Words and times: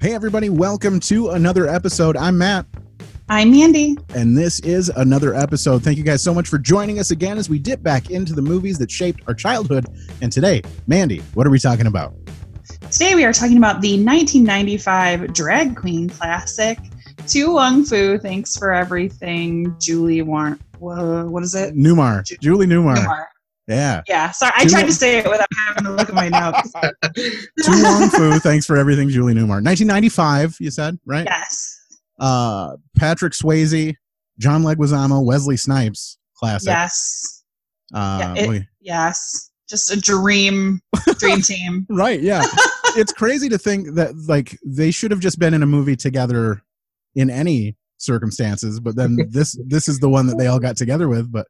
Hey, 0.00 0.14
everybody, 0.14 0.48
welcome 0.48 1.00
to 1.00 1.30
another 1.30 1.66
episode. 1.68 2.16
I'm 2.16 2.38
Matt, 2.38 2.66
I'm 3.28 3.50
Mandy. 3.50 3.96
and 4.14 4.36
this 4.38 4.60
is 4.60 4.90
another 4.90 5.34
episode. 5.34 5.82
Thank 5.82 5.98
you 5.98 6.04
guys 6.04 6.22
so 6.22 6.32
much 6.32 6.48
for 6.48 6.56
joining 6.58 6.98
us 7.00 7.10
again 7.10 7.36
as 7.36 7.48
we 7.50 7.58
dip 7.58 7.82
back 7.82 8.10
into 8.10 8.32
the 8.32 8.42
movies 8.42 8.78
that 8.78 8.90
shaped 8.90 9.22
our 9.26 9.34
childhood. 9.34 9.86
And 10.22 10.30
today, 10.30 10.62
Mandy, 10.86 11.18
what 11.34 11.46
are 11.46 11.50
we 11.50 11.58
talking 11.58 11.86
about? 11.86 12.14
Today 12.92 13.14
we 13.16 13.24
are 13.24 13.32
talking 13.32 13.56
about 13.58 13.80
the 13.80 14.02
1995 14.04 15.32
drag 15.34 15.76
queen 15.76 16.08
classic, 16.08 16.78
To 17.26 17.52
Wong 17.54 17.84
Foo. 17.84 18.18
Thanks 18.18 18.56
for 18.56 18.72
everything, 18.72 19.74
Julie 19.80 20.22
Warren. 20.22 20.60
Whoa, 20.78 21.26
what 21.26 21.42
is 21.42 21.54
it? 21.56 21.74
Newmar, 21.74 22.24
Ju- 22.24 22.36
Julie 22.40 22.66
Newmar. 22.68 22.96
Newmar. 22.96 23.24
Yeah. 23.68 24.02
Yeah, 24.08 24.30
sorry. 24.30 24.52
I 24.56 24.62
Tu 24.64 24.70
tried 24.70 24.80
Wong- 24.80 24.86
to 24.88 24.92
say 24.94 25.18
it 25.18 25.24
without 25.28 25.46
having 25.66 25.84
to 25.84 25.90
look 25.90 26.08
at 26.08 26.14
my 26.14 26.28
notes. 26.28 26.72
Too 27.64 27.82
Long 27.82 28.08
Fu, 28.08 28.38
thanks 28.38 28.64
for 28.66 28.76
everything, 28.76 29.08
Julie 29.10 29.34
Newmar. 29.34 29.62
1995, 29.62 30.56
you 30.60 30.70
said, 30.70 30.98
right? 31.06 31.26
yes. 31.28 31.74
Uh, 32.18 32.76
Patrick 32.96 33.32
Swayze, 33.34 33.94
John 34.38 34.62
Leguizamo, 34.62 35.24
Wesley 35.24 35.56
Snipes, 35.56 36.18
classic. 36.36 36.68
Yes. 36.68 37.44
Uh, 37.94 38.32
Yeah, 38.36 38.42
it- 38.54 38.62
Yes. 38.80 39.50
Just 39.68 39.92
a 39.92 40.00
dream, 40.00 40.80
dream 41.18 41.42
team. 41.42 41.86
right 41.90 42.22
yeah 42.22 42.42
it's 42.96 43.12
crazy 43.12 43.50
to 43.50 43.58
think 43.58 43.96
that 43.96 44.16
like 44.26 44.56
they 44.64 44.90
should 44.90 45.10
have 45.10 45.20
just 45.20 45.38
been 45.38 45.52
in 45.52 45.62
a 45.62 45.66
movie 45.66 45.94
together 45.94 46.62
in 47.16 47.28
any 47.28 47.76
circumstances 47.98 48.80
but 48.80 48.96
then 48.96 49.18
this 49.28 49.58
this 49.66 49.86
is 49.86 49.98
the 49.98 50.08
one 50.08 50.26
that 50.26 50.38
they 50.38 50.46
all 50.46 50.58
got 50.58 50.74
together 50.74 51.06
with 51.06 51.30
but 51.30 51.46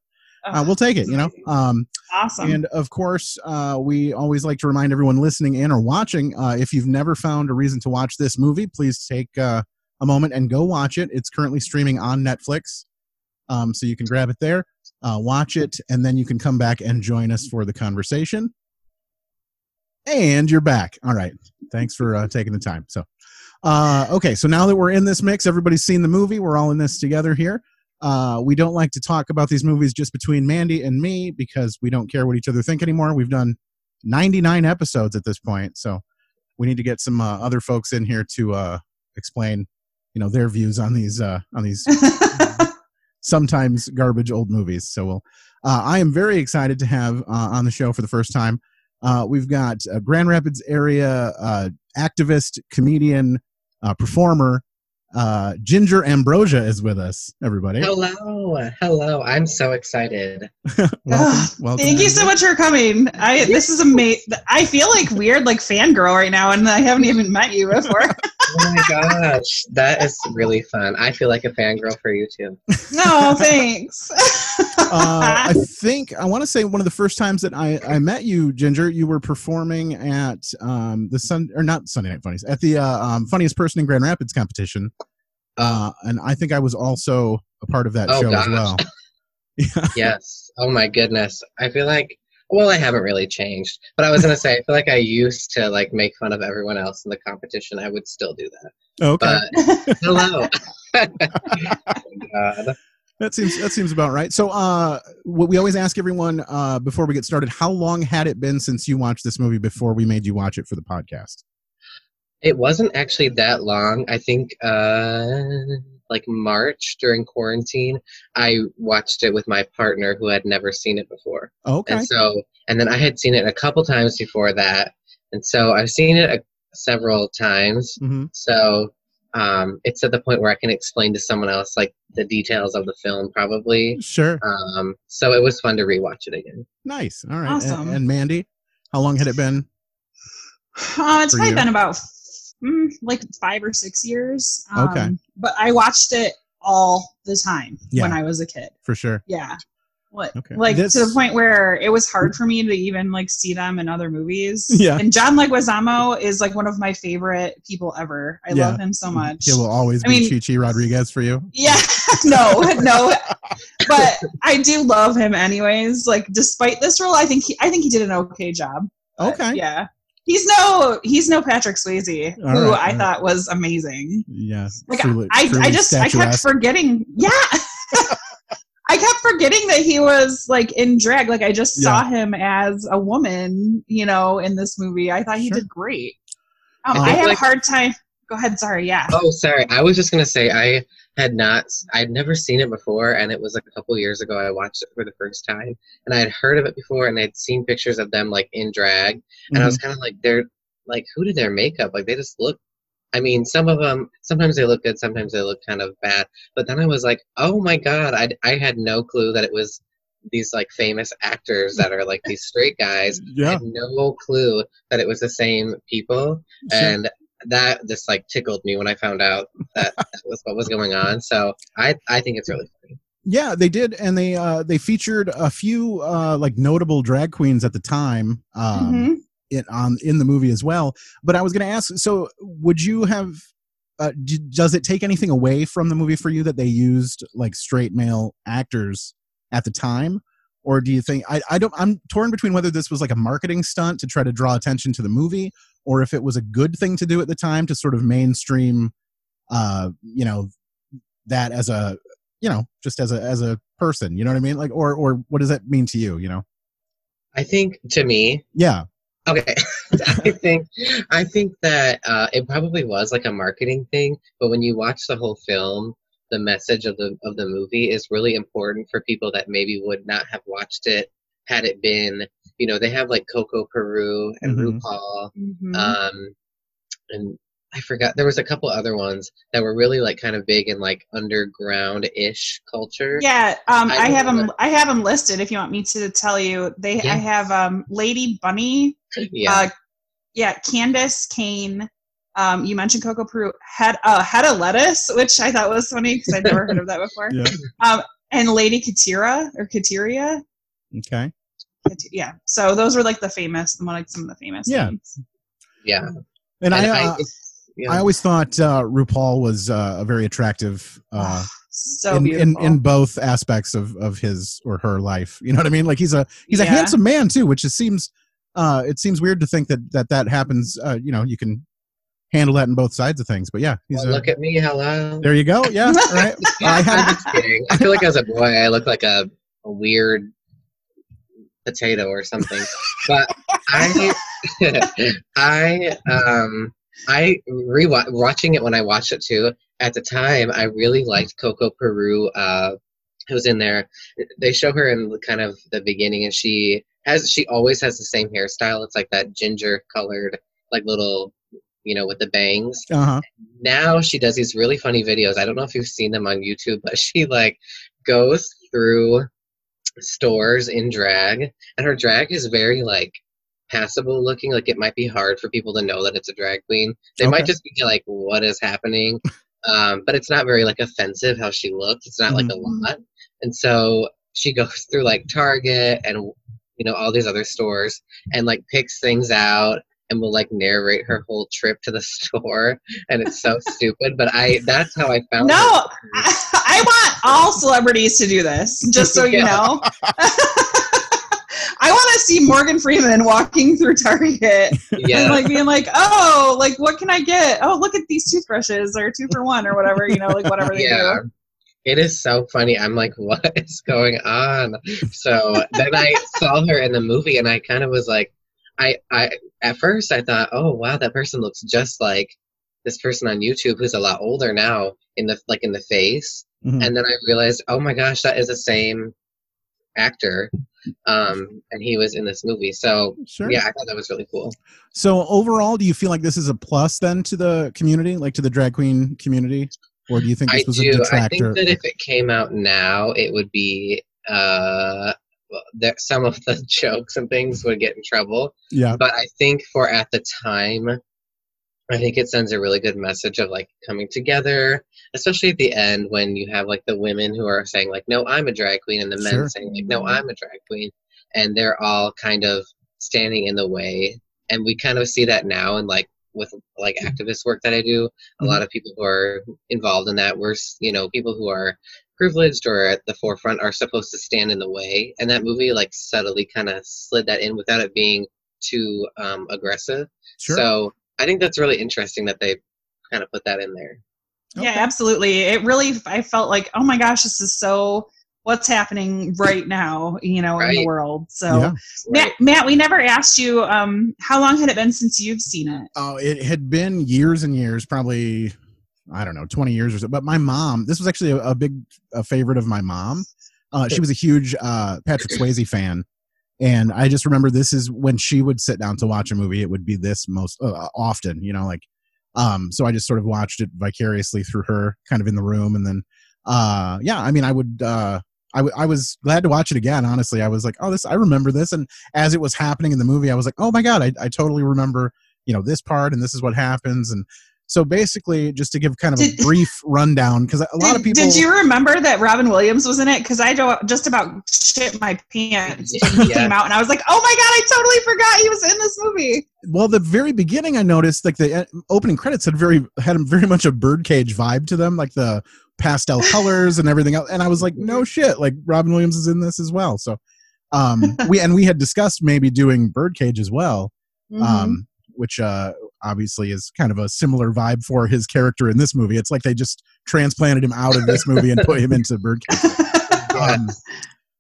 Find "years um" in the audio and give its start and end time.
144.04-144.88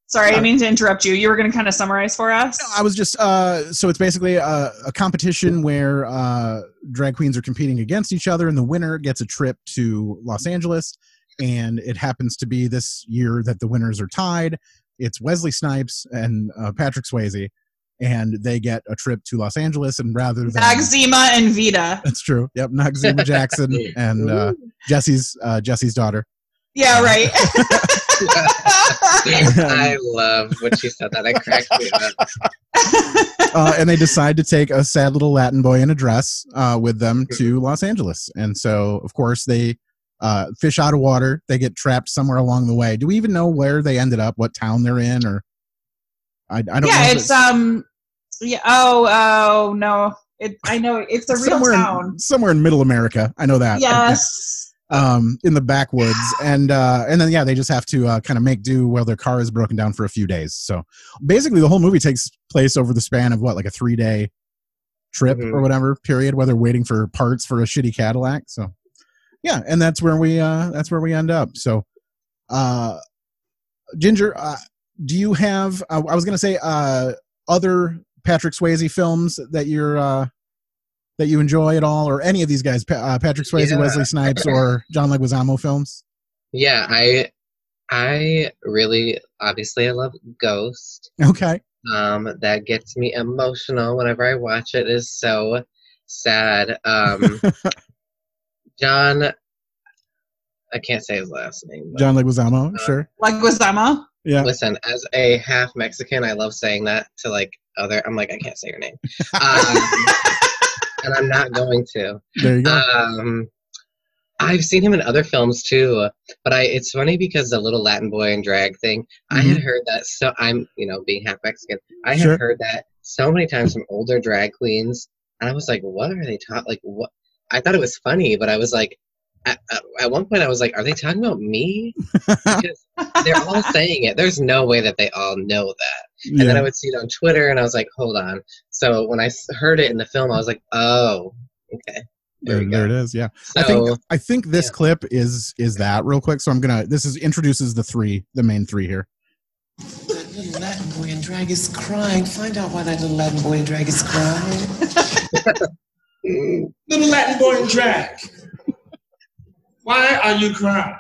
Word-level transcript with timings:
Sorry, 0.08 0.34
I 0.34 0.40
mean 0.40 0.58
to 0.58 0.66
interrupt 0.66 1.04
you. 1.04 1.12
You 1.12 1.28
were 1.28 1.36
going 1.36 1.50
to 1.50 1.54
kind 1.54 1.68
of 1.68 1.74
summarize 1.74 2.16
for 2.16 2.32
us. 2.32 2.58
No, 2.60 2.66
I 2.78 2.82
was 2.82 2.94
just 2.94 3.14
uh, 3.20 3.70
so 3.72 3.90
it's 3.90 3.98
basically 3.98 4.36
a, 4.36 4.72
a 4.86 4.90
competition 4.92 5.62
where 5.62 6.06
uh, 6.06 6.62
drag 6.90 7.14
queens 7.14 7.36
are 7.36 7.42
competing 7.42 7.78
against 7.80 8.10
each 8.10 8.26
other, 8.26 8.48
and 8.48 8.56
the 8.56 8.64
winner 8.64 8.96
gets 8.96 9.20
a 9.20 9.26
trip 9.26 9.58
to 9.74 10.18
Los 10.24 10.46
Angeles. 10.46 10.96
And 11.40 11.78
it 11.80 11.98
happens 11.98 12.36
to 12.38 12.46
be 12.46 12.66
this 12.68 13.04
year 13.06 13.42
that 13.44 13.60
the 13.60 13.68
winners 13.68 14.00
are 14.00 14.08
tied. 14.08 14.58
It's 14.98 15.20
Wesley 15.20 15.50
Snipes 15.50 16.06
and 16.10 16.50
uh, 16.58 16.72
Patrick 16.72 17.04
Swayze, 17.04 17.50
and 18.00 18.42
they 18.42 18.60
get 18.60 18.82
a 18.88 18.96
trip 18.96 19.22
to 19.24 19.36
Los 19.36 19.56
Angeles. 19.56 19.98
And 19.98 20.14
rather 20.14 20.44
than 20.44 20.62
Noxzema 20.62 21.30
and 21.32 21.48
Vita. 21.50 22.00
that's 22.04 22.22
true, 22.22 22.48
yep, 22.54 22.70
Noxzema 22.70 23.24
Jackson 23.24 23.76
and 23.96 24.30
uh, 24.30 24.54
Jesse's 24.88 25.36
uh, 25.42 25.60
Jesse's 25.60 25.94
daughter. 25.94 26.24
Yeah, 26.74 27.02
right. 27.02 27.28
I 29.24 29.96
love 30.00 30.52
when 30.60 30.76
she 30.76 30.90
said 30.90 31.10
that. 31.12 31.26
I 31.26 31.32
cracked 31.32 31.68
me 31.78 31.90
up. 31.92 32.14
uh, 33.54 33.74
and 33.78 33.88
they 33.88 33.96
decide 33.96 34.36
to 34.36 34.44
take 34.44 34.70
a 34.70 34.84
sad 34.84 35.12
little 35.12 35.32
Latin 35.32 35.60
boy 35.60 35.80
in 35.80 35.90
a 35.90 35.94
dress 35.94 36.46
uh, 36.54 36.78
with 36.80 37.00
them 37.00 37.26
to 37.34 37.58
Los 37.58 37.82
Angeles. 37.82 38.30
And 38.36 38.56
so, 38.56 39.00
of 39.02 39.12
course, 39.14 39.44
they 39.44 39.76
uh, 40.20 40.46
fish 40.60 40.78
out 40.78 40.94
of 40.94 41.00
water. 41.00 41.42
They 41.48 41.58
get 41.58 41.74
trapped 41.74 42.08
somewhere 42.08 42.38
along 42.38 42.66
the 42.66 42.74
way. 42.74 42.96
Do 42.96 43.08
we 43.08 43.16
even 43.16 43.32
know 43.32 43.48
where 43.48 43.82
they 43.82 43.98
ended 43.98 44.20
up? 44.20 44.34
What 44.36 44.54
town 44.54 44.82
they're 44.82 44.98
in? 44.98 45.26
Or 45.26 45.42
I, 46.50 46.58
I 46.58 46.62
don't 46.62 46.82
know. 46.82 46.88
yeah, 46.88 47.06
if 47.08 47.16
it's 47.16 47.30
um, 47.30 47.84
yeah. 48.40 48.60
Oh, 48.64 49.06
oh 49.08 49.72
no. 49.74 50.14
It. 50.38 50.56
I 50.64 50.78
know 50.78 51.04
it's 51.08 51.28
a 51.28 51.34
real 51.34 51.44
somewhere 51.44 51.72
town. 51.72 52.04
in, 52.12 52.18
somewhere 52.18 52.50
in 52.52 52.62
Middle 52.62 52.80
America. 52.80 53.34
I 53.38 53.46
know 53.46 53.58
that. 53.58 53.80
Yes. 53.80 54.72
um, 54.90 55.36
in 55.42 55.52
the 55.54 55.60
backwoods, 55.60 56.16
and 56.42 56.70
uh, 56.70 57.04
and 57.08 57.20
then 57.20 57.30
yeah, 57.32 57.42
they 57.44 57.54
just 57.56 57.68
have 57.70 57.84
to 57.86 58.06
uh, 58.06 58.20
kind 58.20 58.36
of 58.38 58.44
make 58.44 58.62
do 58.62 58.86
while 58.86 59.04
their 59.04 59.16
car 59.16 59.40
is 59.40 59.50
broken 59.50 59.76
down 59.76 59.92
for 59.92 60.04
a 60.04 60.08
few 60.08 60.26
days. 60.28 60.54
So 60.54 60.84
basically, 61.26 61.60
the 61.60 61.68
whole 61.68 61.80
movie 61.80 61.98
takes 61.98 62.30
place 62.50 62.76
over 62.76 62.94
the 62.94 63.00
span 63.00 63.32
of 63.32 63.40
what, 63.40 63.56
like 63.56 63.64
a 63.66 63.70
three 63.70 63.96
day 63.96 64.30
trip 65.12 65.38
Mhm. 65.38 65.52
or 65.52 65.60
whatever 65.60 65.96
period, 66.04 66.34
where 66.34 66.46
they're 66.46 66.54
waiting 66.56 66.84
for 66.84 67.08
parts 67.08 67.44
for 67.44 67.60
a 67.60 67.64
shitty 67.64 67.94
Cadillac. 67.96 68.44
So 68.46 68.72
yeah, 69.42 69.62
and 69.66 69.82
that's 69.82 70.00
where 70.00 70.16
we 70.16 70.38
uh, 70.38 70.70
that's 70.70 70.90
where 70.90 71.00
we 71.00 71.12
end 71.12 71.30
up. 71.32 71.56
So 71.56 71.84
uh, 72.48 72.98
Ginger, 73.98 74.32
uh, 74.38 74.56
do 75.04 75.16
you 75.18 75.32
have? 75.34 75.82
Uh, 75.90 76.02
I 76.08 76.14
was 76.14 76.24
gonna 76.24 76.38
say 76.38 76.58
uh, 76.62 77.12
other 77.48 77.98
Patrick 78.24 78.54
Swayze 78.54 78.90
films 78.90 79.38
that 79.52 79.66
you're. 79.66 79.98
Uh, 79.98 80.26
that 81.18 81.26
you 81.26 81.40
enjoy 81.40 81.76
at 81.76 81.82
all, 81.82 82.08
or 82.08 82.22
any 82.22 82.42
of 82.44 82.48
these 82.48 82.62
guys, 82.62 82.84
Pa- 82.84 82.94
uh, 82.94 83.18
Patrick 83.18 83.44
Swayze, 83.48 83.70
Yeah. 83.70 83.78
Wesley 83.78 84.04
Snipes, 84.04 84.46
or 84.46 84.84
John 84.92 85.10
Leguizamo 85.10 85.58
films? 85.58 86.04
Yeah, 86.52 86.86
I 86.88 87.28
I 87.90 88.52
really 88.62 89.18
obviously 89.40 89.88
I 89.88 89.90
love 89.90 90.12
Ghost. 90.40 91.10
Okay. 91.20 91.60
Um, 91.92 92.28
that 92.40 92.66
gets 92.66 92.96
me 92.96 93.12
emotional 93.14 93.96
whenever 93.96 94.24
I 94.24 94.36
watch 94.36 94.76
it. 94.76 94.86
It 94.86 94.90
is 94.92 95.10
so 95.10 95.64
sad. 96.06 96.78
Um, 96.84 97.40
John, 98.78 99.24
I 100.72 100.78
can't 100.78 101.04
say 101.04 101.16
his 101.16 101.30
last 101.30 101.64
name. 101.68 101.94
John 101.98 102.14
Leguizamo, 102.14 102.74
Uh, 102.76 102.78
sure. 102.84 103.10
Leguizamo. 103.20 104.04
Yeah. 104.28 104.42
Listen, 104.42 104.76
as 104.84 105.02
a 105.14 105.38
half 105.38 105.74
Mexican, 105.74 106.22
I 106.22 106.32
love 106.34 106.52
saying 106.52 106.84
that 106.84 107.06
to 107.20 107.30
like 107.30 107.50
other. 107.78 108.02
I'm 108.06 108.14
like, 108.14 108.30
I 108.30 108.36
can't 108.36 108.58
say 108.58 108.68
your 108.68 108.78
name, 108.78 108.94
um, 109.40 109.76
and 111.04 111.14
I'm 111.14 111.28
not 111.28 111.52
going 111.52 111.86
to. 111.94 112.20
There 112.36 112.56
you 112.58 112.62
go. 112.62 112.78
Um, 112.94 113.48
I've 114.38 114.66
seen 114.66 114.82
him 114.82 114.92
in 114.92 115.00
other 115.00 115.24
films 115.24 115.62
too, 115.62 116.10
but 116.44 116.52
I 116.52 116.64
it's 116.64 116.90
funny 116.90 117.16
because 117.16 117.48
the 117.48 117.58
little 117.58 117.82
Latin 117.82 118.10
boy 118.10 118.34
and 118.34 118.44
drag 118.44 118.78
thing. 118.80 119.06
I 119.30 119.40
had 119.40 119.62
heard 119.62 119.80
that 119.86 120.04
so 120.04 120.34
I'm 120.36 120.68
you 120.76 120.86
know 120.86 121.02
being 121.06 121.24
half 121.24 121.38
Mexican. 121.42 121.78
I 122.04 122.10
had 122.14 122.22
Sure. 122.24 122.38
heard 122.38 122.58
that 122.58 122.84
so 123.00 123.32
many 123.32 123.46
times 123.46 123.72
from 123.72 123.86
older 123.88 124.20
drag 124.20 124.52
queens, 124.52 125.08
and 125.40 125.48
I 125.48 125.54
was 125.54 125.68
like, 125.68 125.80
what 125.80 126.10
are 126.10 126.22
they 126.22 126.36
taught? 126.36 126.68
Like 126.68 126.80
what? 126.82 127.08
I 127.50 127.62
thought 127.62 127.74
it 127.74 127.80
was 127.80 127.96
funny, 127.96 128.36
but 128.36 128.50
I 128.50 128.58
was 128.58 128.74
like, 128.74 128.98
at, 129.46 129.58
at, 129.70 129.82
at 130.00 130.10
one 130.10 130.24
point 130.26 130.42
I 130.42 130.48
was 130.48 130.60
like, 130.60 130.76
are 130.76 130.82
they 130.82 130.92
talking 130.92 131.24
about 131.24 131.40
me? 131.40 131.94
Because 132.26 132.84
they're 133.24 133.36
all 133.36 133.62
saying 133.62 134.04
it. 134.04 134.16
There's 134.16 134.40
no 134.40 134.66
way 134.66 134.80
that 134.80 134.96
they 134.96 135.10
all 135.10 135.36
know 135.36 135.66
that. 135.66 136.30
And 136.30 136.40
then 136.40 136.56
I 136.56 136.62
would 136.62 136.74
see 136.74 136.88
it 136.88 136.96
on 137.00 137.08
Twitter, 137.08 137.48
and 137.48 137.58
I 137.58 137.62
was 137.62 137.74
like, 137.74 137.86
hold 137.96 138.16
on. 138.16 138.42
So 138.70 139.06
when 139.06 139.20
I 139.20 139.30
heard 139.58 139.78
it 139.80 139.90
in 139.90 139.96
the 139.96 140.04
film, 140.06 140.32
I 140.32 140.36
was 140.36 140.46
like, 140.48 140.60
oh, 140.72 141.34
okay. 141.72 142.02
There, 142.42 142.56
There, 142.56 142.64
we 142.64 142.70
there 142.70 142.86
it 142.86 142.90
go. 142.90 142.94
is. 142.96 143.14
Yeah. 143.14 143.28
So 143.42 143.60
I 143.60 143.62
think 143.64 143.98
I 144.10 144.16
think 144.16 144.46
this 144.46 144.66
yeah. 144.66 144.72
clip 144.72 145.04
is 145.10 145.54
is 145.58 145.76
that 145.76 146.04
real 146.04 146.20
quick. 146.20 146.40
So 146.40 146.50
I'm 146.50 146.60
gonna 146.60 146.86
this 146.86 147.04
is 147.04 147.16
introduces 147.16 147.74
the 147.74 147.82
three, 147.84 148.24
the 148.34 148.42
main 148.42 148.64
three 148.66 148.86
here. 148.86 149.06
That 149.78 150.26
little 150.36 150.60
Latin 150.60 150.90
boy 151.00 151.08
in 151.08 151.20
drag 151.20 151.50
is 151.50 151.68
crying. 151.68 152.24
Find 152.24 152.56
out 152.58 152.70
why 152.72 152.82
that 152.84 153.00
little 153.00 153.16
Latin 153.16 153.42
boy 153.42 153.58
in 153.58 153.64
drag 153.64 153.88
is 153.88 154.02
crying. 154.02 154.68
Little 156.88 157.08
Latin 157.08 157.38
boy 157.38 157.62
in 157.62 157.68
drag. 157.68 158.18
Why 159.88 160.16
are 160.22 160.34
you 160.34 160.52
crying? 160.52 160.96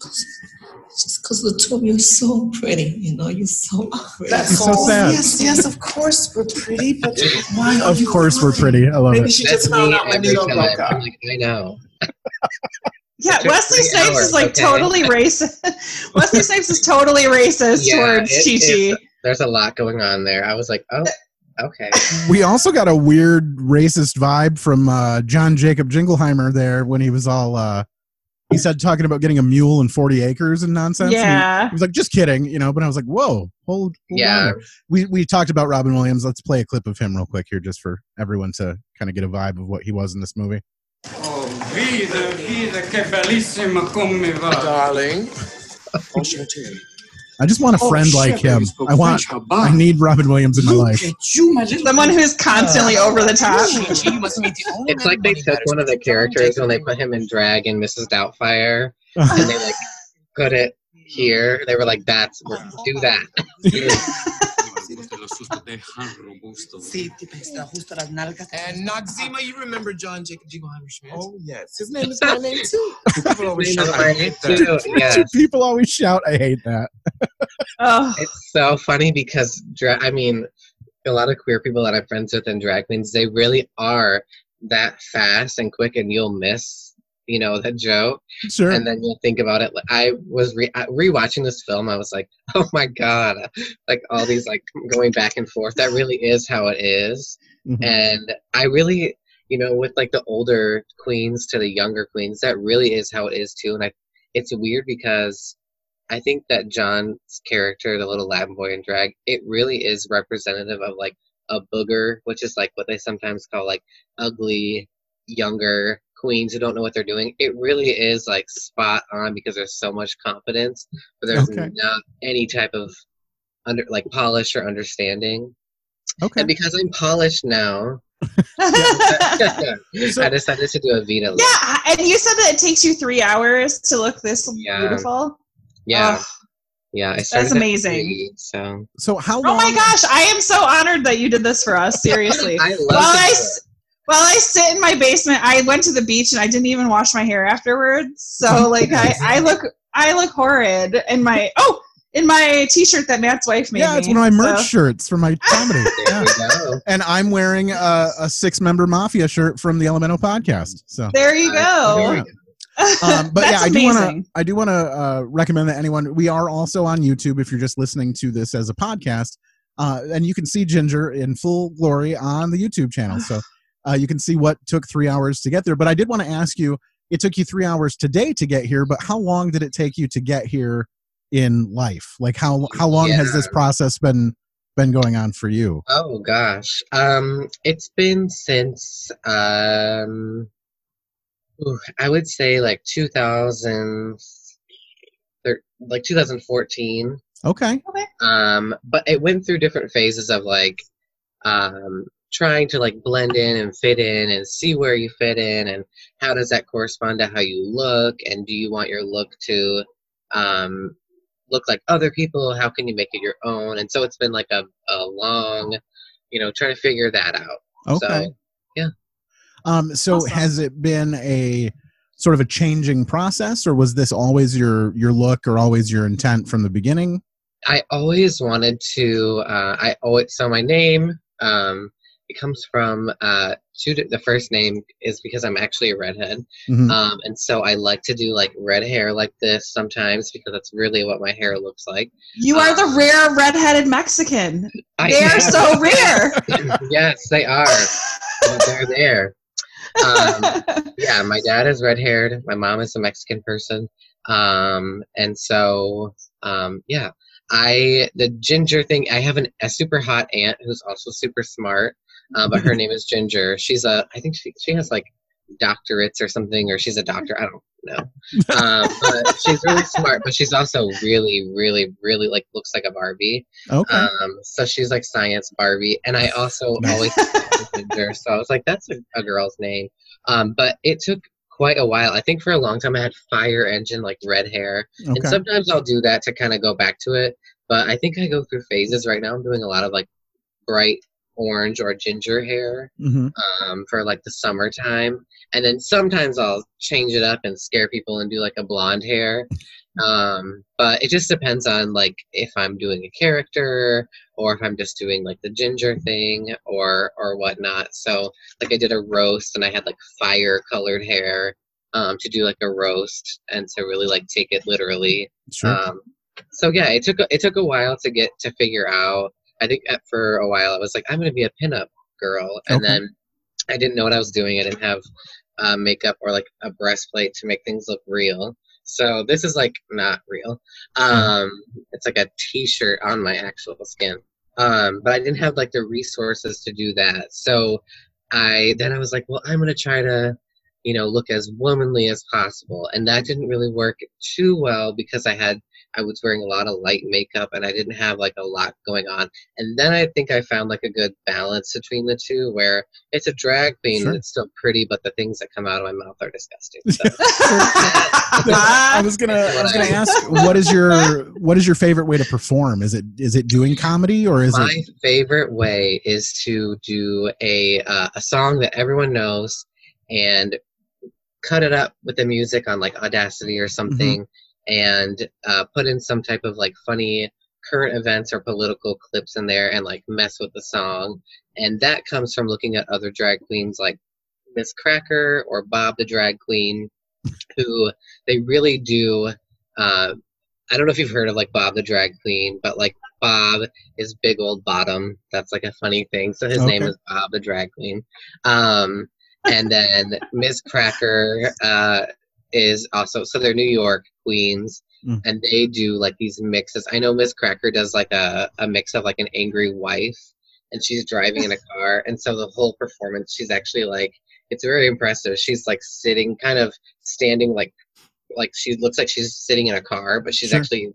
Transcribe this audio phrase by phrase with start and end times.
[0.00, 2.94] Just because Latoya, you're so pretty.
[2.98, 4.30] You know, you're so pretty.
[4.30, 5.12] That's so sad.
[5.12, 7.18] Yes, yes, of course we're pretty, but
[7.54, 8.72] why are Of you course, we're crying?
[8.72, 8.88] pretty.
[8.88, 9.32] I love Maybe it.
[9.32, 10.56] she That's just found me out when every Nino time.
[10.56, 11.02] broke I'm up.
[11.02, 11.78] like, I know.
[13.18, 14.62] Yeah, It took Wesley three Snipes is hours, like okay?
[14.62, 16.12] totally racist.
[16.14, 19.06] Wesley Snipes is totally racist Yeah, towards it- Chi it's- Chi.
[19.22, 20.44] There's a lot going on there.
[20.46, 21.04] I was like, oh,
[21.62, 21.90] okay.
[22.30, 27.10] We also got a weird racist vibe from uh, John Jacob Jingleheimer there when he
[27.10, 27.84] was all uh,
[28.50, 31.14] he said talking about getting a mule and 40 acres and nonsense.
[31.14, 31.68] And he- Yeah.
[31.70, 34.44] He was like, just kidding, you know, but I was like, whoa, hold, hold Yeah.
[34.44, 34.62] here.
[34.90, 36.24] We, we talked about Robin Williams.
[36.24, 39.14] Let's play a clip of him real quick here just for everyone to kind of
[39.14, 40.60] get a vibe of what he was in this movie.
[41.06, 44.50] Oh, vida, vida, que bellissima come va.
[44.50, 45.26] Darling.
[46.16, 46.76] Enchanté.
[47.40, 48.64] I just want a Oh, friend shit, like him.
[48.88, 49.44] I want, French.
[49.50, 51.04] I need Robin Williams in my Look life.
[51.04, 53.68] at you, my Someone who's constantly over the top.
[53.70, 56.68] Chi, you must meet the only It's like they took one of the characters when
[56.68, 58.06] they put him in drag in Mrs.
[58.08, 59.74] Doubtfire, and they like
[60.36, 61.62] put it here.
[61.66, 62.40] They were like, "That's
[62.84, 63.26] do that."
[66.80, 68.48] Sí, tipo, está justo las nalgas.
[68.52, 71.12] Eh, and Noxzema, you remember John Jacob Jingleheimer Schmidt?
[71.16, 71.76] Oh, yes.
[71.78, 72.94] His name is my name, too.
[73.14, 74.82] People always shout, I hate name, that.
[74.84, 74.92] too.
[74.96, 75.30] Yes.
[75.32, 76.90] People always shout, I hate that.
[77.78, 80.46] Oh, It's so funny because dra- I mean,
[81.06, 84.24] a lot of queer people that I'm friends with and drag queens, they really are
[84.68, 86.91] that fast and quick, and you'll miss,
[87.32, 88.70] you know, that joke, Sure.
[88.70, 89.72] and then you'll think about it.
[89.88, 93.36] I was re- rewatching this film, I was like, oh my god,
[93.88, 94.62] like all these like
[94.92, 95.74] going back and forth.
[95.76, 97.78] That really is how it is, Mhm.
[97.82, 99.16] and I really,
[99.48, 103.26] you know, with like the older queens to the younger queens, that really is how
[103.28, 103.74] it is too.
[103.74, 103.92] And I,
[104.34, 105.56] it's weird because
[106.10, 110.80] I think that John's character, the little Latin boy in drag, it really is representative
[110.82, 111.14] of like
[111.48, 113.82] a booger, which is like what they sometimes call like
[114.18, 114.88] ugly,
[115.26, 117.34] younger queens who don't know what they're doing.
[117.40, 120.86] It really is like spot on because there's so much confidence,
[121.20, 121.68] but there's Okay.
[121.74, 122.94] not any type of
[123.66, 125.54] under like polish or understanding.
[126.22, 126.40] Okay.
[126.40, 128.00] And because I'm polished now,
[128.60, 131.40] I decided to do a Vita look.
[131.40, 134.80] yeah, and you said that it takes you three hours to look this Yeah.
[134.80, 135.38] beautiful.
[135.86, 136.24] Yeah, Ugh.
[136.92, 137.12] yeah.
[137.12, 138.04] I started amazing.
[138.04, 141.64] three, so So how Oh my gosh, I am so honored that you did this
[141.64, 142.00] for us.
[142.08, 142.56] Seriously.
[142.60, 143.34] I love while to I
[144.08, 146.46] do s- while I sit in my basement, I went to the beach and I
[146.46, 148.22] didn't even wash my hair afterwards.
[148.22, 149.60] So like I, I look
[149.94, 151.80] I look horrid in my oh
[152.14, 154.14] in my t-shirt that Matt's wife made Yeah, it's me.
[154.14, 155.78] one of my merch So- shirts for my comedy.
[155.84, 156.06] it.
[156.06, 156.24] There Yeah.
[156.24, 156.80] we go.
[156.86, 160.82] And I'm wearing a, a six-member mafia shirt from the Elemental podcast.
[160.86, 162.24] So there you Uh, there we go.
[162.24, 162.30] go.
[163.02, 164.30] um, but That's yeah, I do want to.
[164.34, 166.14] I do want to uh, recommend that anyone.
[166.14, 169.36] We are also on YouTube if you're just listening to this as a podcast,
[169.78, 173.20] uh, and you can see Ginger in full glory on the YouTube channel.
[173.20, 173.40] So
[173.86, 175.76] uh, you can see what took three hours to get there.
[175.76, 176.78] But I did want to ask you.
[177.10, 179.98] It took you three hours today to get here, but how long did it take
[179.98, 180.88] you to get here
[181.32, 182.14] in life?
[182.20, 184.34] Like how how long has this process been
[184.76, 185.82] been going on for you?
[185.88, 186.82] Oh gosh.
[186.92, 190.48] Um it's been since um
[191.66, 194.18] ooh, I would say like 2000
[195.80, 197.18] like 2014.
[197.44, 197.82] Okay,
[198.20, 200.82] Um but it went through different phases of like
[201.44, 205.68] um trying to like blend in and fit in and see where you fit in
[205.68, 205.84] and
[206.18, 209.84] how does that correspond to how you look and do you want your look to
[210.32, 210.94] um
[211.50, 214.32] look like other people how can you make it your own and so it's been
[214.32, 215.76] like a, a long
[216.30, 217.58] you know trying to figure that out
[217.88, 218.24] okay.
[218.26, 218.32] So,
[219.64, 220.30] Um, so Awesome.
[220.30, 221.70] has it been a
[222.16, 226.06] sort of a changing process, or was this always your your look, or always your
[226.06, 227.22] intent from the beginning?
[227.66, 229.44] I always wanted to.
[229.46, 231.18] Uh, I always so my name.
[231.40, 231.90] Um,
[232.32, 233.94] it comes from uh, two.
[233.94, 236.90] di- The first name is because I'm actually a redhead, Mhm.
[236.90, 240.70] um, and so I like to do like red hair like this sometimes because that's
[240.72, 242.10] really what my hair looks like.
[242.34, 244.70] You are the Um, rare redheaded Mexican.
[244.98, 246.32] I They are so rare.
[246.90, 247.66] yes, they are.
[248.66, 249.34] They're there.
[250.04, 250.62] Um,
[250.98, 252.42] yeah, my dad is red haired.
[252.46, 253.88] My mom is a Mexican person.
[254.28, 257.10] Um, and so, um, yeah,
[257.50, 261.96] I, the ginger thing, I have an, a super hot aunt who's also super smart,
[262.34, 263.58] uh, but her name is Ginger.
[263.58, 265.04] She's a, I think she, she has like
[265.60, 267.38] doctorates or something, or she's a doctor.
[267.38, 268.04] I don't know.
[268.56, 272.92] Um, but she's really smart, but she's also really, really, really like looks like a
[272.92, 273.44] Barbie.
[273.70, 273.96] okay.
[273.96, 277.12] Um, so she's like science Barbie, and I also always
[277.74, 279.88] Ginger, so I was like, that's a, a girl's name.
[280.28, 282.12] Um, but it took quite a while.
[282.12, 285.10] I think for a long time I had fire engine like red hair, Okay.
[285.16, 287.36] and sometimes I'll do that to kind of go back to it.
[287.68, 289.34] But I think I go through phases right now.
[289.34, 290.08] I'm doing a lot of like
[290.66, 290.98] bright
[291.36, 293.28] orange or ginger hair hmm
[293.62, 295.24] um, for like the summertime.
[295.54, 299.04] And then sometimes I'll change it up and scare people and do like a blonde
[299.04, 299.46] hair.
[300.02, 304.76] Um, but it just depends on like if I'm doing a character or if I'm
[304.76, 307.94] just doing like the ginger thing or or whatnot.
[307.94, 311.54] So like I did a roast and I had like fire colored hair
[311.92, 315.30] um, to do like a roast and to really like take it literally.
[315.52, 315.70] Sure.
[315.70, 316.00] Um,
[316.52, 319.34] so yeah, it took it took a while to get to figure out.
[319.62, 321.86] I think at, for a while I was like, I'm gonna be a pinup
[322.20, 322.86] girl, and Okay.
[322.86, 323.16] then
[323.70, 324.58] I didn't know what I was doing.
[324.58, 325.00] I didn't have
[325.58, 328.56] uh, makeup or like a breastplate to make things look real.
[328.84, 330.60] So this is like not real.
[330.96, 331.50] Um,
[331.92, 334.18] it's like a T-shirt on my actual skin.
[334.58, 337.32] Um, but I didn't have like the resources to do that.
[337.32, 337.82] So
[338.32, 340.36] I then I was like, well, I'm gonna try to,
[340.84, 345.26] you know, look as womanly as possible, and that didn't really work too well because
[345.26, 345.60] I had
[345.96, 348.74] I was wearing a lot of light makeup and I didn't have like a lot
[348.86, 349.28] going on.
[349.58, 353.26] And then I think I found like a good balance between the two where it's
[353.26, 354.08] a drag queen Sure.
[354.08, 356.80] and it's still pretty, but the things that come out of my mouth are disgusting.
[356.88, 357.04] So
[358.54, 362.16] I was gonna I was gonna ask what is your what is your favorite way
[362.16, 362.82] to perform?
[362.82, 366.76] Is it is it doing comedy or is my it My favorite way is to
[366.82, 369.66] do a uh, a song that everyone knows
[370.10, 370.58] and
[371.42, 374.26] cut it up with the music on like Audacity or something
[374.68, 377.30] and uh, put in some type of like funny
[377.68, 381.20] current events or political clips in there and like mess with the song
[381.56, 383.98] and that comes from looking at other drag queens like
[384.56, 386.90] Miz Cracker or Bob the drag queen
[387.56, 387.92] who
[388.26, 389.32] they really do
[389.76, 390.14] uh,
[390.70, 393.62] I don't know if you've heard of like Bob the drag queen but like Bob
[393.96, 395.16] is big old bottom.
[395.30, 396.34] That's like a funny thing.
[396.34, 398.04] So his name is Bob the drag queen.
[398.44, 399.08] Um,
[399.44, 402.06] and then Miz Cracker uh,
[402.52, 405.20] is also so they're New York queens, Mm.
[405.24, 406.86] and they do like these mixes.
[406.92, 410.16] I know Miz Cracker does like a a mix of like an angry wife,
[410.70, 414.12] and she's driving in a car, and so the whole performance, she's actually like
[414.50, 415.36] it's very impressive.
[415.38, 417.74] She's like sitting, kind of standing like
[418.36, 420.60] like she looks like she's sitting in a car, but she's Sure.
[420.60, 420.92] actually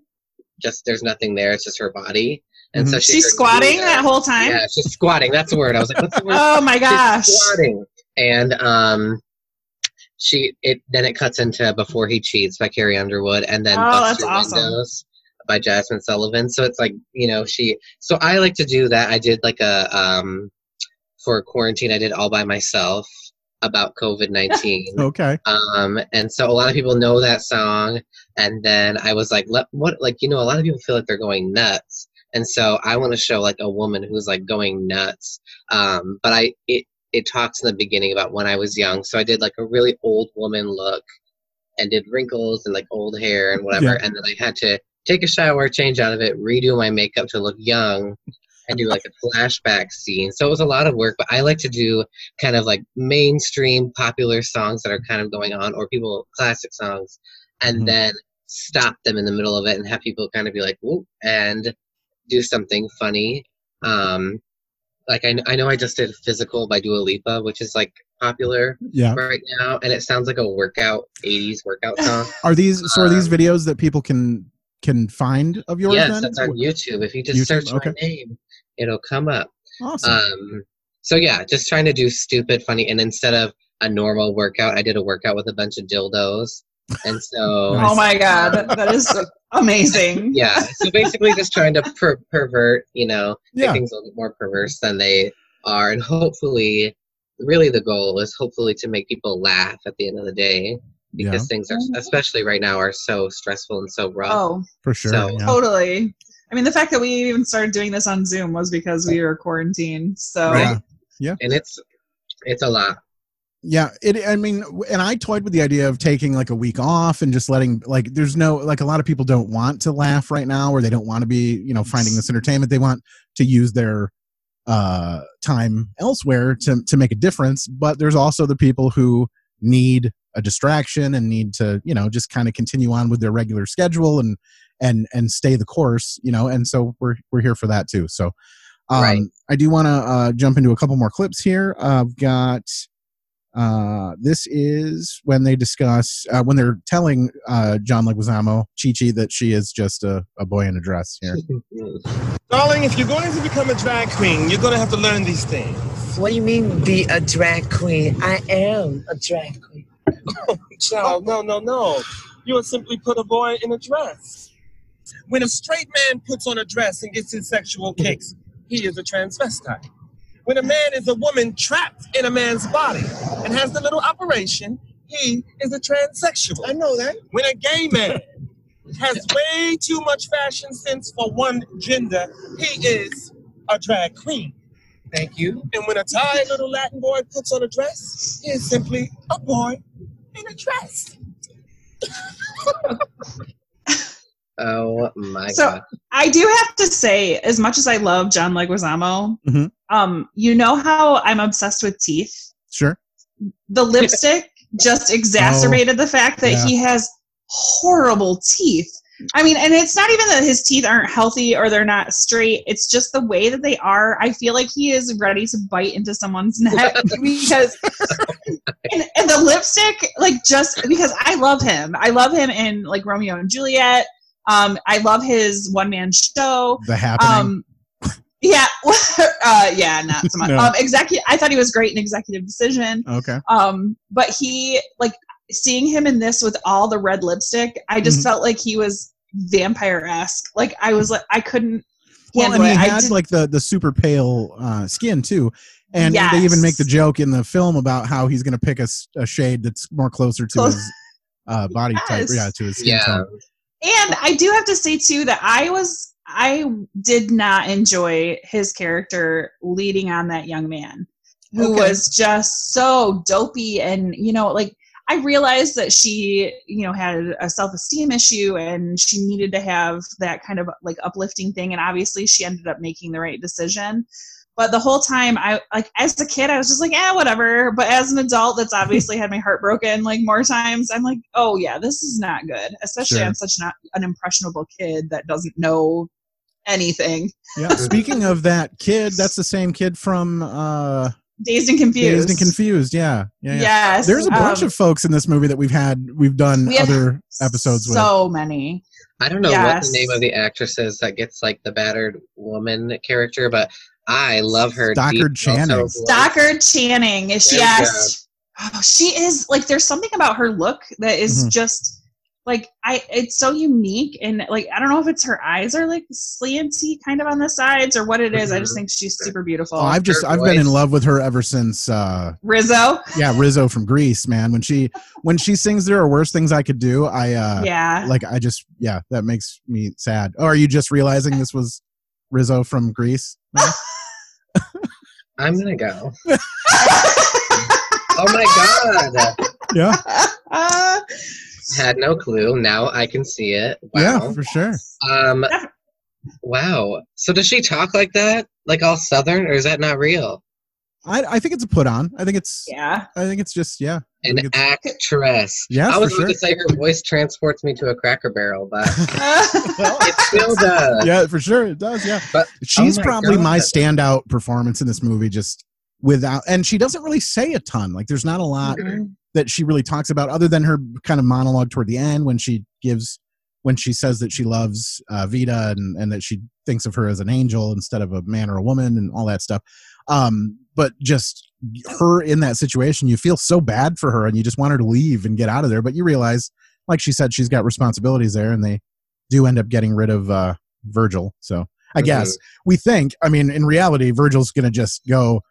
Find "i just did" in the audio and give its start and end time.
65.70-66.14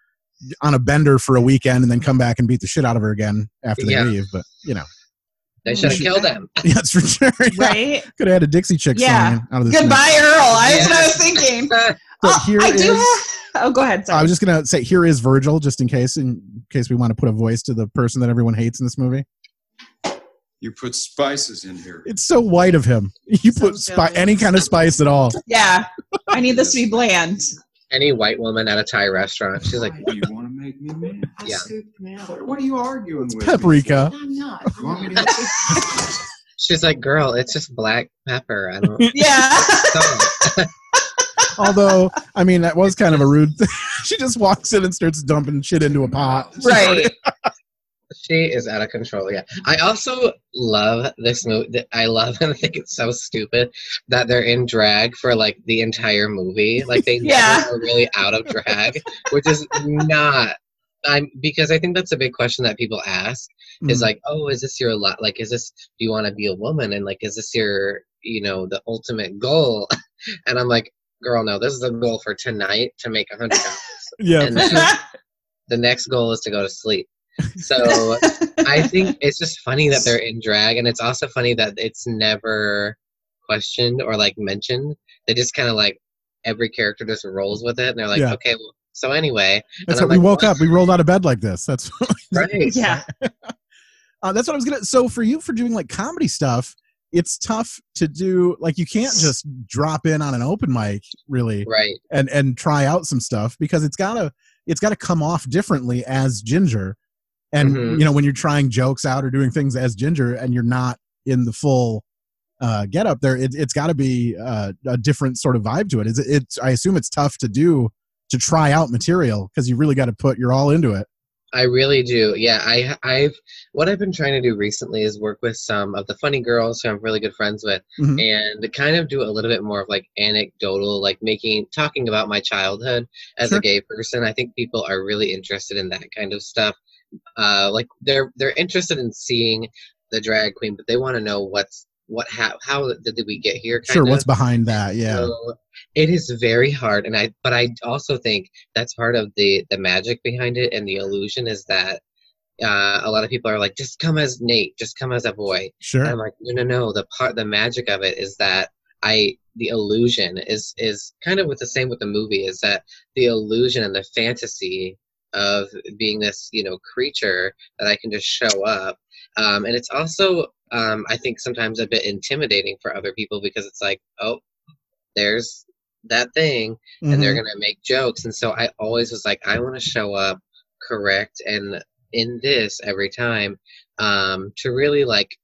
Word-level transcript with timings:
on 0.63 0.75
a 0.75 0.79
bender 0.79 1.19
for 1.19 1.37
a 1.37 1.41
weekend 1.41 1.83
and 1.83 1.91
then 1.91 2.01
come 2.01 2.19
back 2.19 2.39
and 2.39 2.47
beat 2.49 2.61
the 2.61 2.67
shit 2.67 2.85
out 2.85 2.97
of 2.97 3.03
her 3.03 3.11
again 3.11 3.49
after 3.65 3.85
they 3.87 3.93
Yeah. 3.93 4.03
leave. 4.05 4.25
But 4.33 4.45
you 4.65 4.75
know, 4.75 4.85
They 5.65 5.75
should 5.75 5.91
have 5.91 5.99
She- 5.99 6.05
killed 6.05 6.25
him. 6.25 6.49
yeah, 6.65 6.73
that's 6.75 6.91
for 6.91 7.01
sure. 7.01 7.31
Right? 7.59 8.05
Could 8.19 8.29
have 8.29 8.35
had 8.35 8.43
a 8.45 8.47
Dixie 8.47 8.77
Chick 8.77 8.99
Yeah. 9.01 9.39
song 9.39 9.49
out 9.53 9.61
of 9.63 9.71
this. 9.71 9.81
Goodbye, 9.81 10.17
Earl. 10.21 10.55
That's 10.61 10.89
what 10.89 10.97
I 10.97 11.07
was 11.07 11.17
thinking. 11.17 11.69
But 12.23 12.31
Oh, 12.33 12.43
here 12.47 12.61
I 12.63 12.71
do 12.75 12.95
have. 12.95 13.65
Oh, 13.67 13.71
go 13.71 13.83
ahead. 13.83 14.07
Sorry. 14.07 14.19
I 14.19 14.23
was 14.23 14.31
just 14.31 14.41
gonna 14.43 14.65
say 14.65 14.83
here 14.83 15.05
is 15.05 15.21
Virgil, 15.21 15.61
just 15.61 15.81
in 15.83 15.87
case, 15.89 16.17
in 16.17 16.41
case 16.71 16.89
we 16.89 16.97
want 16.97 17.11
to 17.11 17.15
put 17.15 17.29
a 17.29 17.33
voice 17.33 17.63
to 17.65 17.75
the 17.75 17.87
person 17.89 18.21
that 18.23 18.31
everyone 18.31 18.55
hates 18.55 18.81
in 18.81 18.87
this 18.87 18.97
movie. 18.97 19.25
You 20.63 20.73
put 20.73 20.95
spices 20.95 21.65
in 21.65 21.77
here. 21.77 22.03
It's 22.07 22.23
so 22.23 22.41
white 22.41 22.75
of 22.75 22.85
him. 22.87 23.13
You 23.27 23.53
So 23.53 23.61
put 23.71 23.77
spi- 23.77 24.13
any 24.15 24.35
kind 24.37 24.57
of 24.57 24.63
spice 24.63 25.01
at 25.03 25.07
all. 25.07 25.31
yeah. 25.47 25.85
I 26.29 26.41
need 26.41 26.53
this 26.53 26.73
to 26.73 26.85
be 26.85 26.91
bland. 26.91 27.41
Any 27.93 28.13
white 28.13 28.39
woman 28.39 28.67
at 28.67 28.79
a 28.79 28.85
Thai 28.85 29.07
restaurant, 29.09 29.63
she's 29.63 29.81
like, 29.81 29.93
Why 30.03 30.15
do 30.15 30.17
you 30.17 30.35
want 30.35 30.49
to 30.49 30.53
make 30.53 30.81
me 30.81 30.93
mad? 30.95 31.31
Yeah. 31.47 32.19
What, 32.27 32.47
what 32.47 32.59
are 32.59 32.63
you 32.63 32.77
arguing 32.77 33.29
with? 33.35 33.37
me 33.37 33.45
Paprika. 33.47 34.11
for? 34.11 34.17
You 34.25 34.87
want 34.87 35.03
me 35.09 35.15
to 35.15 35.25
she's 36.59 36.83
like, 36.83 37.01
girl, 37.01 37.35
it's 37.35 37.53
just 37.53 37.75
black 37.77 38.11
pepper. 38.27 38.73
I 38.75 38.81
don't. 38.81 39.01
Yeah. 39.15 40.67
Although, 41.59 42.11
I 42.35 42.45
mean, 42.45 42.61
that 42.63 42.77
was 42.77 42.95
kind 42.95 43.15
of 43.15 43.21
a 43.23 43.27
rude 43.27 43.57
thing. 43.57 43.69
she 44.05 44.19
just 44.19 44.37
walks 44.37 44.75
in 44.75 44.85
and 44.85 44.95
starts 44.95 45.23
dumping 45.23 45.63
shit 45.63 45.83
into 45.83 46.05
a 46.05 46.09
pot. 46.09 46.55
Right. 46.63 47.11
She 48.15 48.45
is 48.53 48.69
out 48.69 48.83
of 48.83 48.91
control. 48.91 49.33
Yeah. 49.33 49.43
I 49.65 49.77
also 49.77 50.33
love 50.55 51.13
this 51.19 51.45
movie. 51.47 51.83
I 51.93 52.07
love 52.07 52.37
and 52.41 52.53
I 52.53 52.55
think 52.55 52.77
it's 52.77 52.95
so 52.95 53.11
stupid 53.11 53.71
that 54.09 54.29
they're 54.29 54.43
in 54.43 54.67
drag 54.67 55.17
for 55.17 55.35
like 55.35 55.59
the 55.67 55.81
entire 55.81 56.29
movie. 56.29 56.85
Like 56.85 57.05
they 57.05 57.17
Yeah. 57.23 57.59
never 57.65 57.77
are 57.77 57.81
really 57.81 58.09
out 58.17 58.35
of 58.35 58.47
drag, 58.47 59.01
which 59.33 59.47
is 59.49 59.67
not. 59.85 60.57
I'm 61.05 61.31
because 61.41 61.71
I 61.71 61.79
think 61.79 61.95
that's 61.97 62.13
a 62.13 62.17
big 62.17 62.33
question 62.33 62.65
that 62.65 62.79
people 62.79 63.03
ask 63.07 63.49
is 63.89 63.99
Mm. 63.99 64.03
like, 64.03 64.21
oh, 64.27 64.49
is 64.49 64.61
this 64.63 64.81
your 64.81 64.95
lot? 64.97 65.21
Like, 65.23 65.39
is 65.41 65.51
this 65.51 65.71
do 65.71 66.05
you 66.05 66.11
want 66.11 66.27
to 66.27 66.33
be 66.33 66.47
a 66.47 66.55
woman? 66.55 66.93
And 66.93 67.05
like, 67.05 67.19
is 67.21 67.37
this 67.37 67.55
your 67.55 68.01
you 68.23 68.41
know 68.41 68.67
the 68.67 68.81
ultimate 68.87 69.39
goal? 69.39 69.89
And 70.47 70.59
I'm 70.59 70.67
like, 70.69 70.93
girl, 71.23 71.45
no, 71.45 71.59
this 71.59 71.73
is 71.75 71.81
the 71.81 71.91
goal 71.91 72.21
for 72.25 72.35
tonight 72.35 72.93
to 73.01 73.11
make 73.11 73.29
a 73.33 73.37
hundred 73.37 73.51
dollars. 73.51 73.79
yeah, 74.19 74.49
the 75.69 75.77
next 75.77 76.07
goal 76.07 76.33
is 76.33 76.41
to 76.41 76.51
go 76.51 76.63
to 76.63 76.69
sleep. 76.69 77.07
So 77.57 78.17
I 78.67 78.83
think 78.83 79.17
it's 79.21 79.39
just 79.39 79.61
funny 79.61 79.89
that 79.89 80.03
they're 80.05 80.19
in 80.19 80.41
drag, 80.43 80.77
and 80.77 80.87
it's 80.89 81.01
also 81.01 81.27
funny 81.29 81.55
that 81.55 81.75
it's 81.77 82.07
never 82.07 82.97
questioned 83.45 84.03
or 84.03 84.17
like 84.17 84.35
mentioned. 84.39 84.97
They 85.27 85.35
just 85.35 85.55
kind 85.55 85.69
of 85.69 85.75
like 85.75 85.99
every 86.45 86.69
character 86.69 87.05
just 87.05 87.25
rolls 87.25 87.63
with 87.65 87.79
it, 87.79 87.89
and 87.91 87.99
they're 87.99 88.09
like, 88.09 88.21
Yeah. 88.21 88.33
okay, 88.35 88.55
well, 88.55 88.75
so 88.93 89.13
anyway, 89.13 89.63
That's 89.87 90.01
and 90.01 90.11
how 90.11 90.15
I'm 90.15 90.21
we 90.23 90.27
like, 90.27 90.39
woke 90.39 90.43
what? 90.43 90.51
up. 90.53 90.61
We 90.61 90.69
rolled 90.69 90.91
out 90.91 91.01
of 91.01 91.07
bed 91.07 91.25
like 91.25 91.41
this. 91.41 91.67
That's 91.67 91.91
right? 92.33 92.75
yeah. 92.75 93.03
uh, 94.23 94.33
that's 94.33 94.49
what 94.49 94.55
I 94.55 94.57
was 94.57 94.65
gonna. 94.65 94.85
So 94.85 95.09
for 95.09 95.23
you, 95.23 95.41
for 95.41 95.53
doing 95.53 95.73
like 95.75 95.89
comedy 95.89 96.29
stuff, 96.29 96.75
it's 97.13 97.37
tough 97.39 97.79
to 97.97 98.09
do. 98.09 98.57
Like 98.59 98.79
you 98.79 98.87
can't 98.87 99.15
just 99.15 99.47
drop 99.67 100.07
in 100.07 100.23
on 100.23 100.35
an 100.35 100.43
open 100.43 100.73
mic, 100.73 101.03
really, 101.29 101.65
Right. 101.69 101.95
and 102.11 102.29
and 102.31 102.57
try 102.57 102.87
out 102.87 103.07
some 103.07 103.21
stuff 103.21 103.57
because 103.61 103.85
it's 103.85 103.97
gotta 103.97 104.33
it's 104.67 104.81
gotta 104.81 104.97
come 104.97 105.23
off 105.23 105.49
differently 105.49 106.05
as 106.07 106.41
Ginger, 106.41 106.97
and 107.57 107.75
Mhm. 107.77 107.99
you 107.99 108.05
know 108.05 108.13
when 108.13 108.25
you're 108.25 108.33
trying 108.33 108.71
jokes 108.71 109.05
out 109.05 109.25
or 109.25 109.31
doing 109.31 109.51
things 109.51 109.77
as 109.77 109.95
Ginger, 109.95 110.35
and 110.35 110.53
you're 110.55 110.63
not 110.63 110.99
in 111.25 111.45
the 111.45 111.53
full 111.53 112.05
uh, 112.61 112.87
get 112.87 113.07
up 113.07 113.21
there, 113.21 113.37
it, 113.37 113.55
it's 113.55 113.75
got 113.75 113.89
to 113.89 113.95
be 113.95 114.35
uh, 114.43 114.73
a 114.87 114.97
different 114.97 115.37
sort 115.39 115.57
of 115.57 115.63
vibe 115.63 115.91
to 115.91 116.01
it. 116.01 116.07
It's, 116.07 116.19
it's 116.19 116.59
I 116.59 116.71
assume 116.71 116.97
it's 116.97 117.11
tough 117.11 117.37
to 117.39 117.49
do 117.49 117.91
to 118.31 118.39
try 118.39 118.73
out 118.73 118.91
material 118.91 119.51
because 119.55 119.69
you 119.69 119.77
really 119.77 119.95
got 119.95 120.07
to 120.07 120.13
put 120.15 120.39
your 120.39 120.53
all 120.55 120.71
into 120.71 120.93
it. 120.95 121.07
I 121.53 121.63
really 121.63 122.03
do. 122.03 122.35
Yeah, 122.37 122.61
I 122.65 122.97
I've 123.03 123.35
what 123.73 123.89
I've 123.89 123.99
been 123.99 124.11
trying 124.13 124.33
to 124.33 124.41
do 124.47 124.57
recently 124.57 125.03
is 125.03 125.21
work 125.21 125.39
with 125.43 125.57
some 125.57 125.95
of 125.95 126.07
the 126.07 126.17
funny 126.17 126.41
girls 126.41 126.81
who 126.81 126.89
I'm 126.89 126.99
really 127.01 127.21
good 127.21 127.35
friends 127.35 127.63
with 127.65 127.83
Mhm. 128.01 128.21
and 128.21 128.73
kind 128.73 128.97
of 128.97 129.09
do 129.09 129.23
a 129.23 129.31
little 129.31 129.51
bit 129.51 129.63
more 129.63 129.83
of 129.83 129.89
like 129.89 130.07
anecdotal 130.19 131.01
like 131.01 131.19
making 131.23 131.67
talking 131.75 132.09
about 132.09 132.29
my 132.29 132.41
childhood 132.41 133.07
as 133.39 133.51
Sure. 133.51 133.59
a 133.59 133.61
gay 133.61 133.81
person. 133.83 134.25
I 134.25 134.33
think 134.33 134.55
people 134.57 134.85
are 134.89 135.05
really 135.05 135.33
interested 135.33 135.77
in 135.77 135.89
that 135.91 136.05
kind 136.17 136.33
of 136.33 136.43
stuff. 136.43 136.75
Uh 137.37 137.71
like 137.73 137.87
they're 138.01 138.33
they're 138.37 138.53
interested 138.57 138.99
in 138.99 139.13
seeing 139.13 139.69
the 140.11 140.21
drag 140.21 140.55
queen, 140.55 140.77
but 140.77 140.87
they 140.87 140.97
want 140.97 141.17
to 141.17 141.21
know 141.23 141.43
what's 141.43 141.87
what 142.09 142.27
how 142.31 142.57
how 142.63 142.93
did 143.03 143.19
we 143.27 143.39
get 143.39 143.57
here 143.57 143.81
kind 143.81 143.95
Sure, 143.95 144.03
of. 144.05 144.09
what's 144.09 144.25
behind 144.25 144.67
that? 144.67 144.95
Yeah. 144.95 145.17
So 145.17 145.55
it 145.95 146.09
is 146.09 146.31
very 146.41 146.71
hard, 146.71 147.05
and 147.07 147.17
I 147.17 147.33
but 147.43 147.53
I 147.53 147.71
also 147.83 148.17
think 148.17 148.49
that's 148.75 148.95
part 148.95 149.17
of 149.17 149.33
the 149.37 149.65
the 149.71 149.79
magic 149.79 150.23
behind 150.23 150.57
it 150.57 150.73
and 150.73 150.87
the 150.87 150.97
illusion 150.97 151.47
is 151.49 151.65
that 151.65 152.01
uh, 152.63 153.01
a 153.05 153.11
lot 153.11 153.23
of 153.23 153.29
people 153.29 153.51
are 153.51 153.59
like, 153.59 153.77
just 153.77 153.99
come 153.99 154.17
as 154.17 154.41
Nate, 154.41 154.79
just 154.79 154.99
come 154.99 155.13
as 155.13 155.27
a 155.27 155.33
boy. 155.35 155.59
And 155.59 155.71
Sure. 155.81 156.07
I'm 156.07 156.17
like, 156.17 156.33
no, 156.41 156.63
no, 156.63 156.67
no. 156.79 156.91
The 156.93 157.05
part, 157.19 157.37
the 157.37 157.45
magic 157.45 157.91
of 157.91 158.01
it 158.03 158.17
is 158.17 158.35
that 158.39 158.71
I 159.03 159.37
the 159.57 159.69
illusion 159.69 160.39
is 160.39 160.73
is 160.79 161.13
kind 161.25 161.39
of 161.41 161.49
with 161.49 161.59
the 161.59 161.67
same 161.67 161.89
with 161.91 161.99
the 161.99 162.07
movie 162.07 162.47
is 162.47 162.61
that 162.61 162.85
the 163.15 163.27
illusion 163.27 163.83
and 163.85 163.95
the 163.95 164.05
fantasy 164.15 164.97
of 165.35 165.69
being 165.99 166.19
this 166.21 166.49
you 166.53 166.63
know 166.65 166.79
creature 166.79 167.55
that 167.79 167.89
I 167.89 167.97
can 167.97 168.11
just 168.11 168.27
show 168.27 168.65
up, 168.65 168.99
um, 169.37 169.65
and 169.65 169.75
it's 169.75 169.91
also 169.91 170.47
um, 170.73 171.05
I 171.09 171.17
think 171.17 171.39
sometimes 171.41 171.79
a 171.79 171.87
bit 171.87 172.05
intimidating 172.05 172.77
for 172.83 172.97
other 172.97 173.13
people 173.13 173.41
because 173.41 173.67
it's 173.67 173.81
like, 173.83 174.01
oh, 174.21 174.41
there's 175.15 175.67
that 176.05 176.33
thing 176.35 176.77
and 177.03 177.21
they're 177.23 177.33
Mhm. 177.33 177.37
gonna 177.39 177.59
make 177.59 177.83
jokes 177.83 178.25
and 178.25 178.35
so 178.35 178.53
i 178.53 178.69
always 178.79 179.11
was 179.11 179.25
like 179.25 179.41
i 179.47 179.59
want 179.59 179.75
to 179.75 179.81
show 179.81 180.15
up 180.15 180.39
correct 180.87 181.43
and 181.47 181.83
in 182.13 182.39
this 182.43 182.81
every 182.85 183.09
time 183.09 183.59
um 183.99 184.53
to 184.57 184.71
really 184.71 185.05
like 185.05 185.37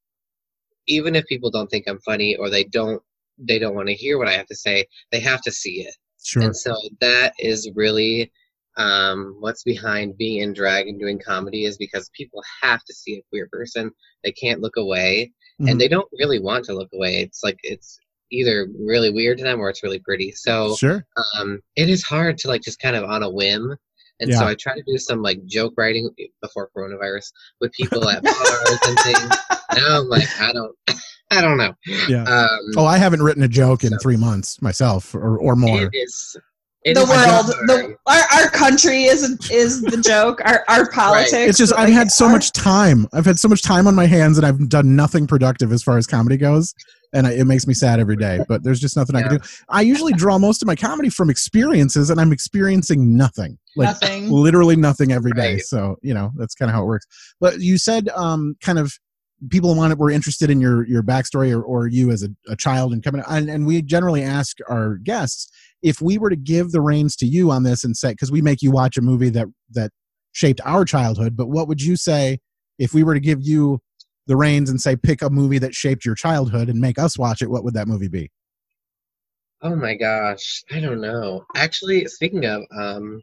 even 0.87 1.14
if 1.16 1.25
people 1.27 1.51
don't 1.51 1.68
think 1.71 1.85
i'm 1.88 1.99
funny 2.01 2.37
or 2.37 2.49
they 2.51 2.64
don't 2.64 3.03
they 3.38 3.59
don't 3.59 3.75
want 3.75 3.88
to 3.88 3.95
hear 3.95 4.18
what 4.18 4.29
i 4.29 4.33
have 4.33 4.47
to 4.47 4.55
say 4.55 4.87
they 5.11 5.21
have 5.21 5.42
to 5.42 5.51
see 5.51 5.83
it 5.83 5.95
Sure. 6.23 6.45
and 6.45 6.57
so 6.57 6.77
that 7.01 7.35
is 7.40 7.68
really 7.75 8.31
um 8.79 9.37
what's 9.41 9.63
behind 9.65 10.17
being 10.17 10.39
in 10.43 10.53
drag 10.53 10.89
and 10.89 10.99
doing 10.99 11.19
comedy 11.19 11.65
is 11.67 11.77
because 11.77 12.11
people 12.17 12.43
have 12.63 12.83
to 12.85 12.95
see 12.95 13.15
a 13.19 13.23
queer 13.29 13.49
person 13.53 13.91
they 14.25 14.33
can't 14.33 14.61
look 14.61 14.77
away 14.77 15.31
Mhm. 15.61 15.71
and 15.71 15.81
they 15.81 15.89
don't 15.89 16.09
really 16.19 16.39
want 16.41 16.65
to 16.65 16.75
look 16.75 16.89
away 16.95 17.19
it's 17.21 17.43
like 17.45 17.59
it's 17.63 17.99
either 18.31 18.67
really 18.81 19.11
weird 19.11 19.37
to 19.37 19.45
them 19.45 19.61
or 19.61 19.69
it's 19.69 19.83
really 19.83 19.99
pretty. 19.99 20.33
So 20.33 20.75
Sure. 20.77 21.05
um, 21.37 21.61
it 21.77 21.91
is 21.91 22.03
hard 22.03 22.39
to 22.39 22.49
like 22.49 22.63
just 22.63 22.79
kind 22.81 22.97
of 22.97 23.05
on 23.05 23.23
a 23.23 23.29
whim. 23.29 23.77
And 24.21 24.33
so 24.33 24.47
I 24.47 24.55
try 24.55 24.75
to 24.75 24.83
do 24.87 24.97
some 24.97 25.21
like 25.21 25.45
joke 25.45 25.75
writing 25.77 26.09
before 26.41 26.71
coronavirus 26.75 27.31
with 27.61 27.73
people 27.79 28.09
at 28.09 28.23
bars 28.23 28.79
and 28.87 28.99
things. 29.01 29.37
Now 29.77 30.01
I'm 30.01 30.09
like, 30.09 30.27
I 30.41 30.51
don't, 30.55 30.75
I 31.31 31.43
don't 31.43 31.59
know. 31.59 31.75
Yeah. 32.09 32.23
Um, 32.25 32.59
Oh, 32.79 32.87
I 32.87 32.97
haven't 32.97 33.23
written 33.23 33.43
a 33.43 33.49
joke 33.49 33.85
in 33.85 33.91
So- 33.91 33.99
three 34.01 34.17
months 34.17 34.63
myself, 34.63 35.15
or 35.15 35.37
or 35.37 35.55
more. 35.55 35.83
it 35.83 35.91
is. 35.93 36.35
It 36.85 36.95
the 36.95 37.05
world, 37.05 37.47
the 37.68 37.97
our, 38.07 38.42
our 38.42 38.51
country 38.51 39.05
is 39.05 39.23
is 39.51 39.83
the 39.83 39.99
joke. 39.99 40.40
Our 40.45 40.64
our 40.68 40.90
politics. 40.90 41.33
It's 41.33 41.59
just 41.59 41.73
I've 41.75 41.88
like, 41.88 41.92
had 41.92 42.11
so 42.11 42.27
our- 42.27 42.33
much 42.33 42.51
time. 42.53 43.07
I've 43.12 43.25
had 43.25 43.38
so 43.38 43.49
much 43.49 43.62
time 43.62 43.87
on 43.87 43.95
my 43.95 44.07
hands, 44.07 44.37
and 44.37 44.47
I've 44.47 44.68
done 44.68 44.97
nothing 44.97 45.27
productive 45.27 45.73
as 45.73 45.83
far 45.83 45.97
as 45.97 46.09
comedy 46.09 46.37
goes, 46.37 46.75
and 47.12 47.27
I, 47.27 47.33
it 47.33 47.45
makes 47.45 47.68
me 47.68 47.75
sad 47.75 48.01
every 48.01 48.16
day. 48.16 48.40
But 48.49 48.64
there's 48.64 48.81
just 48.81 48.97
nothing 48.97 49.14
I 49.14 49.23
can 49.23 49.37
do. 49.37 49.45
I 49.68 49.83
usually 49.83 50.12
draw 50.12 50.38
most 50.38 50.61
of 50.61 50.66
my 50.66 50.75
comedy 50.75 51.09
from 51.09 51.31
experiences, 51.31 52.11
and 52.11 52.21
I'm 52.21 52.33
experiencing 52.33 53.16
nothing, 53.16 53.59
like 53.77 53.87
nothing. 53.87 54.29
literally 54.31 54.75
nothing 54.75 55.12
every 55.12 55.33
day. 55.33 55.55
Right. 55.55 55.62
So 55.62 55.97
you 56.03 56.14
know 56.14 56.33
that's 56.35 56.57
kind 56.57 56.68
of 56.68 56.75
how 56.75 56.83
it 56.83 56.87
works. 56.87 57.07
But 57.40 57.61
you 57.61 57.79
said 57.79 58.09
um, 58.09 58.57
kind 58.61 58.81
of 58.81 58.92
people 59.51 59.75
wanted 59.75 59.99
were 59.99 60.11
interested 60.11 60.51
in 60.51 60.61
your 60.61 60.87
your 60.87 61.03
backstory 61.03 61.53
or, 61.53 61.62
or 61.62 61.87
you 61.87 62.11
as 62.11 62.23
a, 62.23 62.29
a 62.49 62.57
child 62.57 62.92
and 62.92 63.03
coming 63.03 63.23
and, 63.29 63.51
and 63.51 63.66
we 63.66 63.83
generally 63.83 64.23
ask 64.23 64.59
our 64.68 64.97
guests 64.99 65.51
if 65.83 66.01
we 66.01 66.18
were 66.18 66.31
to 66.31 66.37
give 66.37 66.71
the 66.71 66.81
reins 66.81 67.16
to 67.16 67.27
you 67.27 67.51
on 67.51 67.62
this 67.62 67.85
and 67.85 67.97
say 67.97 68.11
because 68.11 68.31
we 68.31 68.42
make 68.42 68.62
you 68.62 68.71
watch 68.71 68.97
a 68.97 69.03
movie 69.03 69.31
that 69.31 69.49
that 69.71 69.90
shaped 70.33 70.61
our 70.64 70.85
childhood 70.85 71.37
but 71.37 71.49
what 71.49 71.68
would 71.68 71.83
you 71.83 71.97
say 71.97 72.38
if 72.79 72.95
we 72.95 73.03
were 73.03 73.14
to 73.14 73.21
give 73.21 73.40
you 73.42 73.81
the 74.27 74.37
reins 74.37 74.71
and 74.71 74.81
say 74.81 74.97
pick 74.97 75.21
a 75.21 75.29
movie 75.31 75.59
that 75.59 75.75
shaped 75.75 76.05
your 76.05 76.14
childhood 76.14 76.68
and 76.68 76.81
make 76.81 76.99
us 76.99 77.18
watch 77.18 77.42
it 77.42 77.51
what 77.51 77.64
would 77.64 77.75
that 77.75 77.88
movie 77.88 78.09
be 78.09 78.31
Oh 79.64 79.77
my 79.77 79.95
gosh, 79.95 80.64
I 80.73 80.81
don't 80.81 81.01
know. 81.01 81.45
Actually, 81.55 82.07
speaking 82.07 82.45
of 82.47 82.62
um, 82.77 83.23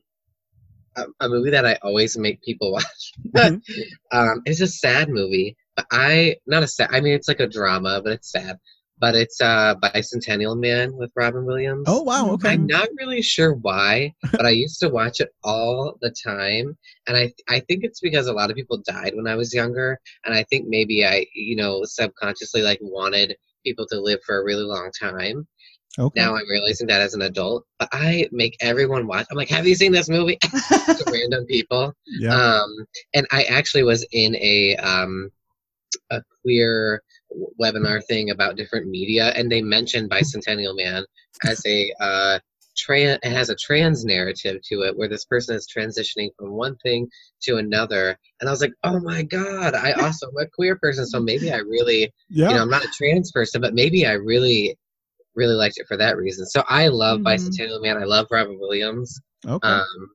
a, 0.95 1.04
a 1.19 1.28
movie 1.30 1.50
that 1.52 1.65
I 1.65 1.78
always 1.82 2.17
make 2.17 2.41
people 2.41 2.72
watch, 2.74 3.13
Mhm. 3.36 3.62
um, 4.13 4.41
it's 4.45 4.62
a 4.62 4.67
sad 4.67 5.10
movie. 5.10 5.58
But 5.76 5.88
I 5.91 6.38
not 6.48 6.63
a 6.63 6.67
sad. 6.67 6.89
I 6.91 7.02
mean, 7.02 7.13
it's 7.13 7.28
like 7.28 7.41
a 7.41 7.48
drama, 7.48 8.02
but 8.02 8.13
it's 8.13 8.32
sad. 8.32 8.58
But 9.00 9.16
it's 9.16 9.40
uh, 9.40 9.76
Bicentennial 9.76 10.60
Man 10.60 10.94
with 10.96 11.12
Robin 11.16 11.46
Williams. 11.46 11.86
oh 11.88 12.02
wow 12.04 12.32
okay 12.32 12.50
I'm 12.50 12.68
not 12.68 12.90
really 12.98 13.22
sure 13.22 13.54
why, 13.54 14.14
but 14.32 14.46
I 14.46 14.50
used 14.50 14.80
to 14.82 14.90
watch 14.90 15.20
it 15.22 15.30
all 15.44 15.98
the 16.02 16.14
time, 16.24 16.78
and 17.08 17.16
I 17.18 17.34
I 17.48 17.60
think 17.62 17.84
it's 17.84 18.02
because 18.02 18.28
a 18.28 18.34
lot 18.34 18.50
of 18.50 18.56
people 18.56 18.78
died 18.86 19.14
when 19.16 19.28
I 19.28 19.36
was 19.36 19.54
younger, 19.54 20.00
and 20.26 20.34
I 20.36 20.44
think 20.44 20.68
maybe 20.68 21.06
I 21.06 21.26
you 21.34 21.56
know 21.56 21.84
subconsciously 21.86 22.62
like 22.62 22.80
wanted 22.82 23.36
people 23.66 23.86
to 23.88 24.00
live 24.00 24.20
for 24.26 24.40
a 24.40 24.44
really 24.44 24.64
long 24.64 24.92
time. 25.00 25.48
okay 25.98 26.22
Now 26.22 26.36
I'm 26.36 26.50
realizing 26.50 26.88
that 26.88 27.02
as 27.02 27.14
an 27.14 27.22
adult, 27.22 27.66
but 27.78 27.90
I 27.92 28.28
make 28.32 28.56
everyone 28.62 29.08
watch. 29.08 29.28
I'm 29.32 29.38
like, 29.38 29.50
have 29.50 29.68
you 29.68 29.76
seen 29.76 29.92
this 29.92 30.10
movie? 30.10 30.38
to 30.42 31.06
random 31.12 31.46
people. 31.46 31.94
yeah 32.08 32.34
Um, 32.34 32.86
and 33.14 33.26
I 33.32 33.44
actually 33.44 33.84
was 33.84 34.06
in 34.12 34.36
a 34.36 34.76
um, 34.78 35.32
a 36.10 36.22
queer 36.42 36.76
w- 36.92 37.02
webinar 37.62 38.04
thing 38.06 38.30
about 38.30 38.56
different 38.56 38.88
media, 38.88 39.28
and 39.36 39.52
they 39.52 39.62
mentioned 39.62 40.10
Bicentennial 40.10 40.76
Man 40.76 41.06
as 41.46 41.62
a 41.65 41.92
uh, 42.00 42.39
trans. 42.78 43.20
It 43.24 43.32
has 43.32 43.50
a 43.50 43.56
trans 43.56 44.06
narrative 44.06 44.62
to 44.65 44.82
it, 44.84 44.98
where 44.98 45.10
this 45.10 45.26
person 45.26 45.56
is 45.56 45.68
transitioning 45.68 46.30
from 46.38 46.52
one 46.52 46.76
thing 46.78 47.08
to 47.44 47.58
another. 47.58 48.18
And 48.39 48.50
I 48.50 48.52
was 48.52 48.62
like, 48.62 48.74
oh 48.84 49.00
my 49.00 49.24
god, 49.24 49.76
I 49.76 49.92
also 50.04 50.28
am 50.28 50.38
a 50.38 50.48
queer 50.48 50.78
person, 50.78 51.06
so 51.06 51.20
maybe 51.20 51.52
I 51.52 51.58
really 51.58 52.12
yeah 52.30 52.50
you 52.50 52.56
know, 52.56 52.62
I'm 52.62 52.70
not 52.70 52.86
a 52.86 52.89
trans 52.96 53.32
person, 53.32 53.62
but 53.62 53.74
maybe 53.74 54.06
I 54.06 54.13
really, 54.13 54.78
really 55.36 55.56
liked 55.56 55.78
it 55.78 55.88
for 55.88 55.98
that 55.98 56.18
reason. 56.18 56.46
So 56.46 56.63
I 56.68 56.88
love 56.88 57.20
Mhm. 57.20 57.26
Bicentennial 57.26 57.82
Man. 57.82 57.98
I 57.98 58.06
love 58.06 58.28
Robin 58.32 58.58
Williams. 58.60 59.20
okay 59.46 59.68
Um, 59.68 60.10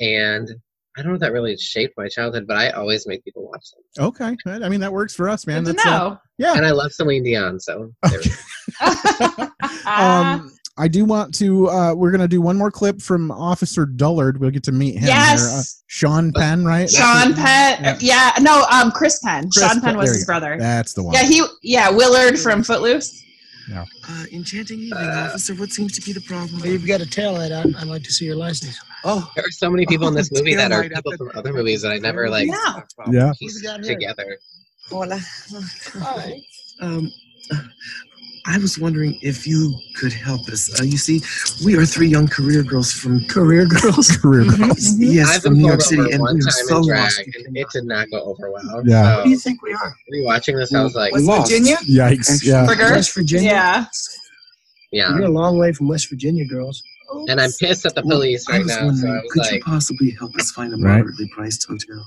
and 0.00 0.48
I 0.98 1.02
don't 1.02 1.12
know 1.12 1.14
if 1.14 1.20
that 1.20 1.32
really 1.32 1.56
shaped 1.56 1.94
my 1.96 2.08
childhood, 2.08 2.46
but 2.46 2.56
I 2.56 2.70
always 2.70 3.06
make 3.06 3.24
people 3.24 3.48
watch 3.48 3.66
them. 3.96 4.06
okay 4.06 4.36
i 4.64 4.68
mean 4.68 4.80
that 4.80 4.92
works 4.92 5.14
for 5.14 5.28
us 5.28 5.46
man 5.46 5.64
Good 5.64 5.76
to 5.76 5.82
That's, 5.84 5.86
uh, 5.88 6.16
yeah 6.38 6.54
And 6.54 6.66
I 6.66 6.70
love 6.72 6.92
Celine 6.92 7.22
Dion, 7.22 7.60
so 7.60 7.92
there 8.02 8.18
we 8.18 8.30
go. 8.30 9.46
um, 9.90 10.52
I 10.78 10.88
do 10.88 11.04
want 11.04 11.34
to. 11.34 11.68
Uh, 11.68 11.94
we're 11.94 12.10
gonna 12.10 12.28
do 12.28 12.40
one 12.40 12.56
more 12.56 12.70
clip 12.70 13.02
from 13.02 13.30
Officer 13.30 13.84
Dollard. 13.84 14.40
We'll 14.40 14.50
get 14.50 14.62
to 14.64 14.72
meet 14.72 14.94
him. 14.94 15.08
Yes. 15.08 15.42
There. 15.42 15.58
Uh, 15.58 15.62
Sean 15.88 16.32
Penn, 16.32 16.64
right? 16.64 16.88
Sean 16.88 17.34
Penn. 17.34 17.82
Yeah. 17.82 17.98
Yeah. 18.00 18.32
no, 18.40 18.64
um, 18.72 18.90
Chris 18.90 19.18
Penn. 19.20 19.50
Chris 19.50 19.64
Sean 19.66 19.74
Penn, 19.80 19.90
Penn 19.90 19.96
was 19.98 20.14
his 20.14 20.24
brother. 20.24 20.56
That's 20.58 20.94
the 20.94 21.02
one. 21.02 21.14
Yeah, 21.14 21.24
he. 21.24 21.44
Yeah, 21.62 21.90
Willard 21.90 22.38
from 22.38 22.62
Footloose. 22.62 23.22
Uh, 23.74 24.24
enchanting 24.32 24.80
evening, 24.80 24.98
Uh, 25.04 25.28
officer. 25.30 25.54
What 25.54 25.70
seems 25.72 25.92
to 25.92 26.00
be 26.04 26.12
the 26.12 26.20
problem? 26.20 26.60
Well, 26.60 26.70
you've 26.70 26.86
got 26.86 27.00
a 27.00 27.06
tail 27.06 27.34
light 27.34 27.52
out. 27.52 27.66
I'd 27.78 27.86
like 27.86 28.02
to 28.04 28.12
see 28.12 28.24
your 28.24 28.36
license. 28.36 28.78
Oh, 29.04 29.30
There 29.36 29.44
are 29.44 29.50
so 29.50 29.70
many 29.70 29.86
people 29.86 30.08
in 30.08 30.14
this 30.14 30.30
Oh, 30.34 30.38
movie 30.38 30.54
that 30.56 30.72
are 30.72 30.88
people 30.88 31.16
from 31.16 31.30
other 31.34 31.52
movies 31.52 31.82
that 31.82 31.92
I 31.92 31.98
never 31.98 32.28
like 32.28 32.48
Yeah. 32.48 32.80
Yeah. 33.10 33.32
piece 33.38 33.54
Who's 33.54 33.62
got 33.62 33.80
here? 33.84 33.94
together. 33.94 34.38
hola. 34.88 35.18
Hi. 36.00 36.40
Um, 36.80 37.12
I 38.46 38.58
was 38.58 38.78
wondering 38.78 39.18
if 39.22 39.46
you 39.46 39.74
could 39.96 40.12
help 40.12 40.48
us. 40.48 40.80
Uh, 40.80 40.84
you 40.84 40.96
see, 40.96 41.20
we 41.64 41.76
are 41.76 41.84
three 41.84 42.08
young 42.08 42.26
career 42.26 42.62
girls 42.62 42.92
from 42.92 43.24
Career 43.26 43.66
girls. 43.66 44.08
Career 44.22 44.44
Mhm. 44.44 44.58
girls. 44.68 44.98
yes, 44.98 45.28
I've 45.36 45.42
from 45.42 45.58
New 45.58 45.66
York 45.66 45.82
City, 45.82 46.00
over 46.00 46.10
and 46.12 46.20
one 46.22 46.34
we 46.34 46.40
are 46.40 46.44
time 46.44 46.66
so 46.66 46.76
in 46.78 46.86
drag, 46.86 47.02
lost. 47.02 47.20
and 47.46 47.56
it 47.56 47.66
did 47.72 47.84
not 47.84 48.10
go 48.10 48.20
over 48.22 48.50
well. 48.50 48.82
Yeah. 48.86 49.16
What 49.16 49.24
do 49.24 49.30
you 49.30 49.38
think 49.38 49.62
we 49.62 49.72
are? 49.74 49.94
rewatching 50.14 50.56
this, 50.56 50.72
I 50.74 50.82
was 50.82 50.94
like, 50.94 51.12
West 51.12 51.24
Lost. 51.26 51.50
Virginia? 51.50 51.76
Yikes! 51.78 52.44
Yeah. 52.44 52.66
Friggers? 52.66 52.90
West 52.92 53.14
Virginia. 53.14 53.50
Yeah. 53.50 53.84
yeah. 54.90 55.10
You're 55.16 55.26
a 55.26 55.30
long 55.30 55.58
way 55.58 55.72
from 55.72 55.88
West 55.88 56.08
Virginia, 56.08 56.44
girls. 56.46 56.82
And 57.28 57.40
I'm 57.40 57.50
pissed 57.60 57.84
at 57.86 57.94
the 57.94 58.02
Well, 58.04 58.18
police 58.18 58.48
I 58.48 58.52
right 58.52 58.58
was 58.62 58.68
now. 58.68 58.76
So 58.78 58.86
wondering, 58.86 59.12
I 59.12 59.20
was 59.22 59.32
could 59.32 59.46
you 59.52 59.60
possibly 59.62 60.10
help 60.12 60.34
us 60.36 60.50
find 60.52 60.72
a 60.72 60.76
Right. 60.76 60.98
moderately 60.98 61.28
priced 61.34 61.66
hotel? 61.68 62.04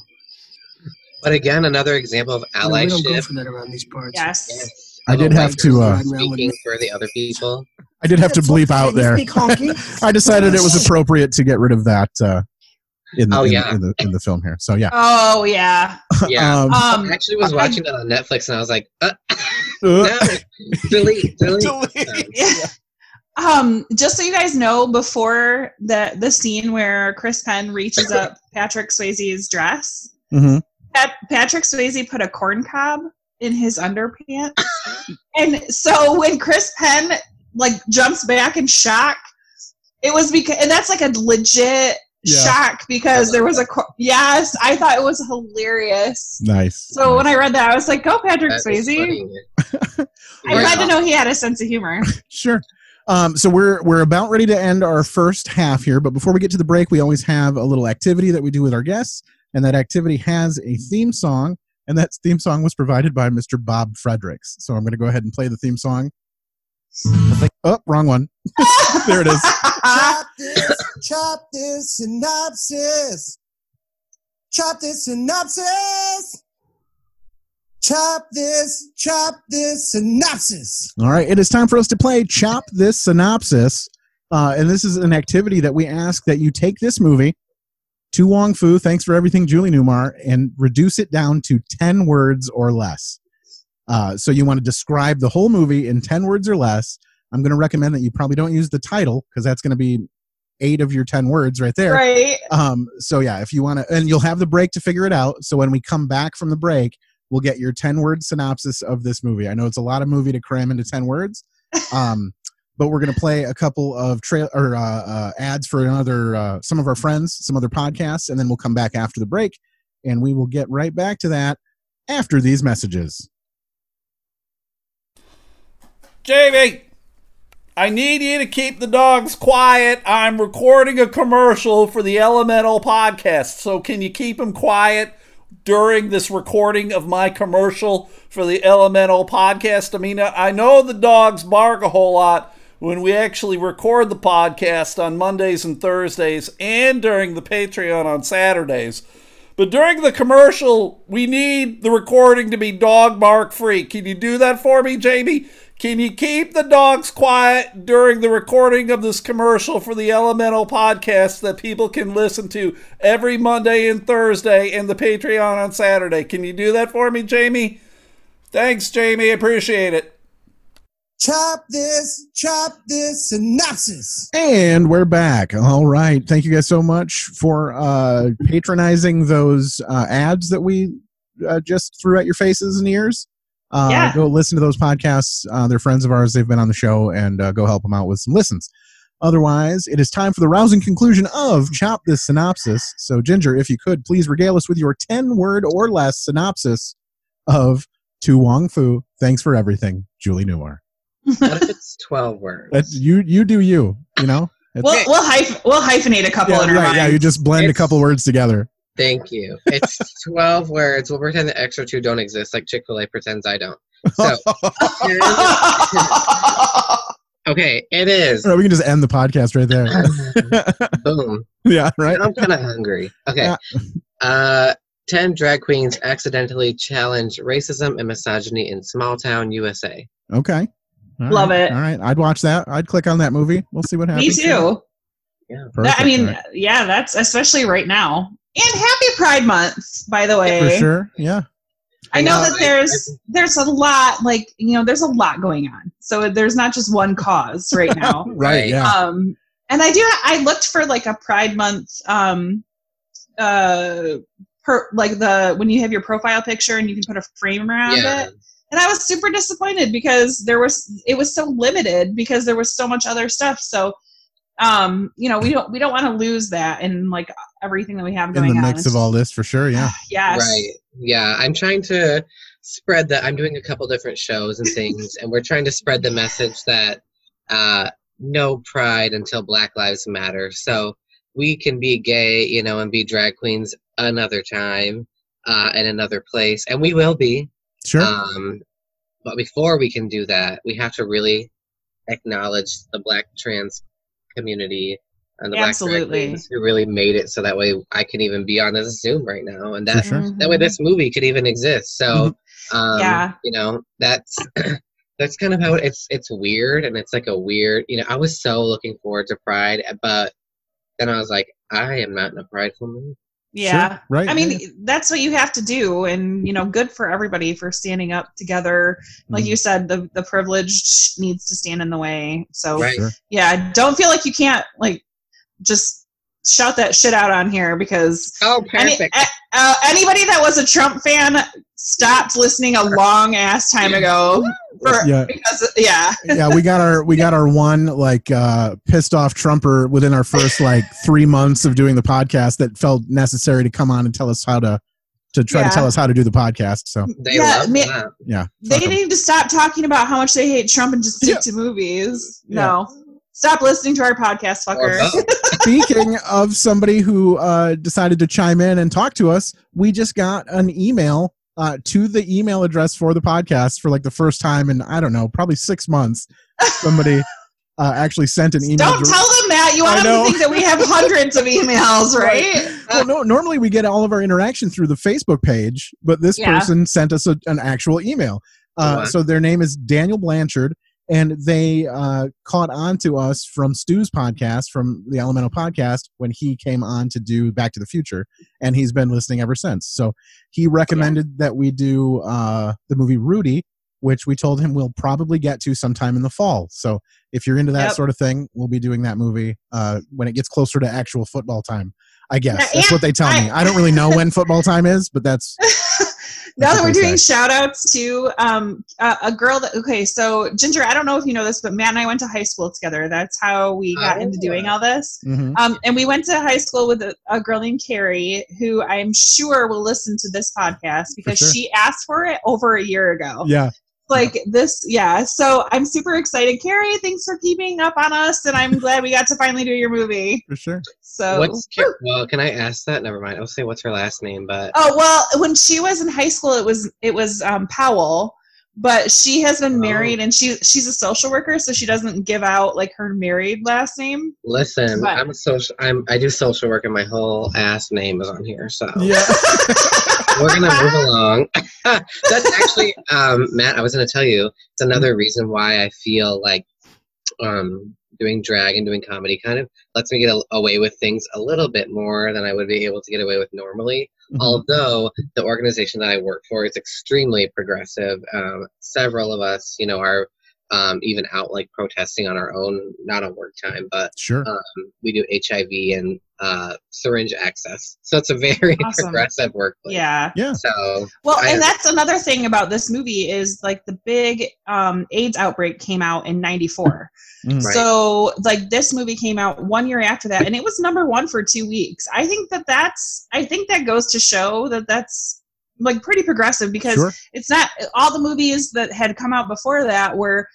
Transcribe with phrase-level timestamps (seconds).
[1.21, 3.23] but again, another example of No, we don't go allyship.
[3.23, 4.11] for that around these parts.
[4.15, 4.47] Yes.
[4.49, 4.82] Yes.
[5.07, 7.65] I did have to, uh, speaking for the other people.
[8.03, 9.15] I did have to bleep out there.
[10.01, 12.41] I decided it was appropriate to get rid of that uh,
[13.17, 13.73] in, the, Oh, in, yeah.
[13.73, 14.57] in the in the film here.
[14.59, 14.89] So yeah.
[14.93, 15.97] Oh yeah.
[16.27, 16.61] Yeah.
[16.63, 19.11] Um, Um, I actually was I- watching that on Netflix, and I was like, uh,
[19.29, 19.35] uh,
[19.83, 20.17] no,
[20.89, 22.27] delete, delete.
[22.33, 22.53] Yeah.
[23.37, 28.37] Um, just so you guys know, before the the scene where Chris Penn reaches up
[28.53, 30.61] Patrick Swayze's dress, mhm.
[30.93, 33.01] Pat, Patrick Swayze put a corn cob
[33.43, 34.53] in his underpants,
[35.37, 37.11] and so when Chris Penn
[37.55, 39.17] like jumps back in shock,
[40.01, 42.43] it was because and that's like a legit Yeah.
[42.45, 46.39] shock because there was a cor- yes, I thought it was hilarious.
[46.41, 46.87] Nice.
[46.89, 50.07] So when I read that, I was like, "Go Patrick That is Swayze!"
[50.47, 52.01] I'm glad to know he had a sense of humor.
[52.29, 52.61] Sure.
[53.07, 56.39] Um, so we're we're about ready to end our first half here, but before we
[56.39, 58.81] get to the break, we always have a little activity that we do with our
[58.81, 59.21] guests,
[59.53, 63.63] and that activity has a theme song, and that theme song was provided by Mr.
[63.63, 64.55] Bob Fredericks.
[64.59, 66.11] So I'm going to go ahead and play the theme song.
[67.65, 68.27] Oh, wrong one.
[69.07, 69.41] There it is.
[69.41, 73.37] Chop this, chop this synopsis.
[74.51, 76.43] Chop this synopsis.
[77.81, 80.93] Chop this, chop this synopsis.
[81.01, 83.89] All right, it is time for us to play Chop This Synopsis.
[84.31, 87.33] Uh, and this is an activity that we ask that you take this movie,
[88.13, 92.47] To Wong Foo, thanks for everything, Julie Newmar, and reduce it down to 10 words
[92.49, 93.19] or less.
[93.87, 96.99] Uh, so you want to describe the whole movie in 10 words or less.
[97.33, 99.75] I'm going to recommend that you probably don't use the title because that's going to
[99.75, 99.99] be
[100.59, 101.93] eight of your 10 words right there.
[101.93, 102.37] right.
[102.51, 105.13] Um, so yeah, if you want to, and you'll have the break to figure it
[105.13, 105.43] out.
[105.43, 106.97] So when we come back from the break,
[107.31, 109.49] we'll get your 10 word synopsis of this movie.
[109.49, 111.43] I know it's a lot of movie to cram into 10 words,
[111.91, 112.33] Um,
[112.77, 116.59] but we're gonna play a couple of trail or uh, uh, ads for another uh,
[116.61, 119.59] some of our friends, some other podcasts, and then we'll come back after the break,
[120.03, 121.57] and we will get right back to that
[122.07, 123.29] after these messages.
[126.23, 126.83] Jamie,
[127.75, 130.01] I need you to keep the dogs quiet.
[130.05, 133.57] I'm recording a commercial for the Elemental podcast.
[133.57, 135.13] So can you keep them quiet
[135.65, 139.99] during this recording of my commercial for the Elemental podcast?
[139.99, 142.52] Mean, I know the dogs bark a whole lot
[142.83, 148.23] when we actually record the podcast on Mondays and Thursdays and during the Patreon on
[148.23, 149.03] Saturdays.
[149.55, 153.85] But during the commercial, we need the recording to be dog bark free.
[153.85, 155.45] Can you do that for me, Jamie?
[155.79, 160.65] Can you keep the dogs quiet during the recording of this commercial for the Elemental
[160.65, 166.25] podcast that people can listen to every Monday and Thursday and the Patreon on Saturday?
[166.25, 167.79] Can you do that for me, Jamie?
[168.51, 169.29] Thanks, Jamie.
[169.29, 170.12] Appreciate it.
[171.23, 174.29] Chop this, chop this synopsis.
[174.33, 175.53] And we're back.
[175.53, 176.21] All right.
[176.27, 180.93] Thank you guys so much for uh, patronizing those uh, ads that we
[181.47, 183.25] uh, just threw at your faces and ears.
[183.71, 184.13] Uh, Yeah.
[184.13, 185.45] Go listen to those podcasts.
[185.49, 186.33] Uh, they're friends of ours.
[186.33, 188.69] They've been on the show, and uh, go help them out with some listens.
[189.21, 192.93] Otherwise, it is time for the rousing conclusion of Chop This Synopsis.
[192.97, 196.95] So, Ginger, if you could, please regale us with your 10 word or less synopsis
[197.47, 197.87] of
[198.23, 199.05] To Wong Foo.
[199.21, 200.79] Thanks for everything, Julie Newmar.
[201.25, 202.69] What if it's 12 words?
[202.71, 204.49] That's, you, you do you, you know?
[204.75, 207.43] It's- We'll we'll, hyph- we'll hyphenate a couple yeah, in our right, yeah, you just
[207.43, 208.67] blend a couple words together.
[208.97, 209.57] Thank you.
[209.67, 211.09] It's 12 words.
[211.11, 213.77] We'll pretend the extra two don't exist, like Chick fil A pretends I don't.
[214.13, 214.25] So,
[217.47, 218.45] okay, it is.
[218.45, 220.87] All right, we can just end the podcast right there.
[221.03, 221.45] Boom.
[221.65, 222.19] yeah, right.
[222.19, 223.11] I'm kind of hungry.
[223.27, 223.43] Okay.
[223.43, 223.55] Yeah.
[224.21, 224.73] Uh,
[225.09, 230.07] 10 drag queens accidentally challenge racism and misogyny in small town USA.
[230.33, 230.67] Okay.
[231.19, 231.71] All Love right, it.
[231.71, 232.67] All right, I'd watch that.
[232.67, 233.63] I'd click on that movie.
[233.71, 234.37] We'll see what happens.
[234.37, 234.81] Me too.
[235.49, 235.57] Yeah.
[235.65, 236.01] That- Perfect.
[236.01, 236.43] I mean, All right.
[236.53, 238.31] yeah, that's especially right now.
[238.55, 240.59] And happy Pride Month, by the way.
[240.59, 241.11] for sure.
[241.17, 241.41] Yeah.
[242.15, 245.67] I know know, that there's there's a lot like you know there's a lot going
[245.67, 245.91] on.
[245.99, 248.25] So there's not just one cause right now.
[248.29, 248.69] Right.
[248.69, 248.85] Yeah.
[248.87, 249.35] um
[249.69, 252.63] and I do I looked for like a Pride Month um
[253.39, 254.17] uh
[254.63, 257.69] per like the when you have your profile picture and you can put a frame
[257.69, 258.25] around Yeah.
[258.27, 258.33] it.
[258.73, 262.75] And I was super disappointed because there was it was so limited because there was
[262.75, 263.59] so much other stuff.
[263.59, 263.93] So
[264.59, 268.03] um you know we don't we don't want to lose that and like everything that
[268.03, 269.69] we have In the mix It's of all this, for sure.
[269.69, 269.91] Yeah.
[270.09, 270.39] yes.
[270.39, 270.71] Right.
[270.97, 271.35] Yeah.
[271.37, 272.25] I'm trying to
[272.61, 273.23] spread that.
[273.23, 276.63] I'm doing a couple different shows and things, and we're trying to spread the message
[276.65, 277.03] that
[277.51, 280.49] uh, no pride until Black Lives Matter.
[280.49, 280.97] So
[281.35, 285.05] we can be gay, you know, and be drag queens another time
[285.45, 287.49] uh, in another place, and we will be.
[287.85, 288.01] Sure.
[288.01, 288.61] Um,
[289.23, 291.51] but before we can do that, we have to really
[292.09, 293.83] acknowledge the Black trans
[294.35, 294.97] community
[295.39, 296.19] and the Black Absolutely.
[296.19, 299.01] drag queens who really made it so that way I can even be on this
[299.01, 300.29] Zoom right now, and that sure.
[300.37, 301.97] that way this movie could even exist.
[301.97, 302.35] So,
[302.71, 303.33] um, Yeah.
[303.43, 304.35] you know, that's
[305.19, 307.85] that's kind of how it's it's weird, and it's like a weird.
[307.87, 310.33] You know, I was so looking forward to Pride, but
[310.99, 313.15] then I was like, I am not in a prideful mood.
[313.53, 313.89] Yeah.
[313.89, 314.01] Sure.
[314.09, 314.29] Right.
[314.29, 314.67] I mean, yeah.
[314.83, 318.35] that's what you have to do, and you know, good for everybody for standing up
[318.35, 318.97] together.
[319.29, 319.47] Like Mhm.
[319.47, 322.47] you said, the the privileged needs to stand in the way.
[322.51, 322.95] So Right.
[322.95, 323.11] Sure.
[323.29, 325.05] yeah, don't feel like you can't like
[325.61, 326.02] just
[326.45, 329.15] shout that shit out on here because Oh, perfect.
[329.15, 331.37] uh, uh, anybody that was a Trump fan
[331.75, 334.45] stopped listening a long ass time ago.
[334.81, 335.25] For, Yeah.
[335.25, 339.87] because yeah, yeah, we got our we got our one like uh pissed off Trumper
[339.87, 343.89] within our first like three months of doing the podcast that felt necessary to come
[343.91, 344.79] on and tell us how to
[345.33, 345.69] to try Yeah.
[345.69, 346.83] to tell us how to do the podcast.
[346.87, 348.07] So they Yeah, love me- that.
[348.25, 351.29] yeah, they need to stop talking about how much they hate Trump and just stick
[351.35, 351.39] Yeah.
[351.39, 352.41] to movies.
[352.47, 352.55] Yeah.
[352.65, 352.87] No,
[353.33, 354.99] stop listening to our podcast, fucker.
[355.61, 360.15] Speaking of somebody who uh, decided to chime in and talk to us, we just
[360.15, 364.41] got an email uh, to the email address for the podcast for like the first
[364.41, 366.27] time in I don't know, probably six months.
[366.61, 367.21] Somebody
[367.77, 368.77] uh, actually sent an email.
[368.77, 369.73] Don't tell them that.
[369.75, 370.23] You I want them know.
[370.25, 372.79] to think that we have hundreds of emails, right?
[372.89, 376.37] well, no, normally we get all of our interaction through the Facebook page, but this
[376.39, 376.57] Yeah.
[376.59, 378.41] person sent us a, an actual email.
[378.75, 380.73] Uh, so their name is Daniel Blanchard,
[381.09, 386.31] and they uh, caught on to us from Stu's podcast, from the Elemental podcast, when
[386.33, 388.25] he came on to do Back to the Future,
[388.61, 389.85] and he's been listening ever since.
[389.87, 390.13] So
[390.51, 393.63] he recommended that we do uh, the movie Rudy,
[393.99, 396.67] which we told him we'll probably get to sometime in the fall.
[396.71, 396.99] So
[397.31, 397.93] if you're into that Yep.
[397.95, 401.25] sort of thing, we'll be doing that movie uh, when it gets closer to actual
[401.25, 401.93] football time.
[402.31, 403.49] I guess Yeah, that's what they tell me.
[403.49, 405.55] I- I don't really know when football time is, but that's
[406.57, 407.33] now That's that we're doing say.
[407.33, 411.25] shout outs to um, a, a girl that okay so ginger i don't know if
[411.25, 413.95] you know this but matt and i went to high school together that's how we
[413.95, 415.53] got into doing all this Mhm.
[415.57, 419.11] um, and we went to high school with a, a girl named carrie who i'm
[419.13, 421.49] sure will listen to this podcast because sure.
[421.53, 423.71] she asked for it over a year ago Yeah.
[424.13, 428.55] Like this yeah so i'm super excited carrie thanks for keeping up on us and
[428.55, 430.81] i'm glad we got to finally do your movie For sure.
[431.01, 432.25] so What's Car- well?
[432.27, 433.03] Can I ask that?
[433.03, 433.37] Never mind.
[433.37, 436.53] I'll say what's her last name, but Oh well, when she was in high school,
[436.53, 438.35] it was it was um, Powell,
[438.75, 442.41] but she has been married and she she's a social worker, so she doesn't give
[442.43, 444.35] out like her married last name.
[444.43, 445.75] listen, But- I'm a social.
[445.79, 448.67] I'm I do social work, and my whole ass name is on here.
[448.69, 449.23] So Yeah.
[450.41, 451.47] we're gonna move along.
[452.29, 453.77] That's actually, um, Matt.
[453.77, 454.47] I was gonna tell you.
[454.73, 456.65] It's another reason why I feel like
[457.41, 461.25] um, doing drag and doing comedy kind of lets me get a- away with things
[461.33, 464.09] a little bit more than I would be able to get away with normally.
[464.31, 464.37] Mhm.
[464.39, 468.19] Although the organization that I work for is extremely progressive.
[468.33, 470.27] Um, several of us, you know, are
[470.71, 474.43] um, even out like protesting on our own, not on work time, but Sure.
[474.47, 477.97] um, we do HIV and uh, syringe access.
[478.01, 479.05] So it's a very Awesome.
[479.05, 479.93] progressive workplace.
[479.95, 480.31] Yeah.
[480.35, 480.53] Yeah.
[480.53, 485.05] So Well, I- and that's another thing about this movie is like the big um,
[485.11, 487.09] AIDS outbreak came out in '94.
[487.45, 487.53] Mm.
[487.63, 487.73] Right.
[487.73, 491.27] So like this movie came out one year after that, and it was number one
[491.27, 492.07] for two weeks.
[492.13, 495.42] I think that that's I think that goes to show that that's
[495.79, 497.11] like pretty progressive because Sure.
[497.33, 500.47] it's not all the movies that had come out before that were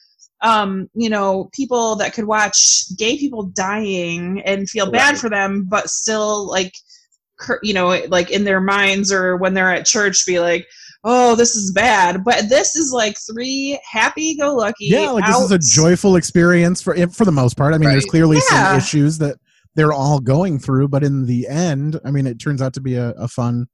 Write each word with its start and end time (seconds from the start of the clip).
um 0.43 0.89
you 0.95 1.11
know 1.11 1.51
people 1.53 1.97
that 1.97 2.15
could 2.15 2.27
watch 2.27 2.85
gay 2.97 3.19
people 3.19 3.45
dying 3.55 4.41
and 4.45 4.71
feel 4.71 4.91
bad 4.91 5.11
Right. 5.13 5.19
for 5.19 5.29
them 5.29 5.67
but 5.69 5.91
still 5.91 6.47
like 6.49 6.73
cur- 7.39 7.59
you 7.65 7.75
know 7.75 7.89
like 8.09 8.31
in 8.31 8.45
their 8.45 8.61
minds 8.61 9.11
or 9.13 9.37
when 9.37 9.55
they're 9.55 9.73
at 9.75 9.87
church 9.87 10.25
be 10.27 10.39
like 10.39 10.65
oh 11.03 11.35
this 11.35 11.57
is 11.57 11.73
bad 11.73 12.23
but 12.25 12.49
this 12.49 12.77
is 12.77 12.93
like 12.93 13.17
three 13.33 13.79
happy-go-lucky 13.91 14.87
Yeah, 14.87 15.11
like 15.11 15.27
this 15.27 15.41
is 15.41 15.51
a 15.51 15.59
joyful 15.59 16.15
experience 16.17 16.81
for 16.83 16.95
for 17.09 17.25
the 17.25 17.33
most 17.33 17.57
part. 17.57 17.75
I 17.75 17.79
mean, 17.79 17.89
there's 17.89 18.05
clearly 18.05 18.37
Yeah. 18.51 18.69
some 18.69 18.77
issues 18.79 19.19
that 19.19 19.37
they're 19.77 19.93
all 19.93 20.19
going 20.19 20.59
through, 20.59 20.89
but 20.89 21.05
in 21.05 21.27
the 21.27 21.47
end, 21.47 22.01
I 22.05 22.11
mean, 22.11 22.27
it 22.27 22.39
turns 22.41 22.61
out 22.61 22.75
to 22.75 22.81
be 22.81 22.97
a, 22.97 23.11
a 23.11 23.29
fun 23.29 23.67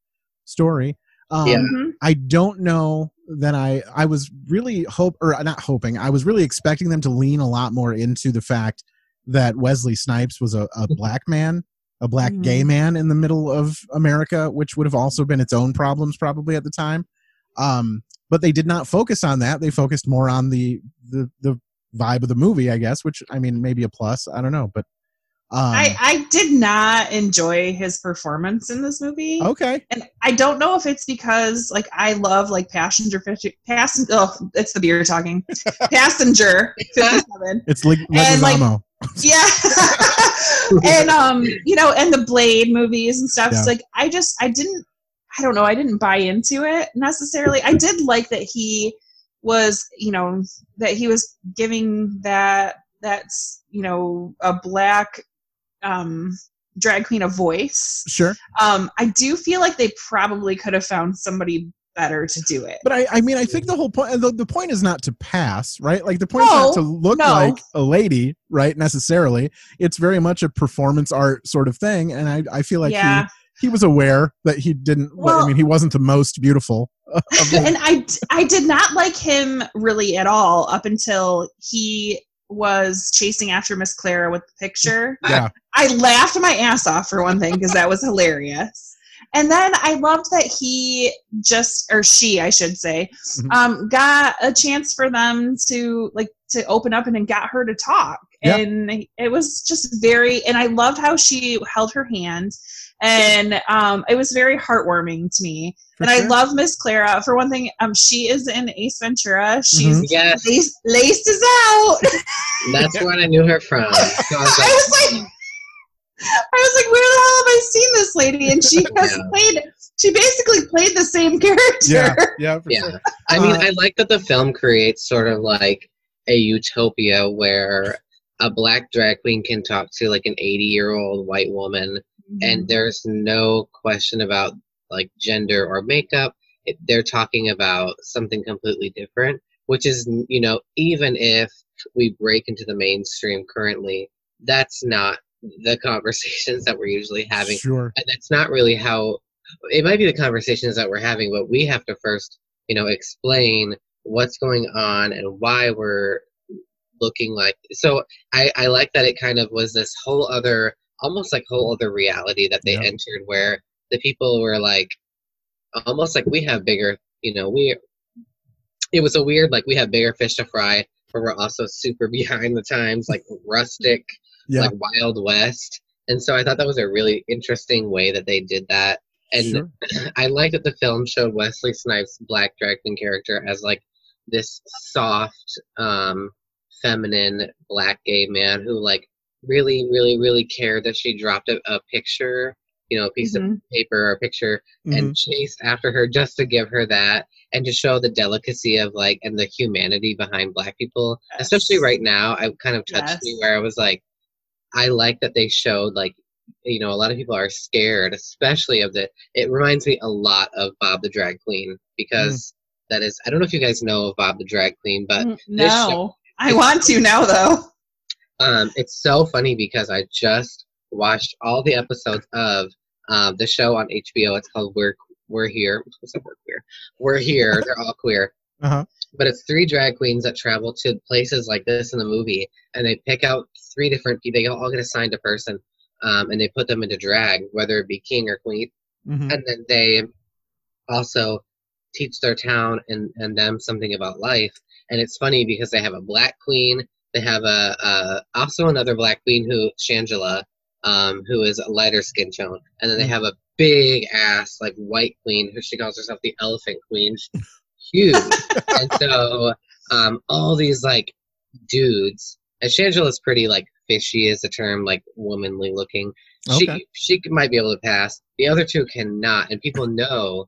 story. 0.44 0.98
Um, 1.34 1.48
Yeah. 1.48 1.58
Mhm. 1.58 1.92
I 2.02 2.14
don't 2.14 2.60
know 2.60 3.12
that 3.38 3.54
I 3.54 3.82
I 3.94 4.06
was 4.06 4.30
really 4.48 4.84
hope 4.84 5.16
or 5.20 5.36
not 5.42 5.60
hoping. 5.60 5.98
I 5.98 6.10
was 6.10 6.24
really 6.24 6.44
expecting 6.44 6.88
them 6.90 7.00
to 7.02 7.10
lean 7.10 7.40
a 7.40 7.48
lot 7.48 7.72
more 7.72 7.92
into 7.92 8.30
the 8.32 8.40
fact 8.42 8.84
that 9.26 9.56
Wesley 9.56 9.94
Snipes 9.94 10.40
was 10.40 10.54
a, 10.54 10.68
a 10.76 10.86
black 10.96 11.22
man, 11.26 11.64
a 12.00 12.08
black 12.08 12.32
gay 12.42 12.62
man 12.64 12.96
in 12.96 13.08
the 13.08 13.14
middle 13.14 13.50
of 13.50 13.78
America, 13.92 14.50
which 14.50 14.76
would 14.76 14.86
have 14.86 14.94
also 14.94 15.24
been 15.24 15.40
its 15.40 15.52
own 15.52 15.72
problems 15.72 16.16
probably 16.16 16.54
at 16.56 16.64
the 16.64 16.70
time. 16.70 17.06
Um, 17.56 18.02
but 18.30 18.40
they 18.42 18.52
did 18.52 18.66
not 18.66 18.86
focus 18.86 19.24
on 19.24 19.38
that. 19.40 19.60
They 19.60 19.70
focused 19.70 20.06
more 20.08 20.28
on 20.28 20.50
the 20.50 20.80
the 21.10 21.30
the 21.40 21.58
vibe 21.96 22.22
of 22.22 22.28
the 22.28 22.34
movie, 22.34 22.70
I 22.70 22.78
guess. 22.78 23.04
Which 23.04 23.22
I 23.30 23.38
mean, 23.38 23.60
maybe 23.62 23.82
a 23.82 23.88
plus. 23.88 24.28
I 24.28 24.40
don't 24.42 24.52
know, 24.52 24.70
but 24.74 24.84
um, 25.50 25.60
I, 25.60 25.96
I 26.00 26.26
did 26.30 26.52
not 26.52 27.12
enjoy 27.12 27.72
his 27.72 27.98
performance 27.98 28.70
in 28.70 28.82
this 28.82 29.00
movie. 29.00 29.40
okay, 29.42 29.84
And 29.90 30.02
I 30.22 30.32
don't 30.32 30.58
know 30.58 30.74
if 30.74 30.86
it's 30.86 31.04
because 31.04 31.70
like 31.72 31.86
I 31.92 32.14
love 32.14 32.50
like 32.50 32.68
passenger 32.70 33.20
fifty 33.20 33.56
passenger 33.66 34.12
oh 34.12 34.50
it's 34.54 34.72
the 34.72 34.80
beer 34.80 35.04
talking. 35.04 35.44
passenger 35.92 36.74
fifty 36.78 37.20
seven. 37.30 37.62
it's 37.66 37.84
like 37.84 37.98
And, 38.12 38.42
like. 38.42 38.80
Yeah. 39.18 39.46
and 40.84 41.10
um, 41.10 41.44
you 41.66 41.76
know, 41.76 41.92
and 41.92 42.12
the 42.12 42.24
Blade 42.26 42.72
movies 42.72 43.20
and 43.20 43.28
stuff. 43.28 43.52
Yeah. 43.52 43.58
It's 43.58 43.68
like 43.68 43.82
I 43.94 44.08
just 44.08 44.34
I 44.40 44.48
didn't 44.48 44.84
I 45.38 45.42
don't 45.42 45.54
know, 45.54 45.64
I 45.64 45.74
didn't 45.74 45.98
buy 45.98 46.16
into 46.16 46.64
it 46.64 46.88
necessarily. 46.94 47.60
I 47.62 47.74
did 47.74 48.00
like 48.00 48.28
that 48.30 48.42
he 48.42 48.96
was, 49.42 49.88
you 49.98 50.12
know, 50.12 50.42
that 50.78 50.92
he 50.92 51.08
was 51.08 51.36
giving 51.56 52.18
that 52.22 52.76
that's, 53.02 53.62
you 53.70 53.82
know, 53.82 54.34
a 54.40 54.52
black 54.52 55.20
um 55.84 56.32
drag 56.78 57.06
queen 57.06 57.22
a 57.22 57.28
voice. 57.28 58.02
sure. 58.08 58.34
Um, 58.60 58.90
I 58.98 59.06
do 59.06 59.36
feel 59.36 59.60
like 59.60 59.76
they 59.76 59.92
probably 60.08 60.56
could 60.56 60.74
have 60.74 60.84
found 60.84 61.16
somebody 61.16 61.68
better 61.94 62.26
to 62.26 62.40
do 62.48 62.64
it. 62.64 62.78
But 62.82 62.92
I, 62.92 63.06
I 63.12 63.20
mean, 63.20 63.36
I 63.36 63.44
think 63.44 63.66
the 63.66 63.76
whole 63.76 63.90
point, 63.90 64.20
the, 64.20 64.32
the 64.32 64.46
point 64.46 64.72
is 64.72 64.82
not 64.82 65.00
to 65.02 65.12
pass, 65.12 65.78
right? 65.80 66.04
Like 66.04 66.18
the 66.18 66.26
point 66.26 66.46
is 66.46 66.52
not 66.52 66.74
to 66.74 66.80
look 66.80 67.18
no. 67.18 67.26
like 67.32 67.62
a 67.74 67.80
lady, 67.82 68.34
right? 68.50 68.76
Necessarily, 68.76 69.50
it's 69.78 69.96
very 69.98 70.18
much 70.18 70.42
a 70.42 70.48
performance 70.48 71.12
art 71.12 71.46
sort 71.46 71.68
of 71.68 71.76
thing, 71.76 72.12
and 72.12 72.28
I, 72.28 72.42
I 72.52 72.62
feel 72.62 72.80
like 72.80 72.92
Yeah. 72.92 73.26
he, 73.60 73.66
he 73.66 73.68
was 73.68 73.84
aware 73.84 74.34
that 74.44 74.58
he 74.58 74.74
didn't. 74.74 75.16
well, 75.16 75.44
I 75.44 75.46
mean, 75.46 75.54
he 75.56 75.62
wasn't 75.62 75.92
the 75.92 76.00
most 76.00 76.40
beautiful. 76.40 76.90
And 77.54 77.76
I 77.78 78.04
I 78.30 78.42
did 78.42 78.66
not 78.66 78.92
like 78.94 79.16
him 79.16 79.62
really 79.76 80.16
at 80.16 80.26
all 80.26 80.68
up 80.68 80.84
until 80.84 81.48
he 81.60 82.20
was 82.48 83.10
chasing 83.12 83.50
after 83.50 83.76
Miss 83.76 83.94
Clara 83.94 84.30
with 84.30 84.42
the 84.46 84.66
picture. 84.66 85.18
yeah, 85.28 85.48
I 85.74 85.88
laughed 85.94 86.38
my 86.38 86.54
ass 86.56 86.86
off 86.86 87.08
for 87.08 87.22
one 87.22 87.40
thing 87.40 87.54
because 87.54 87.72
that 87.72 87.88
was 87.88 88.02
hilarious. 88.02 88.96
And 89.34 89.50
then 89.50 89.72
I 89.74 89.94
loved 89.94 90.26
that 90.30 90.44
he 90.44 91.12
just 91.40 91.90
or 91.92 92.02
she, 92.02 92.40
I 92.40 92.50
should 92.50 92.76
say, 92.78 93.10
Mhm. 93.38 93.52
um, 93.52 93.88
got 93.88 94.36
a 94.40 94.52
chance 94.52 94.94
for 94.94 95.10
them 95.10 95.56
to 95.68 96.10
like 96.14 96.28
to 96.50 96.64
open 96.66 96.92
up 96.92 97.06
and 97.06 97.16
then 97.16 97.24
got 97.24 97.48
her 97.50 97.64
to 97.64 97.74
talk. 97.74 98.20
Yeah. 98.42 98.58
And 98.58 99.06
it 99.18 99.30
was 99.30 99.62
just 99.62 100.00
very 100.00 100.44
and 100.44 100.56
I 100.56 100.66
loved 100.66 100.98
how 100.98 101.16
she 101.16 101.58
held 101.72 101.92
her 101.94 102.04
hand 102.04 102.52
and 103.04 103.60
um, 103.68 104.04
it 104.08 104.14
was 104.16 104.32
very 104.32 104.56
heartwarming 104.58 105.34
to 105.36 105.42
me. 105.42 105.76
for 105.96 106.04
and 106.04 106.10
I 106.10 106.26
love 106.26 106.54
Miss 106.54 106.74
Clara. 106.76 107.22
For 107.22 107.36
one 107.36 107.50
thing, 107.50 107.70
um, 107.80 107.94
she 107.94 108.28
is 108.28 108.48
in 108.48 108.70
Ace 108.76 108.98
Ventura. 109.00 109.62
She's 109.62 110.00
Mhm. 110.00 110.06
yes, 110.10 110.46
laced, 110.46 110.78
laced 110.84 111.28
is 111.28 111.42
out. 111.68 111.98
that's 112.72 113.00
where 113.02 113.18
I 113.18 113.26
knew 113.26 113.46
her 113.46 113.60
from. 113.60 113.84
So 113.84 113.90
I 114.38 114.40
was 114.40 114.58
I 114.58 114.62
like, 114.62 114.72
was 114.72 115.12
like, 115.12 115.26
I 116.20 116.56
was 116.56 116.74
like, 116.76 116.92
where 116.92 117.02
the 117.02 117.20
hell 117.20 117.36
have 117.38 117.46
I 117.46 117.60
seen 117.70 117.88
this 117.94 118.14
lady? 118.16 118.52
And 118.52 118.64
she 118.64 118.76
has 118.96 119.10
Yeah. 119.16 119.22
played. 119.32 119.64
She 119.96 120.10
basically 120.12 120.66
played 120.68 120.96
the 120.96 121.04
same 121.04 121.38
character. 121.38 121.86
yeah, 121.86 122.14
yeah, 122.38 122.58
for 122.60 122.70
yeah. 122.70 122.80
sure. 122.80 123.00
I 123.28 123.38
mean, 123.38 123.52
Uh, 123.54 123.60
I 123.60 123.70
like 123.76 123.94
that 123.96 124.08
the 124.08 124.18
film 124.18 124.52
creates 124.52 125.06
sort 125.08 125.28
of 125.28 125.38
like 125.40 125.88
a 126.26 126.34
utopia 126.34 127.28
where 127.30 127.98
a 128.40 128.50
black 128.50 128.90
drag 128.90 129.20
queen 129.20 129.42
can 129.44 129.62
talk 129.62 129.88
to 129.98 130.08
like 130.08 130.26
an 130.26 130.34
80 130.38 130.64
year 130.64 130.90
old 130.90 131.26
white 131.28 131.50
woman 131.50 132.00
Mm-hmm. 132.30 132.38
and 132.42 132.68
there's 132.68 133.02
no 133.04 133.68
question 133.72 134.22
about 134.22 134.54
like 134.90 135.10
gender 135.20 135.66
or 135.66 135.82
makeup 135.82 136.34
it, 136.64 136.78
they're 136.88 137.02
talking 137.02 137.50
about 137.50 137.96
something 138.00 138.42
completely 138.42 138.94
different 138.96 139.42
which 139.66 139.84
is 139.84 140.08
you 140.28 140.40
know 140.40 140.60
even 140.76 141.16
if 141.16 141.52
we 141.94 142.16
break 142.18 142.44
into 142.48 142.64
the 142.66 142.74
mainstream 142.74 143.44
currently 143.54 144.10
that's 144.44 144.82
not 144.82 145.18
the 145.64 145.76
conversations 145.84 146.64
that 146.64 146.78
we're 146.78 146.86
usually 146.86 147.26
having 147.30 147.58
Sure. 147.58 147.92
and 147.94 148.04
that's 148.08 148.30
not 148.30 148.48
really 148.48 148.74
how 148.74 149.18
it 149.70 149.84
might 149.84 149.98
be 149.98 150.06
the 150.06 150.12
conversations 150.14 150.76
that 150.76 150.88
we're 150.88 150.98
having 150.98 151.30
but 151.30 151.50
we 151.50 151.66
have 151.66 151.84
to 151.84 151.94
first 152.02 152.38
you 152.68 152.74
know 152.74 152.86
explain 152.86 153.74
what's 154.04 154.38
going 154.38 154.66
on 154.74 155.12
and 155.12 155.40
why 155.40 155.70
we're 155.70 156.20
looking 157.02 157.34
like 157.34 157.56
so 157.72 158.02
i 158.32 158.50
i 158.56 158.66
like 158.66 158.90
that 158.94 159.04
it 159.04 159.20
kind 159.20 159.38
of 159.38 159.50
was 159.50 159.74
this 159.74 159.94
whole 160.02 160.26
other 160.28 160.74
almost 161.00 161.32
like 161.32 161.44
whole 161.48 161.72
other 161.72 161.92
reality 161.92 162.48
that 162.48 162.60
they 162.64 162.74
Yeah. 162.74 162.82
entered 162.84 163.22
where 163.26 163.62
the 163.90 163.98
people 163.98 164.40
were 164.40 164.58
like 164.58 164.88
almost 165.86 166.14
like 166.14 166.26
we 166.26 166.42
have 166.44 166.64
bigger 166.64 166.96
you 167.22 167.34
know 167.34 167.48
we 167.48 167.76
it 168.92 169.00
was 169.00 169.16
a 169.16 169.22
weird 169.24 169.50
like 169.50 169.66
we 169.66 169.74
have 169.74 169.90
bigger 169.90 170.14
fish 170.14 170.34
to 170.36 170.44
fry 170.46 170.84
but 171.12 171.22
we're 171.22 171.34
also 171.34 171.64
super 171.66 172.08
behind 172.12 172.56
the 172.56 172.62
times 172.62 173.08
like 173.08 173.24
rustic 173.46 174.04
Yeah. 174.48 174.62
like 174.62 174.72
wild 174.74 175.22
west 175.22 175.80
and 176.08 176.22
so 176.22 176.34
i 176.36 176.42
thought 176.44 176.58
that 176.58 176.66
was 176.66 176.78
a 176.78 176.88
really 176.88 177.24
interesting 177.28 177.90
way 177.90 178.12
that 178.12 178.26
they 178.26 178.40
did 178.40 178.66
that 178.68 179.00
And 179.32 179.44
Sure. 179.44 179.68
I 180.16 180.28
like 180.28 180.52
that 180.52 180.62
the 180.64 180.76
film 180.80 181.06
showed 181.06 181.34
Wesley 181.34 181.72
Snipes' 181.72 182.18
black 182.20 182.56
drag 182.58 182.80
queen 182.82 182.96
character 182.96 183.44
as 183.48 183.62
like 183.62 183.82
this 184.28 184.60
soft, 184.92 185.50
um, 185.76 186.30
feminine 186.82 187.50
black 187.68 187.98
gay 188.06 188.26
man 188.28 188.62
who 188.62 188.74
like 188.78 189.08
really, 189.46 189.86
really, 189.90 190.18
really 190.18 190.44
cared 190.44 190.84
that 190.84 190.96
she 190.96 191.16
dropped 191.18 191.48
a, 191.48 191.60
a 191.66 191.80
picture, 191.92 192.56
you 192.88 192.98
know, 192.98 193.06
a 193.06 193.12
piece 193.12 193.36
Mhm. 193.36 193.52
of 193.54 193.60
paper 193.72 193.96
or 194.08 194.12
a 194.12 194.18
picture 194.18 194.62
Mhm. 194.86 194.98
and 194.98 195.16
chased 195.16 195.60
after 195.62 195.90
her 195.92 196.06
just 196.06 196.36
to 196.36 196.44
give 196.46 196.68
her 196.68 196.86
that 196.86 197.26
and 197.52 197.64
to 197.64 197.72
show 197.72 197.98
the 197.98 198.08
delicacy 198.10 198.76
of 198.76 198.92
like 198.94 199.18
and 199.22 199.38
the 199.38 199.46
humanity 199.46 200.14
behind 200.14 200.52
black 200.54 200.76
people 200.76 201.18
especially 201.38 201.78
right 201.78 202.00
now 202.02 202.34
i 202.34 202.50
kind 202.62 202.76
of 202.76 202.84
touched 202.86 203.22
me 203.22 203.36
where 203.40 203.54
i 203.56 203.58
was 203.60 203.76
like 203.76 204.02
i 204.74 204.88
like 204.88 205.18
that 205.20 205.34
they 205.34 205.48
showed 205.48 205.94
like 205.94 206.14
you 206.64 206.78
know 206.80 206.90
a 206.90 206.94
lot 207.00 207.10
of 207.10 207.16
people 207.16 207.34
are 207.34 207.48
scared 207.48 208.12
especially 208.12 208.80
of 208.80 208.92
the 208.92 209.08
it 209.34 209.50
reminds 209.50 209.86
me 209.86 209.98
a 210.02 210.08
lot 210.08 210.48
of 210.54 210.72
bob 210.80 211.00
the 211.02 211.08
drag 211.08 211.38
queen 211.40 211.76
because 211.96 212.54
that 212.90 213.02
is 213.02 213.18
i 213.26 213.30
don't 213.30 213.38
know 213.40 213.44
if 213.46 213.52
you 213.52 213.60
guys 213.60 213.82
know 213.82 214.06
of 214.06 214.16
bob 214.16 214.36
the 214.38 214.44
drag 214.44 214.76
queen 214.80 215.06
but 215.08 215.26
Mm, 215.26 215.38
this 215.48 215.72
show- 215.72 215.88
no, 215.90 216.16
I 216.38 216.52
want 216.52 216.82
to 216.84 217.00
now 217.00 217.24
though. 217.24 217.64
Um, 218.40 218.70
it's 218.76 219.00
so 219.02 219.26
funny 219.26 219.54
because 219.54 219.90
I 219.90 220.04
just 220.12 220.66
watched 220.90 221.34
all 221.40 221.62
the 221.62 221.74
episodes 221.74 222.26
of 222.32 222.70
um, 223.08 223.36
the 223.38 223.46
show 223.46 223.76
on 223.76 223.86
HBO. 223.88 224.36
It's 224.38 224.48
called 224.48 224.72
We're 224.74 224.94
We're 225.28 225.48
Here. 225.48 225.82
What's 226.00 226.14
word 226.14 226.36
queer? 226.44 226.64
We're 226.98 227.18
Here. 227.18 227.62
They're 227.64 227.78
all 227.78 227.94
queer. 227.98 228.32
Uh-huh. 228.62 228.84
But 229.16 229.26
it's 229.26 229.44
three 229.46 229.66
drag 229.66 229.96
queens 229.96 230.24
that 230.24 230.36
travel 230.36 230.74
to 230.82 231.00
places 231.06 231.46
like 231.46 231.64
this 231.64 231.92
in 231.92 231.98
the 231.98 232.04
movie, 232.04 232.48
and 232.74 232.86
they 232.86 233.00
pick 233.06 233.24
out 233.24 233.48
three 233.74 233.88
different 233.88 234.22
people. 234.22 234.40
They 234.40 234.46
all 234.46 234.70
get 234.70 234.80
assigned 234.80 235.14
a 235.14 235.18
person, 235.18 235.58
um, 236.02 236.30
and 236.30 236.40
they 236.40 236.48
put 236.48 236.66
them 236.66 236.82
into 236.82 236.96
drag, 236.96 237.42
whether 237.52 237.78
it 237.78 237.88
be 237.88 238.00
king 238.00 238.28
or 238.28 238.38
queen 238.38 238.70
Mhm. 239.06 239.30
and 239.30 239.44
then 239.46 239.64
they 239.68 240.02
also 240.88 241.44
teach 241.94 242.20
their 242.20 242.34
town 242.34 242.80
and, 242.88 243.10
and 243.16 243.36
them 243.36 243.60
something 243.60 243.94
about 243.94 244.18
life 244.18 244.54
and 244.90 245.00
it's 245.00 245.16
funny 245.16 245.44
because 245.44 245.70
they 245.70 245.82
have 245.82 245.92
a 245.94 246.00
black 246.00 246.38
queen 246.40 246.86
they 247.14 247.20
have 247.20 247.42
a, 247.44 247.76
a 247.82 248.22
also 248.34 248.68
another 248.68 248.94
black 248.94 249.22
queen 249.22 249.48
who 249.50 249.70
shangela 249.78 250.42
um, 250.82 251.22
who 251.26 251.42
is 251.42 251.58
a 251.58 251.70
lighter 251.70 252.02
skin 252.02 252.30
tone 252.30 252.58
and 252.80 252.90
then 252.90 252.98
they 252.98 253.06
have 253.06 253.22
a 253.22 253.32
big 253.56 254.06
ass 254.12 254.58
like 254.60 254.74
white 254.76 255.16
queen 255.22 255.50
who 255.54 255.62
she 255.62 255.76
calls 255.78 255.96
herself 255.96 256.18
the 256.22 256.34
elephant 256.40 256.78
queen 256.88 257.16
She's 257.16 257.42
huge 257.92 258.34
and 258.80 258.92
so 258.94 259.54
um, 259.90 260.20
all 260.28 260.56
these 260.56 260.82
like 260.82 261.12
dudes 261.68 262.38
and 262.60 262.70
shangela's 262.70 263.20
pretty 263.20 263.48
like 263.48 263.66
fishy 263.88 264.28
is 264.28 264.40
the 264.40 264.48
term 264.48 264.84
like 264.84 265.02
womanly 265.16 265.70
looking 265.72 266.12
Okay. 266.50 266.84
she 266.92 267.20
she 267.22 267.30
might 267.30 267.50
be 267.50 267.56
able 267.56 267.74
to 267.74 267.80
pass. 267.80 268.20
The 268.38 268.48
other 268.48 268.64
two 268.64 268.86
cannot, 268.86 269.50
and 269.50 269.60
people 269.60 269.86
know 269.86 270.46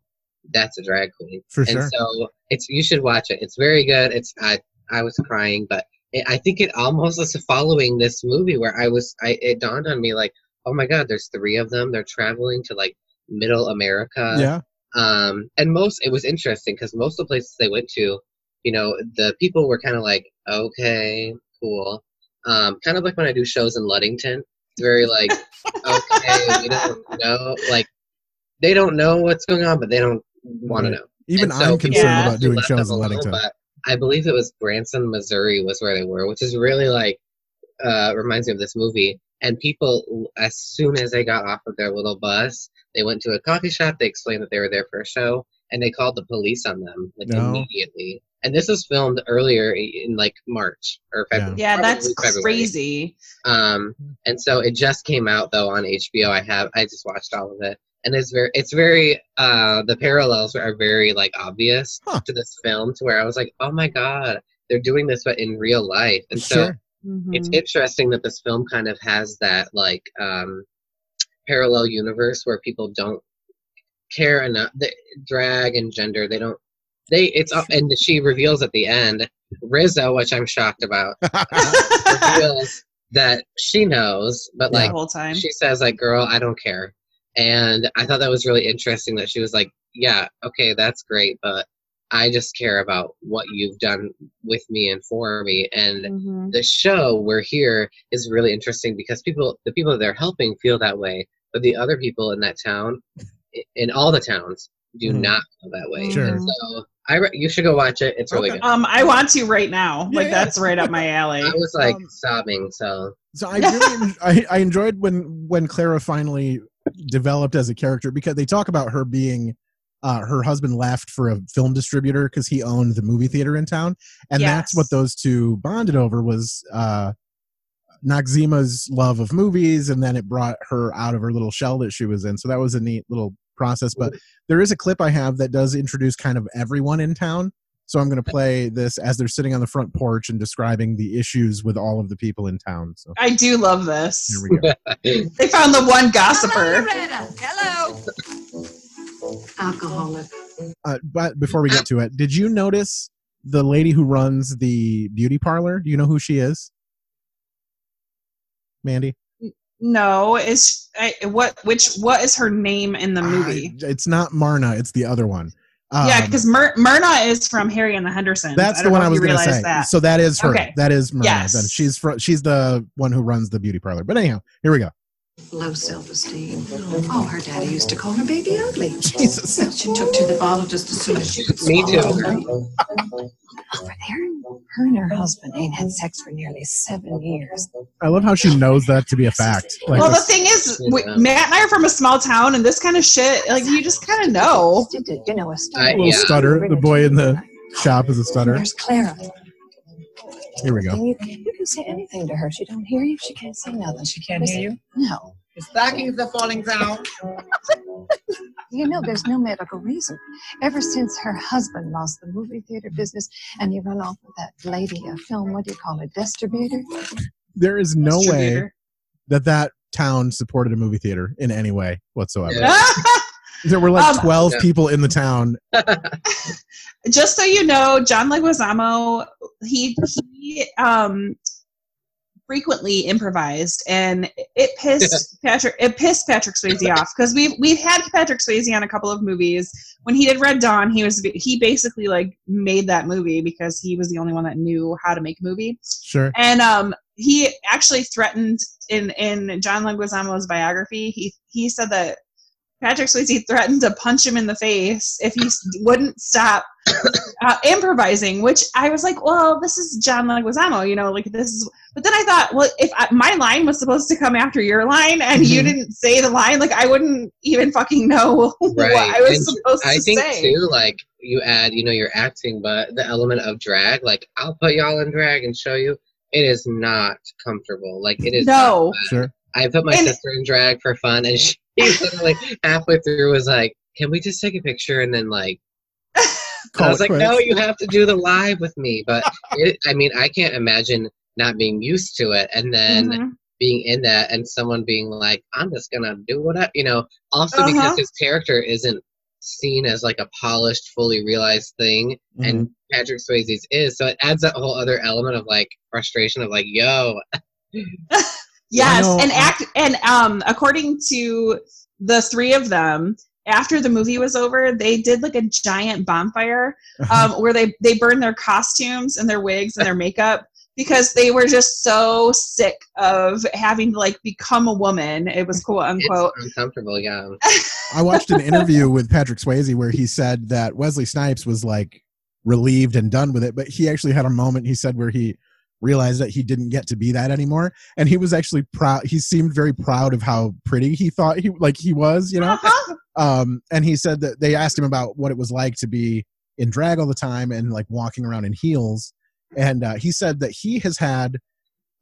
that's 0.52 0.78
a 0.78 0.82
drag 0.82 1.10
queen. 1.18 1.42
For 1.48 1.62
and 1.62 1.70
sure. 1.70 1.88
so 1.90 2.28
it's 2.50 2.68
you 2.68 2.82
should 2.82 3.02
watch 3.02 3.30
it. 3.30 3.38
It's 3.40 3.56
very 3.56 3.84
good. 3.84 4.12
It's 4.12 4.34
I 4.40 4.60
I 4.90 5.02
was 5.02 5.16
crying, 5.26 5.66
but 5.68 5.86
I 6.26 6.36
think 6.38 6.60
it 6.60 6.74
almost 6.74 7.18
was 7.18 7.34
following 7.46 7.98
this 7.98 8.22
movie 8.24 8.58
where 8.58 8.76
I 8.80 8.88
was. 8.88 9.14
I 9.22 9.38
it 9.42 9.60
dawned 9.60 9.86
on 9.86 10.00
me 10.00 10.14
like, 10.14 10.32
oh 10.66 10.74
my 10.74 10.86
god, 10.86 11.06
there's 11.08 11.28
three 11.34 11.56
of 11.56 11.70
them. 11.70 11.92
They're 11.92 12.04
traveling 12.08 12.62
to 12.64 12.74
like 12.74 12.96
Middle 13.28 13.68
America. 13.68 14.36
yeah. 14.40 14.60
Um, 14.94 15.50
and 15.58 15.72
most 15.72 16.00
it 16.04 16.10
was 16.12 16.24
interesting 16.24 16.74
because 16.74 16.94
most 16.94 17.18
of 17.20 17.26
the 17.26 17.28
places 17.28 17.54
they 17.58 17.68
went 17.68 17.88
to, 17.90 18.18
you 18.62 18.72
know, 18.72 18.96
the 19.16 19.34
people 19.40 19.68
were 19.68 19.78
kind 19.80 19.96
of 19.96 20.02
like, 20.02 20.26
okay, 20.48 21.34
cool. 21.62 22.02
Um, 22.46 22.78
kind 22.84 22.96
of 22.96 23.04
like 23.04 23.16
when 23.16 23.26
I 23.26 23.32
do 23.32 23.44
shows 23.44 23.76
in 23.76 23.86
Ludington. 23.86 24.42
It's 24.76 24.82
very 24.82 25.06
like, 25.06 25.32
okay, 25.86 26.38
we 26.62 26.68
don't 26.68 27.04
know, 27.22 27.56
like 27.70 27.86
they 28.62 28.72
don't 28.74 28.96
know 28.96 29.18
what's 29.18 29.44
going 29.44 29.64
on, 29.64 29.78
but 29.80 29.90
they 29.90 29.98
don't 29.98 30.22
want 30.44 30.84
to 30.86 30.90
know. 30.92 31.04
Even 31.28 31.50
And 31.50 31.52
I'm 31.52 31.60
people 31.62 31.78
concerned 31.78 32.18
Yeah. 32.18 32.28
about 32.28 32.40
doing 32.40 32.60
shows 32.62 32.88
them 32.88 32.96
in 32.96 33.00
alone, 33.00 33.00
Ludington. 33.02 33.32
But 33.32 33.52
I 33.86 33.96
believe 33.96 34.26
it 34.26 34.32
was 34.34 34.52
Branson, 34.60 35.10
Missouri, 35.10 35.64
was 35.64 35.80
where 35.80 35.94
they 35.94 36.04
were, 36.04 36.26
which 36.26 36.42
is 36.42 36.56
really 36.56 36.88
like 36.88 37.18
uh, 37.82 38.12
reminds 38.16 38.46
me 38.48 38.52
of 38.54 38.58
this 38.58 38.76
movie. 38.76 39.20
And 39.42 39.58
people, 39.58 40.30
as 40.36 40.56
soon 40.56 40.98
as 40.98 41.10
they 41.10 41.22
got 41.24 41.44
off 41.44 41.60
of 41.66 41.76
their 41.76 41.90
little 41.92 42.16
bus, 42.18 42.70
they 42.94 43.02
went 43.02 43.20
to 43.22 43.32
a 43.32 43.40
coffee 43.40 43.68
shop. 43.70 43.98
They 43.98 44.06
explained 44.06 44.42
that 44.42 44.50
they 44.50 44.58
were 44.58 44.70
there 44.70 44.86
for 44.90 45.00
a 45.00 45.06
show, 45.06 45.44
and 45.70 45.82
they 45.82 45.90
called 45.90 46.16
the 46.16 46.24
police 46.24 46.64
on 46.64 46.80
them 46.80 47.12
like 47.18 47.28
No. 47.28 47.38
immediately. 47.48 48.22
And 48.42 48.54
this 48.54 48.68
was 48.68 48.86
filmed 48.86 49.22
earlier 49.26 49.72
in 49.72 50.16
like 50.16 50.36
March 50.46 51.00
or 51.12 51.26
February. 51.30 51.60
Yeah, 51.60 51.80
that's 51.82 52.12
February. 52.22 52.42
crazy. 52.42 53.16
Um, 53.44 53.94
and 54.24 54.40
so 54.40 54.60
it 54.60 54.74
just 54.74 55.04
came 55.04 55.26
out 55.28 55.50
though 55.50 55.68
on 55.70 55.82
HBO. 55.84 56.28
I 56.30 56.40
have 56.42 56.70
I 56.74 56.84
just 56.84 57.04
watched 57.04 57.34
all 57.34 57.50
of 57.52 57.58
it, 57.60 57.78
and 58.06 58.14
it's 58.14 58.30
very 58.32 58.50
it's 58.54 58.72
very 58.72 59.20
uh 59.36 59.82
the 59.86 59.96
parallels 59.96 60.54
are 60.54 60.74
very 60.76 61.12
like 61.12 61.32
obvious 61.38 62.00
Huh. 62.06 62.20
to 62.24 62.32
this 62.32 62.56
film 62.64 62.94
to 62.94 63.04
where 63.04 63.20
I 63.20 63.24
was 63.24 63.36
like, 63.36 63.52
oh 63.60 63.70
my 63.72 63.88
god, 63.88 64.40
they're 64.70 64.80
doing 64.80 65.06
this 65.06 65.24
but 65.24 65.38
in 65.38 65.58
real 65.58 65.86
life, 65.86 66.24
and 66.30 66.40
so 66.40 66.54
Sure. 66.56 66.80
it's 67.32 67.50
interesting 67.52 68.08
that 68.10 68.22
this 68.22 68.40
film 68.40 68.64
kind 68.70 68.88
of 68.88 68.98
has 69.02 69.36
that 69.40 69.68
like 69.74 70.02
um 70.20 70.64
parallel 71.46 71.86
universe 71.86 72.40
where 72.44 72.60
people 72.60 72.90
don't 72.96 73.20
care 74.16 74.42
enough 74.44 74.70
the 74.76 74.90
drag 75.26 75.74
and 75.74 75.92
gender 75.92 76.26
they 76.28 76.38
don't 76.38 76.58
they 77.10 77.24
it's 77.26 77.52
up 77.52 77.66
and 77.70 77.92
she 77.98 78.18
reveals 78.20 78.62
at 78.62 78.70
the 78.72 78.86
end 78.86 79.28
rizzo 79.62 80.14
which 80.14 80.32
i'm 80.32 80.46
shocked 80.46 80.82
about 80.84 81.14
reveals 82.22 82.84
that 83.12 83.44
she 83.56 83.84
knows, 83.84 84.50
but 84.58 84.72
the 84.72 84.78
like 84.78 84.90
whole 84.90 85.06
time. 85.06 85.36
she 85.36 85.52
says, 85.52 85.80
like, 85.80 85.96
girl, 85.96 86.26
I 86.28 86.40
don't 86.40 86.60
care. 86.60 86.92
And 87.36 87.90
I 87.96 88.06
thought 88.06 88.20
that 88.20 88.30
was 88.30 88.46
really 88.46 88.66
interesting 88.66 89.14
that 89.16 89.28
she 89.30 89.40
was 89.40 89.52
like, 89.52 89.70
yeah, 89.94 90.28
okay, 90.44 90.74
that's 90.74 91.02
great, 91.02 91.38
but 91.42 91.66
I 92.12 92.30
just 92.30 92.56
care 92.56 92.78
about 92.80 93.16
what 93.20 93.46
you've 93.50 93.78
done 93.78 94.10
with 94.44 94.62
me 94.70 94.90
and 94.90 95.04
for 95.04 95.42
me. 95.44 95.68
And 95.72 96.04
Mhm. 96.04 96.52
the 96.52 96.62
show 96.62 97.16
we're 97.20 97.40
here 97.42 97.90
is 98.12 98.30
really 98.30 98.52
interesting 98.52 98.96
because 98.96 99.22
people, 99.22 99.58
the 99.66 99.72
people 99.72 99.92
that 99.92 99.98
they're 99.98 100.14
helping 100.14 100.54
feel 100.56 100.78
that 100.78 100.98
way, 100.98 101.26
but 101.52 101.62
the 101.62 101.74
other 101.74 101.96
people 101.96 102.30
in 102.32 102.40
that 102.40 102.56
town, 102.64 103.02
in 103.74 103.90
all 103.90 104.12
the 104.12 104.20
towns, 104.20 104.70
do 104.98 105.12
Mhm. 105.12 105.20
not 105.20 105.42
feel 105.60 105.70
that 105.72 105.90
way. 105.90 106.08
Sure. 106.10 106.26
And 106.26 106.40
so 106.42 106.84
I, 107.08 107.16
re- 107.16 107.30
you 107.32 107.48
should 107.48 107.64
go 107.64 107.76
watch 107.76 108.02
it. 108.02 108.14
It's 108.18 108.32
really 108.32 108.50
Okay. 108.50 108.60
good. 108.60 108.66
Um, 108.66 108.86
I 108.88 109.02
want 109.04 109.28
to 109.30 109.44
right 109.44 109.70
now. 109.70 110.08
Yeah, 110.12 110.16
like 110.16 110.28
yeah. 110.28 110.44
that's 110.44 110.58
right 110.58 110.78
up 110.78 110.90
my 110.90 111.08
alley. 111.10 111.42
I 111.42 111.52
was 111.54 111.72
like 111.74 111.96
Um, 111.96 112.06
sobbing. 112.08 112.70
So 112.70 113.14
So 113.34 113.48
I 113.48 113.58
really 113.58 114.02
en- 114.04 114.16
I, 114.22 114.46
I 114.50 114.58
enjoyed 114.58 115.00
when 115.00 115.46
when 115.48 115.66
Clara 115.66 116.00
finally 116.00 116.60
developed 117.06 117.54
as 117.54 117.68
a 117.68 117.74
character 117.74 118.10
because 118.10 118.34
they 118.34 118.46
talk 118.46 118.68
about 118.68 118.90
her 118.90 119.04
being 119.04 119.56
uh, 120.02 120.20
her 120.20 120.42
husband 120.42 120.76
left 120.76 121.10
for 121.10 121.30
a 121.30 121.40
film 121.52 121.72
distributor 121.72 122.28
because 122.28 122.46
he 122.46 122.62
owned 122.62 122.94
the 122.94 123.02
movie 123.02 123.28
theater 123.28 123.56
in 123.56 123.66
town, 123.66 123.96
and 124.30 124.42
that's 124.56 124.76
what 124.76 124.90
those 124.90 125.14
two 125.14 125.56
bonded 125.58 125.96
over 125.96 126.22
was 126.22 126.62
uh, 126.72 127.12
Noxeema's 128.04 128.88
love 128.90 129.20
of 129.20 129.32
movies, 129.32 129.88
and 129.88 130.02
then 130.02 130.16
it 130.16 130.28
brought 130.28 130.56
her 130.68 130.94
out 130.94 131.14
of 131.14 131.22
her 131.22 131.32
little 131.32 131.50
shell 131.50 131.78
that 131.78 131.92
she 131.92 132.06
was 132.06 132.24
in. 132.24 132.38
So 132.38 132.48
that 132.48 132.58
was 132.58 132.74
a 132.74 132.80
neat 132.80 133.04
little 133.08 133.34
process. 133.56 133.94
But 133.94 134.14
there 134.48 134.60
is 134.60 134.70
a 134.70 134.76
clip 134.76 135.00
I 135.00 135.10
have 135.10 135.38
that 135.38 135.50
does 135.50 135.74
introduce 135.74 136.14
kind 136.14 136.38
of 136.38 136.46
everyone 136.54 137.00
in 137.00 137.14
town. 137.14 137.52
So 137.88 138.00
I'm 138.00 138.08
going 138.08 138.22
to 138.22 138.28
play 138.30 138.68
this 138.68 138.98
as 138.98 139.16
they're 139.16 139.28
sitting 139.28 139.54
on 139.54 139.60
the 139.60 139.66
front 139.66 139.94
porch 139.94 140.28
and 140.28 140.40
describing 140.40 140.96
the 140.96 141.18
issues 141.18 141.62
with 141.62 141.76
all 141.76 142.00
of 142.00 142.08
the 142.08 142.16
people 142.16 142.48
in 142.48 142.58
town. 142.58 142.94
So 142.96 143.12
I 143.16 143.30
do 143.30 143.56
love 143.56 143.84
this. 143.84 144.26
here 144.28 144.48
we 144.50 144.58
go. 144.58 144.72
They 145.38 145.46
found 145.48 145.72
the 145.72 145.84
one 145.84 146.10
gossiper. 146.10 146.84
Hello. 147.38 148.02
Alcoholic. 149.60 150.26
Uh, 150.84 150.98
but 151.04 151.38
before 151.38 151.62
we 151.62 151.70
get 151.70 151.86
to 151.86 152.00
it, 152.00 152.16
did 152.16 152.34
you 152.34 152.48
notice 152.48 153.08
the 153.44 153.62
lady 153.62 153.90
who 153.92 154.04
runs 154.04 154.56
the 154.56 155.08
beauty 155.08 155.38
parlor? 155.38 155.78
Do 155.78 155.88
you 155.90 155.96
know 155.96 156.06
who 156.06 156.18
she 156.18 156.38
is? 156.38 156.72
Mandy? 158.82 159.14
No, 159.78 160.36
is 160.36 160.88
I, 160.98 161.14
what? 161.26 161.58
Which 161.64 161.96
what 161.96 162.22
is 162.22 162.34
her 162.36 162.50
name 162.50 162.96
in 162.96 163.14
the 163.14 163.22
movie? 163.22 163.76
I- 163.82 163.86
it's 163.86 164.06
not 164.06 164.32
Marna. 164.32 164.74
It's 164.74 164.90
the 164.92 165.04
other 165.04 165.26
one. 165.26 165.52
Um, 165.92 166.08
yeah, 166.08 166.24
because 166.26 166.44
Myr- 166.44 166.74
Myrna 166.76 167.10
is 167.26 167.46
from 167.46 167.70
Harry 167.70 167.94
and 167.94 168.04
the 168.04 168.10
Hendersons. 168.10 168.56
that's 168.56 168.82
the 168.82 168.90
one 168.90 169.02
I 169.02 169.08
was 169.08 169.20
going 169.20 169.30
to 169.30 169.38
say. 169.38 169.62
That. 169.62 169.82
So 169.82 170.00
that 170.00 170.18
is 170.18 170.40
her. 170.40 170.50
Okay. 170.50 170.72
That 170.76 170.90
is 170.90 171.12
Myrna. 171.12 171.24
Yes. 171.24 171.70
She's 171.70 171.96
fr- 171.96 172.18
she's 172.18 172.42
the 172.42 172.84
one 172.96 173.12
who 173.12 173.22
runs 173.22 173.50
the 173.50 173.60
beauty 173.60 173.78
parlor. 173.78 174.02
But 174.02 174.16
anyhow, 174.16 174.40
here 174.62 174.72
we 174.72 174.80
go. 174.80 174.90
Low 175.52 175.74
self-esteem. 175.74 176.64
Oh, 177.10 177.22
her 177.30 177.40
daddy 177.40 177.66
used 177.66 177.90
to 177.90 177.96
call 177.96 178.12
her 178.14 178.24
baby 178.24 178.58
ugly. 178.58 178.88
Jesus. 179.00 179.56
She 179.78 179.92
took 179.92 180.12
to 180.14 180.26
the 180.26 180.36
bottle 180.40 180.64
just 180.66 180.88
as 180.90 181.00
soon 181.02 181.18
as 181.18 181.32
she 181.34 181.44
could 181.44 181.60
Me 181.64 181.84
too. 181.84 182.00
her. 182.00 182.32
Over 183.78 183.92
there, 184.08 184.18
her 184.76 184.86
and 184.86 184.96
her 184.96 185.14
husband 185.14 185.52
ain't 185.56 185.74
had 185.74 185.90
sex 185.90 186.22
for 186.22 186.30
nearly 186.30 186.64
seven 186.64 187.20
years. 187.22 187.68
I 188.02 188.08
love 188.08 188.24
how 188.24 188.34
she 188.34 188.56
knows 188.56 188.86
that 188.86 189.06
to 189.08 189.16
be 189.16 189.26
a 189.26 189.30
fact. 189.30 189.76
Like, 189.86 190.00
well, 190.00 190.10
the 190.10 190.16
thing 190.16 190.44
is, 190.44 190.80
we, 190.90 191.04
Matt 191.16 191.46
and 191.46 191.54
I 191.54 191.64
are 191.64 191.68
from 191.68 191.84
a 191.84 191.90
small 191.90 192.18
town, 192.18 192.54
and 192.54 192.64
this 192.64 192.78
kind 192.78 192.96
of 192.96 193.04
shit, 193.04 193.46
like 193.48 193.64
you 193.64 193.82
just 193.82 194.06
kind 194.06 194.24
of 194.24 194.32
know. 194.32 194.86
You 194.92 195.34
know, 195.34 195.50
a 195.50 195.52
I- 195.52 195.56
stutter. 195.56 195.86
little 195.90 196.06
yeah. 196.06 196.16
stutter. 196.16 196.66
The 196.68 196.76
boy 196.76 197.04
in 197.04 197.14
the 197.14 197.42
shop 197.76 198.08
is 198.08 198.18
a 198.18 198.24
stutter. 198.24 198.54
There's 198.54 198.72
Clara. 198.72 199.14
Here 200.62 200.74
we 200.74 200.82
go. 200.82 200.92
And 200.92 201.06
you, 201.06 201.16
you 201.20 201.52
can 201.56 201.66
say 201.66 201.84
anything 201.84 202.26
to 202.28 202.34
her. 202.36 202.50
She 202.50 202.64
don't 202.64 202.84
hear 202.84 203.02
you. 203.02 203.16
She 203.18 203.34
can't 203.34 203.56
say 203.56 203.72
nothing. 203.72 204.04
She 204.04 204.20
can't 204.20 204.48
hear 204.48 204.70
you? 204.70 204.78
No. 204.94 205.34
The 205.54 205.62
stockings 205.62 206.18
are 206.20 206.28
falling 206.28 206.62
down. 206.62 206.98
You 208.70 208.86
know, 208.88 209.00
there's 209.00 209.24
no 209.26 209.38
medical 209.38 209.78
reason. 209.78 210.18
Ever 210.62 210.80
since 210.80 211.18
her 211.18 211.32
husband 211.34 211.92
lost 211.92 212.20
the 212.20 212.26
movie 212.28 212.60
theater 212.60 212.90
business 212.90 213.28
and 213.60 213.72
he 213.72 213.80
run 213.80 214.00
off 214.00 214.16
with 214.22 214.34
that 214.36 214.52
lady, 214.68 215.00
a 215.08 215.16
film, 215.16 215.52
what 215.52 215.64
do 215.64 215.70
you 215.70 215.76
call 215.76 216.00
it, 216.00 216.12
distributor? 216.14 216.82
There 217.54 217.78
is 217.78 217.96
no 217.96 218.18
way 218.24 218.70
that 219.28 219.44
that 219.44 219.72
town 219.92 220.30
supported 220.30 220.72
a 220.72 220.76
movie 220.76 220.98
theater 220.98 221.34
in 221.38 221.50
any 221.50 221.70
way 221.70 222.00
whatsoever. 222.14 222.66
There 223.64 223.80
were 223.80 223.90
like 223.90 224.04
Um, 224.04 224.20
12 224.20 224.52
Yeah. 224.52 224.60
people 224.60 224.88
in 224.88 225.00
the 225.00 225.08
town. 225.08 225.56
just 227.10 227.34
so 227.36 227.42
you 227.42 227.64
know, 227.64 228.04
John 228.04 228.30
Leguizamo, 228.30 229.26
he 229.64 229.96
he 230.30 230.35
um 230.78 231.36
frequently 232.46 233.00
improvised, 233.00 233.82
and 233.88 234.30
it 234.54 234.70
pissed 234.78 235.38
Patrick 235.44 235.74
it 235.78 235.96
pissed 235.96 236.26
Patrick 236.26 236.56
Swayze 236.56 236.90
off 236.96 237.12
because 237.16 237.34
we've 237.34 237.52
we've 237.58 237.78
had 237.78 238.02
Patrick 238.12 238.40
Swayze 238.40 238.74
on 238.74 238.82
a 238.82 238.88
couple 238.88 239.10
of 239.10 239.22
movies. 239.22 239.72
When 240.04 240.14
he 240.14 240.26
did 240.26 240.40
Red 240.40 240.60
Dawn, 240.60 240.90
he 240.90 241.04
was 241.04 241.20
he 241.34 241.58
basically 241.58 242.06
like 242.06 242.38
made 242.46 242.86
that 242.86 243.06
movie 243.06 243.40
because 243.40 243.80
he 243.80 243.96
was 243.96 244.10
the 244.10 244.18
only 244.18 244.32
one 244.32 244.44
that 244.44 244.56
knew 244.56 244.96
how 245.02 245.14
to 245.14 245.20
make 245.20 245.40
a 245.40 245.44
movie. 245.44 245.78
Sure. 246.02 246.32
And 246.36 246.60
um, 246.60 246.94
he 247.16 247.48
actually 247.70 248.04
threatened 248.04 248.60
in 248.88 249.10
in 249.10 249.60
John 249.60 249.82
Leguizamo's 249.82 250.46
biography. 250.46 251.10
He 251.10 251.34
he 251.50 251.68
said 251.68 251.90
that 251.90 252.18
Patrick 252.82 253.08
Swayze 253.08 253.46
threatened 253.48 253.80
to 253.80 253.90
punch 253.92 254.26
him 254.26 254.36
in 254.36 254.46
the 254.46 254.54
face 254.56 255.18
if 255.20 255.32
he 255.34 255.48
wouldn't 255.82 256.20
stop 256.20 256.64
uh, 257.42 257.56
improvising. 257.64 258.42
Which 258.42 258.62
I 258.74 258.90
was 258.90 259.02
like, 259.02 259.24
well, 259.24 259.58
this 259.60 259.78
is 259.78 259.96
John 260.04 260.26
Leguizamo, 260.26 260.88
you 260.88 260.94
know, 260.94 261.10
like 261.10 261.24
this 261.26 261.48
is. 261.48 261.70
But 261.94 262.04
then 262.04 262.12
I 262.12 262.22
thought, 262.24 262.50
well, 262.54 262.68
if 262.78 262.90
I, 262.96 263.08
my 263.10 263.34
line 263.36 263.64
was 263.64 263.78
supposed 263.78 264.08
to 264.10 264.16
come 264.16 264.36
after 264.36 264.60
your 264.60 264.84
line 264.86 265.22
and 265.22 265.46
you 265.46 265.62
Mhm. 265.62 265.64
didn't 265.64 265.92
say 265.92 266.20
the 266.20 266.28
line, 266.28 266.58
like 266.58 266.72
I 266.72 266.86
wouldn't 266.86 267.32
even 267.42 267.72
fucking 267.72 268.06
know 268.06 268.54
Right. 268.60 268.92
what 268.92 269.16
I 269.16 269.20
was 269.22 269.38
And 269.38 269.44
supposed 269.46 269.82
I 269.86 269.94
to 269.94 270.00
think 270.02 270.20
too, 270.34 270.68
like 270.70 270.98
you 271.20 271.40
add, 271.42 271.72
you 271.72 271.82
know, 271.82 271.92
you're 271.92 272.10
acting, 272.14 272.60
but 272.60 272.94
the 272.94 273.06
element 273.06 273.40
of 273.40 273.58
drag, 273.58 274.04
like 274.04 274.28
I'll 274.36 274.54
put 274.60 274.74
y'all 274.74 275.00
in 275.00 275.10
drag 275.10 275.44
and 275.44 275.56
show 275.56 275.74
you, 275.74 275.96
it 276.32 276.44
is 276.44 276.66
not 276.66 277.16
comfortable. 277.42 278.02
Like 278.02 278.22
it 278.22 278.34
is. 278.34 278.46
No. 278.46 278.92
Sure. 279.08 279.32
I 279.54 279.68
put 279.68 279.86
my 279.86 279.94
And- 279.94 280.06
sister 280.06 280.28
in 280.36 280.44
drag 280.44 280.82
for 280.82 280.94
fun, 280.96 281.24
and 281.24 281.40
she 281.40 281.54
literally 282.00 282.38
halfway 282.62 282.98
through 283.00 283.32
was 283.32 283.46
like, 283.46 283.74
"Can 283.96 284.10
we 284.10 284.20
just 284.20 284.40
take 284.40 284.54
a 284.54 284.60
picture?" 284.60 285.00
And 285.02 285.12
then 285.12 285.28
like, 285.28 285.60
I 286.16 286.88
was 286.88 287.00
like, 287.00 287.10
"No, 287.12 287.38
you 287.38 287.54
have 287.56 287.76
to 287.78 287.86
do 287.86 288.06
the 288.06 288.16
live 288.16 288.60
with 288.60 288.76
me." 288.76 289.04
But 289.06 289.24
it, 289.52 289.78
I 289.86 289.94
mean, 289.94 290.10
I 290.16 290.28
can't 290.28 290.54
imagine 290.54 291.08
not 291.36 291.56
being 291.58 291.82
used 291.82 292.16
to 292.18 292.32
it, 292.32 292.48
and 292.54 292.72
then 292.72 293.10
Mhm. 293.10 293.32
being 293.58 293.82
in 293.82 294.02
that, 294.02 294.30
and 294.30 294.46
someone 294.46 294.84
being 294.84 295.08
like, 295.08 295.42
"I'm 295.54 295.70
just 295.72 295.90
gonna 295.90 296.16
do 296.26 296.42
whatever," 296.42 296.70
you 296.74 296.84
know. 296.84 297.06
Also, 297.32 297.62
Uh-huh. 297.62 297.72
because 297.72 297.96
his 297.96 298.10
character 298.10 298.60
isn't 298.60 299.02
seen 299.40 299.86
as 299.86 300.02
like 300.02 300.18
a 300.18 300.28
polished, 300.40 300.90
fully 300.94 301.24
realized 301.24 301.74
thing, 301.78 302.18
and 302.40 302.68
Patrick 302.92 303.20
Swayze's 303.20 303.66
is, 303.70 303.96
so 303.96 304.06
it 304.06 304.16
adds 304.22 304.42
that 304.42 304.54
whole 304.54 304.74
other 304.74 304.98
element 305.00 305.36
of 305.36 305.44
like 305.46 305.68
frustration 305.90 306.42
of 306.42 306.50
like, 306.50 306.66
"Yo, 306.68 307.18
Yes, 308.70 309.06
and 309.06 309.30
act 309.32 309.64
and 309.76 309.96
um 309.96 310.42
according 310.46 311.00
to 311.08 311.60
the 312.00 312.22
three 312.22 312.52
of 312.52 312.68
them, 312.68 313.16
after 313.46 313.80
the 313.80 313.88
movie 313.88 314.18
was 314.18 314.36
over, 314.36 314.72
they 314.72 315.00
did 315.00 315.22
like 315.22 315.34
a 315.34 315.42
giant 315.42 316.06
bonfire 316.06 316.76
um 317.10 317.32
where 317.32 317.52
they 317.52 317.74
they 317.80 317.94
burned 317.94 318.22
their 318.22 318.34
costumes 318.34 319.16
and 319.16 319.28
their 319.28 319.40
wigs 319.40 319.76
and 319.76 319.86
their 319.86 319.94
makeup 319.94 320.46
because 320.76 321.14
they 321.14 321.30
were 321.30 321.46
just 321.46 321.82
so 321.82 322.32
sick 322.32 322.76
of 322.96 323.44
having 323.54 323.92
to 323.92 323.98
like 323.98 324.20
become 324.22 324.68
a 324.68 324.72
woman. 324.72 325.26
It 325.26 325.46
was 325.46 325.62
quote 325.64 325.84
unquote. 325.84 326.32
it's 326.36 326.46
uncomfortable." 326.46 326.98
Yeah. 326.98 327.28
I 327.94 328.02
watched 328.02 328.30
an 328.30 328.40
interview 328.42 328.88
with 328.90 329.10
Patrick 329.10 329.38
Swayze 329.38 329.74
where 329.74 329.90
he 329.90 330.06
said 330.06 330.48
that 330.50 330.76
Wesley 330.76 331.06
Snipes 331.06 331.46
was 331.46 331.64
like 331.64 332.02
relieved 332.44 332.96
and 332.96 333.10
done 333.10 333.32
with 333.32 333.42
it, 333.42 333.54
but 333.54 333.68
he 333.68 333.88
actually 333.88 334.12
had 334.12 334.24
a 334.24 334.30
moment 334.30 334.66
he 334.66 334.74
said 334.74 334.96
where 334.96 335.10
he 335.10 335.36
realized 335.86 336.20
that 336.20 336.30
he 336.30 336.42
didn't 336.42 336.70
get 336.70 336.86
to 336.88 336.96
be 336.96 337.12
that 337.12 337.30
anymore. 337.30 337.72
And 337.96 338.08
he 338.08 338.16
was 338.16 338.32
actually 338.34 338.62
proud 338.72 339.06
he 339.06 339.18
seemed 339.18 339.54
very 339.54 339.72
proud 339.72 340.12
of 340.12 340.20
how 340.20 340.54
pretty 340.64 340.94
he 340.94 341.10
thought 341.10 341.38
he 341.38 341.50
like 341.60 341.76
he 341.78 341.92
was 341.92 342.32
you 342.32 342.40
know? 342.40 342.52
Uh-huh. 342.52 342.94
um 343.16 343.62
and 343.70 343.84
he 343.84 343.96
said 343.96 344.20
that 344.20 344.40
they 344.40 344.54
asked 344.54 344.78
him 344.78 344.84
about 344.84 345.16
what 345.16 345.30
it 345.30 345.38
was 345.38 345.50
like 345.50 345.76
to 345.76 345.86
be 345.86 346.26
in 346.58 346.68
drag 346.70 346.98
all 346.98 347.06
the 347.06 347.14
time 347.14 347.52
and 347.52 347.72
like 347.72 347.86
walking 347.88 348.24
around 348.24 348.44
in 348.44 348.52
heels. 348.52 349.12
And 349.56 349.84
uh, 349.84 349.94
he 349.94 350.10
said 350.10 350.40
that 350.40 350.50
he 350.50 350.80
has 350.80 350.98
had 350.98 351.38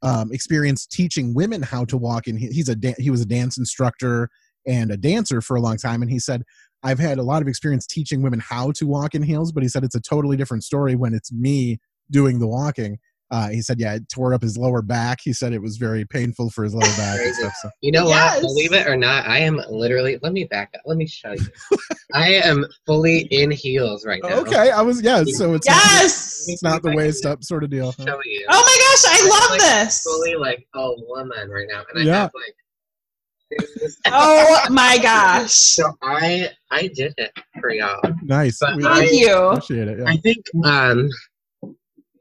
um 0.01 0.31
experience 0.33 0.85
teaching 0.85 1.33
women 1.33 1.61
how 1.61 1.85
to 1.85 1.97
walk 1.97 2.27
in 2.27 2.35
he, 2.37 2.47
he's 2.47 2.69
a 2.69 2.75
da- 2.75 2.95
he 2.97 3.11
was 3.11 3.21
a 3.21 3.25
dance 3.25 3.57
instructor 3.57 4.29
and 4.67 4.89
a 4.89 4.97
dancer 4.97 5.41
for 5.41 5.55
a 5.55 5.61
long 5.61 5.77
time. 5.77 6.01
And 6.01 6.11
he 6.11 6.19
said 6.19 6.41
i've 6.83 6.99
had 6.99 7.17
a 7.17 7.23
lot 7.23 7.41
of 7.41 7.47
experience 7.47 7.85
teaching 7.87 8.21
women 8.21 8.39
how 8.39 8.71
to 8.71 8.85
walk 8.85 9.15
in 9.15 9.23
heels 9.23 9.51
but 9.51 9.63
he 9.63 9.69
said 9.69 9.83
it's 9.83 9.95
a 9.95 10.01
totally 10.01 10.37
different 10.37 10.63
story 10.63 10.95
when 10.95 11.13
it's 11.13 11.31
me 11.31 11.79
doing 12.11 12.39
the 12.39 12.47
walking 12.47 12.97
uh, 13.35 13.49
he 13.49 13.61
said 13.61 13.79
yeah 13.79 13.95
it 13.95 14.07
tore 14.07 14.33
up 14.33 14.41
his 14.41 14.57
lower 14.57 14.81
back 14.81 15.19
he 15.23 15.33
said 15.33 15.51
it 15.53 15.61
was 15.61 15.75
very 15.77 16.05
painful 16.05 16.49
for 16.49 16.63
his 16.63 16.73
lower 16.73 16.95
back 16.95 17.19
and 17.19 17.35
stuff 17.35 17.53
so 17.61 17.69
You 17.81 17.91
know 17.91 18.07
Yes. 18.07 18.35
what? 18.35 18.41
Believe 18.47 18.73
it 18.73 18.87
or 18.87 18.95
not, 18.95 19.27
I 19.27 19.39
am 19.39 19.59
literally. 19.69 20.17
Let 20.21 20.31
me 20.33 20.43
back 20.45 20.69
up. 20.75 20.81
Let 20.85 20.97
me 20.97 21.07
show 21.07 21.33
you. 21.33 21.77
I 22.13 22.33
am 22.33 22.65
fully 22.85 23.19
in 23.31 23.51
heels 23.51 24.05
right 24.05 24.21
now. 24.23 24.35
okay 24.39 24.69
i 24.71 24.81
was 24.81 25.01
yeah 25.01 25.23
so 25.25 25.53
it's 25.53 25.67
Yes. 25.67 26.45
it's 26.47 26.63
not 26.63 26.81
the 26.83 26.93
waist 26.95 27.25
up 27.25 27.43
sort 27.43 27.63
of 27.63 27.69
deal 27.69 27.93
huh? 27.97 28.17
You. 28.25 28.45
Oh 28.49 28.63
my 28.69 28.77
gosh, 28.83 29.03
I 29.11 29.17
I'm, 29.23 29.29
love 29.29 29.49
like, 29.51 29.59
this. 29.61 30.01
Fully 30.03 30.35
like 30.35 30.65
a 30.75 30.91
woman 31.07 31.49
right 31.49 31.67
now, 31.69 31.83
and 31.93 31.99
I 32.01 32.03
Yeah. 32.05 32.15
have 32.23 32.31
like. 32.33 32.55
Oh 34.07 34.65
my 34.71 34.97
gosh. 35.01 35.51
So 35.51 35.91
I 36.01 36.49
I 36.71 36.87
did 36.93 37.13
it 37.17 37.31
for 37.59 37.71
y'all. 37.71 37.99
nice 38.23 38.57
Thank 38.59 38.83
I- 38.85 39.03
you. 39.03 39.33
appreciate 39.35 39.87
it 39.87 39.99
yeah. 39.99 40.05
I 40.07 40.17
think 40.17 40.43
um 40.63 41.09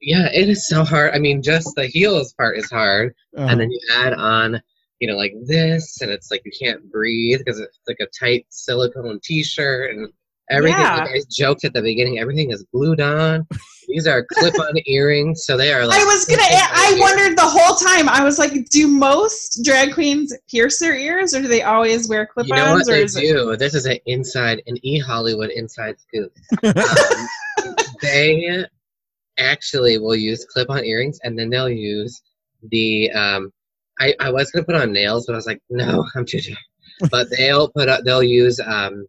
yeah, 0.04 0.28
it 0.32 0.48
is 0.48 0.66
so 0.68 0.84
hard. 0.84 1.12
I 1.14 1.18
mean, 1.18 1.42
just 1.42 1.68
the 1.76 1.86
heels 1.86 2.32
part 2.34 2.58
is 2.58 2.70
hard, 2.70 3.14
Uh-huh. 3.36 3.46
and 3.50 3.60
then 3.60 3.70
you 3.70 3.80
add 3.92 4.12
on, 4.14 4.60
you 5.00 5.08
know, 5.08 5.16
like 5.16 5.34
this, 5.46 6.00
and 6.00 6.10
it's 6.10 6.30
like 6.30 6.42
you 6.44 6.52
can't 6.58 6.90
breathe 6.90 7.38
because 7.38 7.58
it's 7.60 7.78
like 7.88 7.98
a 8.00 8.06
tight 8.18 8.46
silicone 8.50 9.20
T-shirt 9.22 9.94
and 9.94 10.08
everything. 10.50 10.80
Yeah. 10.80 10.96
Like 10.98 11.10
I 11.10 11.20
joked 11.30 11.64
at 11.64 11.72
the 11.74 11.82
beginning, 11.82 12.18
everything 12.18 12.50
is 12.50 12.64
glued 12.72 13.00
on. 13.00 13.46
These 13.88 14.06
are 14.06 14.24
clip-on 14.32 14.72
earrings, 14.86 15.44
so 15.44 15.58
they 15.58 15.70
are 15.70 15.86
like. 15.86 16.00
I 16.00 16.04
was 16.06 16.24
gonna. 16.24 16.40
clipping 16.40 16.58
I 16.58 16.96
wondered 16.98 17.36
the 17.36 17.42
whole 17.46 17.76
time. 17.76 18.08
I 18.08 18.24
was 18.24 18.38
like, 18.38 18.52
do 18.70 18.88
most 18.88 19.62
drag 19.62 19.92
queens 19.92 20.34
pierce 20.50 20.78
their 20.78 20.96
ears, 20.96 21.34
or 21.34 21.42
do 21.42 21.48
they 21.48 21.60
always 21.62 22.08
wear 22.08 22.24
clip-ons? 22.24 22.48
You 22.48 22.56
know 22.64 22.72
what 22.72 22.88
or 22.88 22.92
they 22.92 23.02
is 23.02 23.14
it- 23.14 23.20
do? 23.20 23.56
This 23.58 23.74
is 23.74 23.84
an 23.84 23.98
inside, 24.06 24.62
an 24.66 24.78
E 24.82 24.98
Hollywood 24.98 25.50
inside 25.50 25.96
scoop. 26.00 26.32
Um, 27.64 27.74
they 28.02 28.64
actually 29.38 29.98
will 29.98 30.16
use 30.16 30.44
clip-on 30.44 30.84
earrings, 30.84 31.18
and 31.24 31.38
then 31.38 31.50
they'll 31.50 31.68
use 31.70 32.22
the. 32.70 33.10
Um, 33.12 33.52
I 34.00 34.14
I 34.20 34.30
was 34.30 34.50
gonna 34.50 34.64
put 34.66 34.74
on 34.74 34.92
nails, 34.92 35.26
but 35.26 35.34
I 35.34 35.36
was 35.36 35.46
like, 35.46 35.60
no, 35.70 36.04
I'm 36.14 36.24
too. 36.26 36.40
tired. 36.40 36.58
But 37.10 37.26
they'll 37.36 37.68
put 37.70 37.88
up. 37.88 38.04
They'll 38.04 38.22
use 38.22 38.60
um, 38.60 39.06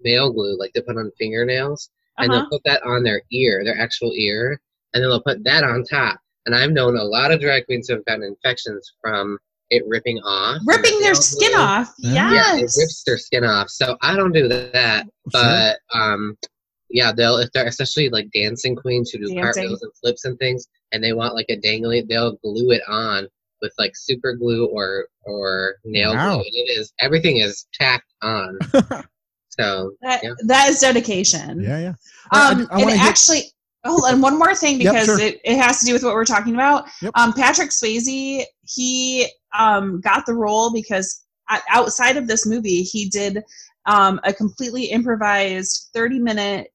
nail 0.00 0.32
glue, 0.32 0.58
like 0.58 0.72
they 0.74 0.80
put 0.80 0.96
on 0.96 1.10
fingernails, 1.18 1.90
and 2.18 2.32
Uh-huh. 2.32 2.40
they'll 2.40 2.50
put 2.50 2.62
that 2.64 2.82
on 2.84 3.02
their 3.04 3.22
ear, 3.30 3.62
their 3.64 3.78
actual 3.78 4.12
ear, 4.14 4.60
and 4.92 5.02
then 5.02 5.10
they'll 5.10 5.22
put 5.22 5.42
that 5.44 5.62
on 5.64 5.84
top. 5.84 6.18
And 6.46 6.54
I've 6.54 6.72
known 6.72 6.96
a 6.96 7.02
lot 7.04 7.30
of 7.32 7.40
drag 7.40 7.66
queens 7.66 7.88
who 7.88 7.94
have 7.94 8.04
gotten 8.04 8.24
infections 8.24 8.92
from 9.00 9.38
it 9.70 9.82
ripping 9.86 10.18
off, 10.20 10.60
ripping 10.66 11.00
their 11.00 11.14
skin 11.14 11.52
glue. 11.52 11.60
off? 11.62 11.94
Yeah. 11.98 12.30
Yeah, 12.32 12.56
it 12.56 12.60
Yes. 12.62 12.78
rips 12.78 13.02
their 13.04 13.18
skin 13.18 13.44
off. 13.44 13.68
So 13.68 13.96
I 14.02 14.14
don't 14.16 14.32
do 14.32 14.46
that. 14.48 15.06
But 15.32 15.78
um 15.92 16.36
yeah, 16.90 17.12
they'll 17.12 17.38
if 17.38 17.50
they're 17.52 17.66
especially 17.66 18.08
like 18.08 18.30
dancing 18.32 18.76
queens 18.76 19.10
who 19.10 19.18
do 19.18 19.24
Dancing. 19.26 19.42
cartwheels 19.42 19.82
and 19.82 19.92
flips 20.00 20.24
and 20.24 20.38
things 20.38 20.66
and 20.92 21.02
they 21.02 21.12
want 21.12 21.34
like 21.34 21.46
a 21.50 21.56
dangly 21.56 22.06
they'll 22.08 22.36
glue 22.36 22.70
it 22.70 22.82
on 22.88 23.26
with 23.62 23.72
like 23.78 23.92
super 23.96 24.34
glue 24.34 24.66
or 24.66 25.08
or 25.24 25.76
nail 25.84 26.14
Wow. 26.14 26.34
glue. 26.36 26.44
And 26.44 26.54
it 26.54 26.78
is 26.78 26.92
everything 27.00 27.38
is 27.38 27.66
tacked 27.72 28.12
on. 28.22 28.58
so 29.48 29.92
That, 30.02 30.22
yeah. 30.22 30.30
that 30.46 30.68
is 30.68 30.80
dedication. 30.80 31.60
yeah 31.60 31.78
yeah 31.78 31.88
Um, 31.88 31.96
I, 32.32 32.50
I 32.50 32.50
and 32.52 32.68
want 32.82 32.90
to 32.94 33.00
actually, 33.00 33.42
hold 33.84 34.04
on, 34.06 34.20
one 34.20 34.38
more 34.38 34.54
thing 34.54 34.80
Yep, 34.80 34.92
because 34.92 35.06
sure. 35.06 35.20
it, 35.20 35.40
it 35.44 35.56
has 35.56 35.80
to 35.80 35.86
do 35.86 35.92
with 35.92 36.04
what 36.04 36.14
we're 36.14 36.24
talking 36.24 36.54
about. 36.54 36.86
Yep. 37.02 37.12
Um, 37.14 37.32
Patrick 37.32 37.70
Swayze, 37.70 38.44
he 38.62 39.26
um, 39.58 40.00
got 40.00 40.26
the 40.26 40.34
role 40.34 40.72
because 40.72 41.24
outside 41.70 42.16
of 42.16 42.26
this 42.26 42.44
movie, 42.46 42.82
he 42.82 43.08
did 43.08 43.42
um, 43.86 44.20
a 44.24 44.32
completely 44.32 44.84
improvised 44.86 45.90
30 45.94 46.18
minute 46.18 46.68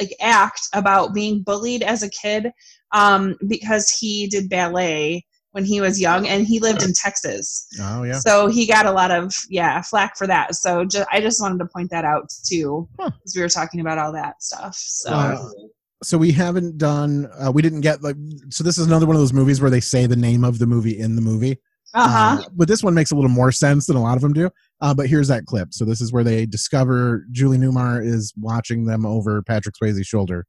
like 0.00 0.14
act 0.20 0.60
about 0.72 1.14
being 1.14 1.42
bullied 1.42 1.82
as 1.82 2.02
a 2.02 2.10
kid 2.10 2.50
um, 2.92 3.36
because 3.48 3.90
he 3.90 4.26
did 4.26 4.48
ballet 4.50 5.24
when 5.52 5.64
he 5.64 5.80
was 5.80 6.00
young 6.00 6.26
and 6.26 6.44
he 6.46 6.58
lived 6.58 6.82
in 6.82 6.92
Texas. 6.92 7.66
oh 7.80 8.02
yeah 8.02 8.18
So 8.18 8.48
he 8.48 8.66
got 8.66 8.86
a 8.86 8.90
lot 8.92 9.10
of 9.12 9.32
yeah 9.48 9.80
flack 9.82 10.16
for 10.16 10.26
that. 10.26 10.54
So 10.56 10.84
ju- 10.84 11.04
I 11.12 11.20
just 11.20 11.40
wanted 11.40 11.58
to 11.58 11.66
point 11.66 11.90
that 11.90 12.04
out 12.04 12.24
too, 12.44 12.88
Huh. 12.98 13.10
because 13.10 13.34
we 13.36 13.42
were 13.42 13.48
talking 13.48 13.80
about 13.80 13.98
all 13.98 14.12
that 14.12 14.42
stuff. 14.42 14.74
So 14.76 15.10
Uh, 15.10 15.48
so 16.02 16.18
we 16.18 16.32
haven't 16.32 16.76
done 16.76 17.28
uh, 17.38 17.52
we 17.52 17.62
didn't 17.62 17.80
get 17.82 18.02
like 18.02 18.16
so 18.50 18.64
this 18.64 18.78
is 18.78 18.86
another 18.86 19.06
one 19.06 19.14
of 19.16 19.22
those 19.22 19.32
movies 19.32 19.60
where 19.60 19.70
they 19.70 19.80
say 19.80 20.06
the 20.06 20.16
name 20.16 20.44
of 20.44 20.58
the 20.58 20.66
movie 20.66 20.98
in 20.98 21.14
the 21.14 21.22
movie 21.22 21.56
Uh-huh. 21.94 22.42
Uh, 22.42 22.48
but 22.52 22.66
this 22.66 22.82
one 22.82 22.92
makes 22.92 23.12
a 23.12 23.14
little 23.14 23.30
more 23.30 23.52
sense 23.52 23.86
than 23.86 23.94
a 23.96 24.02
lot 24.02 24.16
of 24.16 24.22
them 24.22 24.32
do. 24.32 24.50
Uh, 24.80 24.94
but 24.94 25.06
here's 25.08 25.28
that 25.28 25.46
clip. 25.46 25.72
So 25.72 25.84
this 25.84 26.00
is 26.00 26.12
where 26.12 26.24
they 26.24 26.46
discover 26.46 27.24
Julie 27.30 27.58
Newmar 27.58 28.04
is 28.04 28.32
watching 28.38 28.84
them 28.84 29.06
over 29.06 29.42
Patrick 29.42 29.74
Swayze's 29.76 30.06
shoulder. 30.06 30.46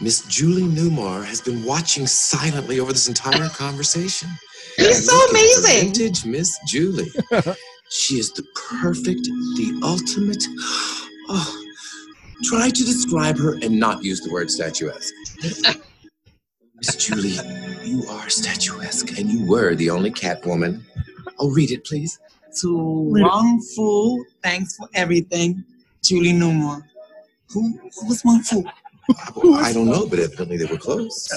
Miss 0.00 0.24
Julie 0.26 0.62
Newmar 0.62 1.24
has 1.24 1.40
been 1.40 1.64
watching 1.64 2.06
silently 2.06 2.80
over 2.80 2.92
this 2.92 3.08
entire 3.08 3.48
conversation. 3.54 4.28
He's 4.76 5.06
so 5.06 5.14
Look 5.14 5.22
at 5.22 5.30
her 5.30 5.38
amazing. 5.38 5.92
Vintage 5.92 6.24
Miss 6.24 6.58
Julie. 6.66 7.10
she 7.90 8.14
is 8.18 8.32
the 8.32 8.44
perfect, 8.80 9.22
the 9.24 9.80
ultimate. 9.82 10.44
Oh, 11.34 11.64
try 12.44 12.68
to 12.68 12.84
describe 12.84 13.38
her 13.38 13.54
and 13.54 13.78
not 13.78 14.02
use 14.02 14.20
the 14.20 14.30
word 14.32 14.50
statuesque. 14.50 15.14
Miss 16.74 16.96
Julie, 16.96 17.38
you 17.84 18.04
are 18.10 18.28
statuesque, 18.28 19.16
and 19.18 19.30
you 19.30 19.46
were 19.46 19.76
the 19.76 19.88
only 19.88 20.10
Catwoman. 20.10 20.82
Oh, 21.38 21.50
read 21.50 21.70
it, 21.70 21.84
please. 21.86 22.18
To 22.60 22.74
Wong 22.76 23.60
Foo, 23.74 24.24
thanks 24.42 24.76
for 24.76 24.88
everything. 24.94 25.64
Julie 26.02 26.32
Newmar. 26.32 26.82
Who, 27.50 27.78
who 27.78 28.06
was 28.08 28.22
Wong 28.24 28.42
Foo? 28.42 28.64
Well, 29.36 29.54
I 29.54 29.72
don't 29.72 29.86
know, 29.88 30.06
but 30.06 30.18
evidently 30.18 30.56
they 30.58 30.66
were 30.66 30.78
close. 30.78 31.28